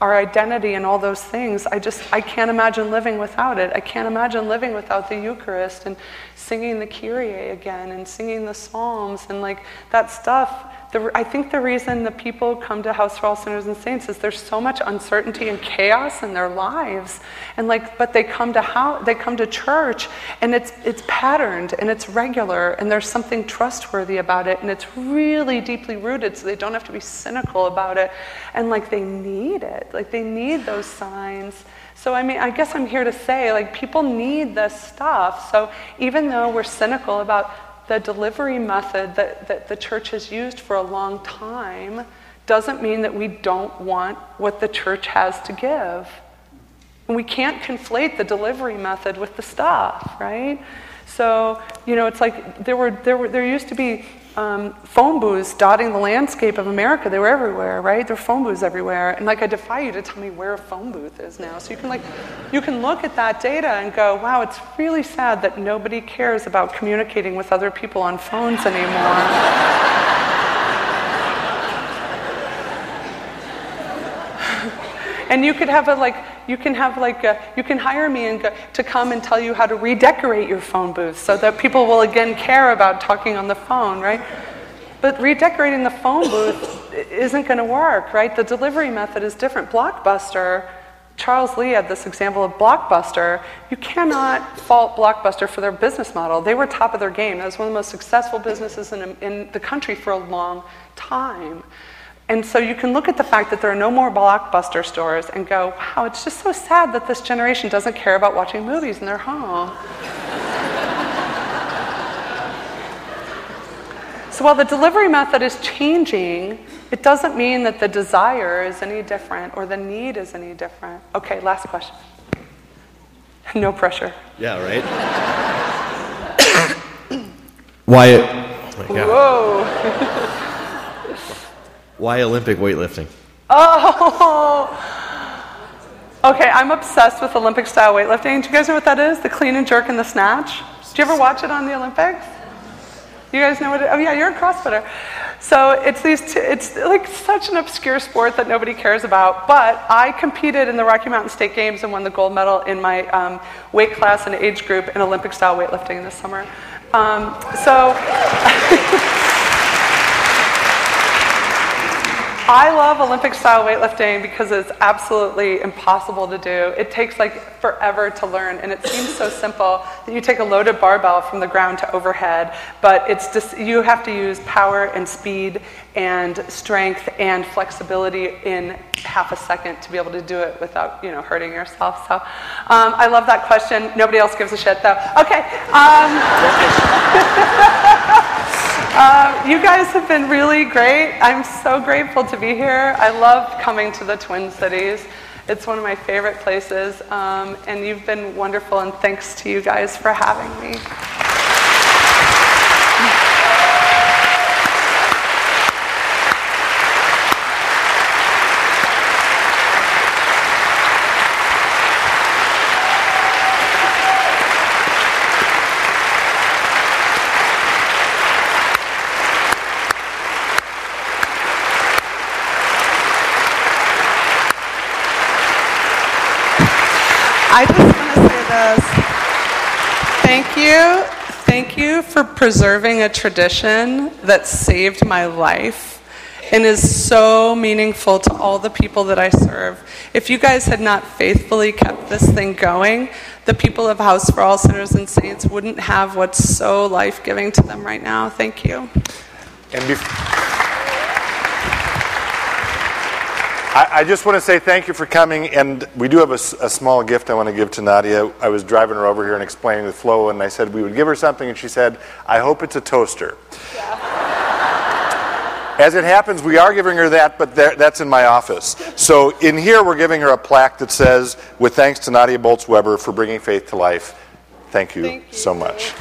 our 0.00 0.16
identity 0.16 0.74
and 0.74 0.84
all 0.84 0.98
those 0.98 1.22
things. 1.22 1.64
I 1.66 1.78
just, 1.78 2.12
I 2.12 2.20
can't 2.20 2.50
imagine 2.50 2.90
living 2.90 3.18
without 3.18 3.58
it. 3.58 3.70
I 3.72 3.80
can't 3.80 4.08
imagine 4.08 4.48
living 4.48 4.74
without 4.74 5.08
the 5.08 5.14
Eucharist 5.14 5.86
and 5.86 5.96
singing 6.34 6.80
the 6.80 6.86
Kyrie 6.86 7.50
again 7.50 7.92
and 7.92 8.06
singing 8.06 8.44
the 8.44 8.54
Psalms 8.54 9.26
and 9.28 9.40
like 9.40 9.60
that 9.90 10.10
stuff 10.10 10.71
the, 10.92 11.10
I 11.14 11.24
think 11.24 11.50
the 11.50 11.60
reason 11.60 12.04
the 12.04 12.10
people 12.10 12.54
come 12.54 12.82
to 12.82 12.92
House 12.92 13.18
for 13.18 13.26
All 13.26 13.36
Sinners 13.36 13.66
and 13.66 13.76
Saints 13.76 14.10
is 14.10 14.18
there's 14.18 14.40
so 14.40 14.60
much 14.60 14.82
uncertainty 14.84 15.48
and 15.48 15.60
chaos 15.60 16.22
in 16.22 16.34
their 16.34 16.50
lives, 16.50 17.20
and 17.56 17.66
like, 17.66 17.96
but 17.96 18.12
they 18.12 18.22
come 18.22 18.52
to 18.52 18.60
how 18.60 19.02
they 19.02 19.14
come 19.14 19.36
to 19.38 19.46
church, 19.46 20.08
and 20.42 20.54
it's 20.54 20.72
it's 20.84 21.02
patterned 21.08 21.74
and 21.78 21.88
it's 21.88 22.10
regular, 22.10 22.72
and 22.72 22.90
there's 22.90 23.08
something 23.08 23.46
trustworthy 23.46 24.18
about 24.18 24.46
it, 24.46 24.60
and 24.60 24.70
it's 24.70 24.86
really 24.96 25.62
deeply 25.62 25.96
rooted, 25.96 26.36
so 26.36 26.44
they 26.44 26.56
don't 26.56 26.74
have 26.74 26.84
to 26.84 26.92
be 26.92 27.00
cynical 27.00 27.66
about 27.66 27.96
it, 27.96 28.10
and 28.52 28.68
like 28.68 28.90
they 28.90 29.02
need 29.02 29.62
it, 29.62 29.90
like 29.94 30.10
they 30.10 30.22
need 30.22 30.66
those 30.66 30.86
signs. 30.86 31.64
So, 31.94 32.14
I 32.14 32.22
mean, 32.22 32.38
I 32.38 32.50
guess 32.50 32.74
I'm 32.74 32.86
here 32.86 33.04
to 33.04 33.12
say, 33.12 33.52
like, 33.52 33.72
people 33.72 34.02
need 34.02 34.56
this 34.56 34.74
stuff. 34.74 35.52
So, 35.52 35.70
even 36.00 36.28
though 36.28 36.48
we're 36.48 36.64
cynical 36.64 37.20
about 37.20 37.71
the 37.88 37.98
delivery 37.98 38.58
method 38.58 39.14
that, 39.16 39.48
that 39.48 39.68
the 39.68 39.76
church 39.76 40.10
has 40.10 40.30
used 40.30 40.60
for 40.60 40.76
a 40.76 40.82
long 40.82 41.22
time 41.24 42.06
doesn't 42.46 42.82
mean 42.82 43.02
that 43.02 43.14
we 43.14 43.28
don't 43.28 43.80
want 43.80 44.18
what 44.38 44.60
the 44.60 44.68
church 44.68 45.06
has 45.06 45.40
to 45.42 45.52
give. 45.52 46.08
We 47.06 47.24
can't 47.24 47.62
conflate 47.62 48.16
the 48.16 48.24
delivery 48.24 48.76
method 48.76 49.16
with 49.16 49.36
the 49.36 49.42
stuff, 49.42 50.16
right? 50.20 50.62
So, 51.06 51.60
you 51.86 51.94
know, 51.94 52.06
it's 52.06 52.20
like 52.20 52.64
there 52.64 52.76
were 52.76 52.90
there 52.90 53.16
were 53.16 53.28
there 53.28 53.46
used 53.46 53.68
to 53.68 53.74
be 53.74 54.06
um, 54.36 54.72
phone 54.84 55.20
booths 55.20 55.54
dotting 55.54 55.92
the 55.92 55.98
landscape 55.98 56.58
of 56.58 56.66
America. 56.66 57.10
They 57.10 57.18
were 57.18 57.28
everywhere, 57.28 57.82
right? 57.82 58.06
There 58.06 58.14
are 58.14 58.20
phone 58.20 58.44
booths 58.44 58.62
everywhere. 58.62 59.12
And 59.12 59.26
like, 59.26 59.42
I 59.42 59.46
defy 59.46 59.80
you 59.80 59.92
to 59.92 60.02
tell 60.02 60.18
me 60.18 60.30
where 60.30 60.54
a 60.54 60.58
phone 60.58 60.90
booth 60.90 61.20
is 61.20 61.38
now. 61.38 61.58
So 61.58 61.70
you 61.70 61.76
can 61.76 61.88
like, 61.88 62.00
you 62.52 62.60
can 62.60 62.80
look 62.80 63.04
at 63.04 63.14
that 63.16 63.40
data 63.40 63.68
and 63.68 63.94
go, 63.94 64.16
wow, 64.16 64.42
it's 64.42 64.58
really 64.78 65.02
sad 65.02 65.42
that 65.42 65.58
nobody 65.58 66.00
cares 66.00 66.46
about 66.46 66.72
communicating 66.72 67.34
with 67.36 67.52
other 67.52 67.70
people 67.70 68.00
on 68.02 68.18
phones 68.18 68.64
anymore. 68.64 70.41
And 75.32 75.46
you 75.46 75.54
could 75.54 75.70
have 75.70 75.88
a 75.88 75.94
like 75.94 76.14
you 76.46 76.58
can 76.58 76.74
have 76.74 76.98
like 76.98 77.24
a, 77.24 77.40
you 77.56 77.62
can 77.62 77.78
hire 77.78 78.10
me 78.10 78.26
and 78.26 78.42
go, 78.42 78.54
to 78.74 78.84
come 78.84 79.12
and 79.12 79.24
tell 79.24 79.40
you 79.40 79.54
how 79.54 79.64
to 79.64 79.76
redecorate 79.76 80.46
your 80.46 80.60
phone 80.60 80.92
booth 80.92 81.18
so 81.18 81.38
that 81.38 81.56
people 81.56 81.86
will 81.86 82.02
again 82.02 82.34
care 82.34 82.72
about 82.72 83.00
talking 83.00 83.34
on 83.38 83.48
the 83.48 83.54
phone 83.54 83.98
right? 84.00 84.20
But 85.00 85.18
redecorating 85.20 85.84
the 85.84 85.90
phone 86.04 86.28
booth 86.28 86.92
isn't 86.92 87.48
going 87.48 87.56
to 87.56 87.64
work 87.64 88.12
right? 88.12 88.36
The 88.36 88.44
delivery 88.44 88.90
method 88.90 89.22
is 89.22 89.34
different. 89.34 89.70
Blockbuster 89.70 90.68
charles 91.16 91.56
lee 91.56 91.70
had 91.70 91.88
this 91.88 92.04
example 92.04 92.44
of 92.44 92.52
blockbuster. 92.52 93.42
You 93.70 93.78
cannot 93.78 94.58
fault 94.58 94.96
blockbuster 94.96 95.48
for 95.48 95.62
their 95.62 95.72
business 95.72 96.14
model. 96.14 96.42
They 96.42 96.54
were 96.54 96.66
top 96.66 96.92
of 96.92 97.00
their 97.00 97.10
game. 97.10 97.38
That 97.38 97.46
was 97.46 97.58
one 97.58 97.68
of 97.68 97.72
the 97.72 97.78
most 97.78 97.88
successful 97.88 98.38
businesses 98.38 98.92
in, 98.92 99.16
in 99.22 99.50
the 99.52 99.60
country 99.60 99.94
for 99.94 100.12
a 100.12 100.18
long 100.18 100.62
time 100.94 101.62
and 102.32 102.44
so 102.46 102.58
you 102.58 102.74
can 102.74 102.94
look 102.94 103.08
at 103.08 103.18
the 103.18 103.24
fact 103.24 103.50
that 103.50 103.60
there 103.60 103.70
are 103.70 103.74
no 103.74 103.90
more 103.90 104.10
blockbuster 104.10 104.82
stores 104.82 105.26
and 105.34 105.46
go, 105.46 105.74
wow, 105.76 106.06
it's 106.06 106.24
just 106.24 106.42
so 106.42 106.50
sad 106.50 106.90
that 106.94 107.06
this 107.06 107.20
generation 107.20 107.68
doesn't 107.68 107.94
care 107.94 108.14
about 108.16 108.34
watching 108.34 108.64
movies 108.64 109.00
in 109.00 109.04
their 109.04 109.18
home. 109.18 109.68
so 114.32 114.42
while 114.42 114.54
the 114.54 114.64
delivery 114.64 115.08
method 115.08 115.42
is 115.42 115.60
changing, 115.60 116.58
it 116.90 117.02
doesn't 117.02 117.36
mean 117.36 117.64
that 117.64 117.78
the 117.78 117.88
desire 117.88 118.62
is 118.62 118.80
any 118.80 119.02
different 119.02 119.54
or 119.54 119.66
the 119.66 119.76
need 119.76 120.16
is 120.16 120.34
any 120.34 120.54
different. 120.54 121.02
Okay, 121.14 121.38
last 121.40 121.68
question. 121.68 121.94
No 123.54 123.74
pressure. 123.74 124.14
Yeah, 124.38 124.56
right? 124.58 124.82
Why? 127.84 128.14
Oh 128.78 128.86
Whoa. 128.88 130.38
Why 132.02 132.22
Olympic 132.22 132.58
weightlifting? 132.58 133.06
Oh! 133.48 134.66
Okay, 136.24 136.50
I'm 136.50 136.72
obsessed 136.72 137.22
with 137.22 137.36
Olympic 137.36 137.68
style 137.68 137.94
weightlifting. 137.94 138.42
Do 138.42 138.48
you 138.48 138.52
guys 138.52 138.66
know 138.66 138.74
what 138.74 138.84
that 138.86 138.98
is? 138.98 139.20
The 139.20 139.28
clean 139.28 139.54
and 139.54 139.64
jerk 139.64 139.88
and 139.88 139.96
the 139.96 140.02
snatch? 140.02 140.62
Do 140.94 141.00
you 141.00 141.08
ever 141.08 141.16
watch 141.16 141.44
it 141.44 141.52
on 141.52 141.64
the 141.64 141.76
Olympics? 141.76 142.26
You 143.32 143.38
guys 143.38 143.60
know 143.60 143.70
what 143.70 143.82
it 143.82 143.88
Oh, 143.88 143.98
yeah, 143.98 144.14
you're 144.14 144.30
a 144.30 144.34
CrossFitter. 144.34 144.84
So 145.38 145.80
it's 145.80 146.02
these 146.02 146.20
two, 146.34 146.40
it's 146.40 146.74
like 146.74 147.06
such 147.06 147.50
an 147.50 147.56
obscure 147.56 148.00
sport 148.00 148.36
that 148.36 148.48
nobody 148.48 148.74
cares 148.74 149.04
about. 149.04 149.46
But 149.46 149.86
I 149.88 150.10
competed 150.10 150.66
in 150.66 150.76
the 150.76 150.84
Rocky 150.84 151.08
Mountain 151.08 151.30
State 151.30 151.54
Games 151.54 151.84
and 151.84 151.92
won 151.92 152.02
the 152.02 152.10
gold 152.10 152.34
medal 152.34 152.62
in 152.62 152.80
my 152.80 153.06
um, 153.10 153.38
weight 153.72 153.92
class 153.92 154.26
and 154.26 154.34
age 154.34 154.66
group 154.66 154.88
in 154.88 155.02
Olympic 155.02 155.32
style 155.32 155.56
weightlifting 155.56 156.02
this 156.02 156.16
summer. 156.16 156.48
Um, 156.92 157.40
so. 157.62 157.94
I 162.48 162.74
love 162.74 163.00
Olympic 163.00 163.34
style 163.34 163.64
weightlifting 163.64 164.20
because 164.20 164.50
it's 164.50 164.72
absolutely 164.80 165.60
impossible 165.60 166.26
to 166.26 166.38
do. 166.38 166.74
It 166.76 166.90
takes 166.90 167.18
like 167.18 167.40
forever 167.60 168.10
to 168.10 168.26
learn, 168.26 168.58
and 168.58 168.72
it 168.72 168.84
seems 168.84 169.14
so 169.14 169.28
simple 169.28 169.84
that 170.04 170.12
you 170.12 170.20
take 170.20 170.40
a 170.40 170.44
loaded 170.44 170.80
barbell 170.80 171.22
from 171.22 171.38
the 171.38 171.46
ground 171.46 171.78
to 171.78 171.90
overhead, 171.92 172.52
but 172.80 173.08
it's 173.08 173.32
just 173.32 173.56
you 173.56 173.80
have 173.80 174.02
to 174.04 174.10
use 174.12 174.40
power 174.40 174.86
and 174.86 175.08
speed 175.08 175.60
and 175.94 176.44
strength 176.48 177.08
and 177.18 177.46
flexibility 177.46 178.30
in 178.44 178.76
half 179.04 179.30
a 179.30 179.36
second 179.36 179.80
to 179.82 179.92
be 179.92 179.96
able 179.96 180.12
to 180.12 180.22
do 180.22 180.38
it 180.40 180.60
without 180.60 181.02
you 181.04 181.12
know 181.12 181.22
hurting 181.22 181.52
yourself. 181.52 182.08
So 182.08 182.14
um, 182.14 182.94
I 182.96 183.06
love 183.06 183.26
that 183.26 183.44
question. 183.44 183.92
Nobody 183.96 184.18
else 184.18 184.34
gives 184.34 184.52
a 184.52 184.56
shit 184.56 184.82
though. 184.82 184.98
Okay. 185.16 185.42
Um, 185.72 186.10
Uh, 188.94 189.42
you 189.48 189.58
guys 189.62 189.86
have 189.86 190.06
been 190.06 190.28
really 190.28 190.66
great. 190.66 191.18
I'm 191.22 191.42
so 191.44 191.80
grateful 191.80 192.24
to 192.24 192.36
be 192.36 192.48
here. 192.48 192.94
I 192.98 193.08
love 193.08 193.58
coming 193.62 193.90
to 193.92 194.04
the 194.04 194.16
Twin 194.16 194.50
Cities. 194.50 195.06
It's 195.48 195.66
one 195.66 195.78
of 195.78 195.82
my 195.82 195.94
favorite 195.94 196.40
places, 196.40 197.00
um, 197.10 197.56
and 197.66 197.86
you've 197.86 198.04
been 198.04 198.36
wonderful, 198.36 198.80
and 198.80 198.92
thanks 198.96 199.34
to 199.36 199.50
you 199.50 199.62
guys 199.62 199.96
for 199.96 200.12
having 200.12 200.52
me. 200.60 201.31
I 227.54 227.66
just 227.66 227.78
want 227.78 228.14
to 228.14 228.28
say 228.28 228.42
this. 228.48 228.84
Thank 230.22 230.56
you. 230.56 231.04
Thank 231.44 231.76
you 231.76 232.00
for 232.02 232.24
preserving 232.24 233.02
a 233.02 233.10
tradition 233.10 234.10
that 234.22 234.46
saved 234.46 235.04
my 235.04 235.26
life 235.26 235.98
and 236.50 236.64
is 236.64 237.06
so 237.06 237.54
meaningful 237.54 238.18
to 238.20 238.32
all 238.34 238.58
the 238.58 238.70
people 238.70 239.04
that 239.04 239.18
I 239.18 239.28
serve. 239.28 239.78
If 240.14 240.30
you 240.30 240.38
guys 240.38 240.64
had 240.64 240.80
not 240.80 241.06
faithfully 241.06 241.72
kept 241.72 242.08
this 242.08 242.26
thing 242.32 242.54
going, 242.54 243.10
the 243.44 243.54
people 243.54 243.86
of 243.86 243.98
House 243.98 244.30
for 244.30 244.40
All 244.40 244.56
Sinners 244.56 244.92
and 244.92 245.06
Saints 245.08 245.44
wouldn't 245.46 245.78
have 245.80 246.16
what's 246.16 246.56
so 246.56 246.86
life 246.86 247.22
giving 247.22 247.52
to 247.52 247.62
them 247.62 247.84
right 247.84 248.02
now. 248.02 248.30
Thank 248.30 248.64
you. 248.64 248.88
And 249.74 249.84
bef- 249.84 250.42
I, 253.74 253.88
I 254.00 254.04
just 254.04 254.26
want 254.26 254.36
to 254.36 254.40
say 254.40 254.58
thank 254.58 254.86
you 254.86 254.92
for 254.92 255.06
coming, 255.06 255.48
and 255.48 255.88
we 255.96 256.06
do 256.06 256.18
have 256.18 256.30
a 256.30 256.36
small 256.36 257.02
gift 257.02 257.30
I 257.30 257.34
want 257.34 257.48
to 257.48 257.54
give 257.54 257.70
to 257.70 257.80
Nadia. 257.80 258.30
I 258.38 258.50
was 258.50 258.62
driving 258.62 258.96
her 258.96 259.06
over 259.06 259.24
here 259.24 259.32
and 259.32 259.42
explaining 259.42 259.86
the 259.86 259.92
flow, 259.94 260.28
and 260.28 260.42
I 260.42 260.48
said 260.48 260.74
we 260.74 260.82
would 260.82 260.94
give 260.94 261.06
her 261.06 261.14
something, 261.14 261.48
and 261.48 261.56
she 261.56 261.68
said, 261.68 261.98
I 262.26 262.40
hope 262.40 262.62
it's 262.62 262.76
a 262.76 262.82
toaster. 262.82 263.38
As 265.78 265.94
it 265.94 266.04
happens, 266.04 266.42
we 266.42 266.58
are 266.58 266.74
giving 266.74 266.98
her 266.98 267.08
that, 267.08 267.38
but 267.38 267.54
there, 267.54 267.74
that's 267.74 268.02
in 268.02 268.10
my 268.10 268.26
office. 268.26 268.76
So 268.94 269.36
in 269.38 269.56
here, 269.56 269.82
we're 269.82 269.96
giving 269.96 270.20
her 270.20 270.34
a 270.34 270.38
plaque 270.38 270.76
that 270.76 270.90
says, 270.90 271.38
with 271.58 271.74
thanks 271.74 271.98
to 272.00 272.10
Nadia 272.10 272.38
Bolz-Weber 272.38 272.98
for 272.98 273.12
bringing 273.12 273.40
faith 273.40 273.68
to 273.70 273.76
life. 273.76 274.18
Thank 274.68 274.94
you, 274.94 275.02
Thank 275.02 275.32
you. 275.32 275.38
so 275.38 275.54
much. 275.54 275.94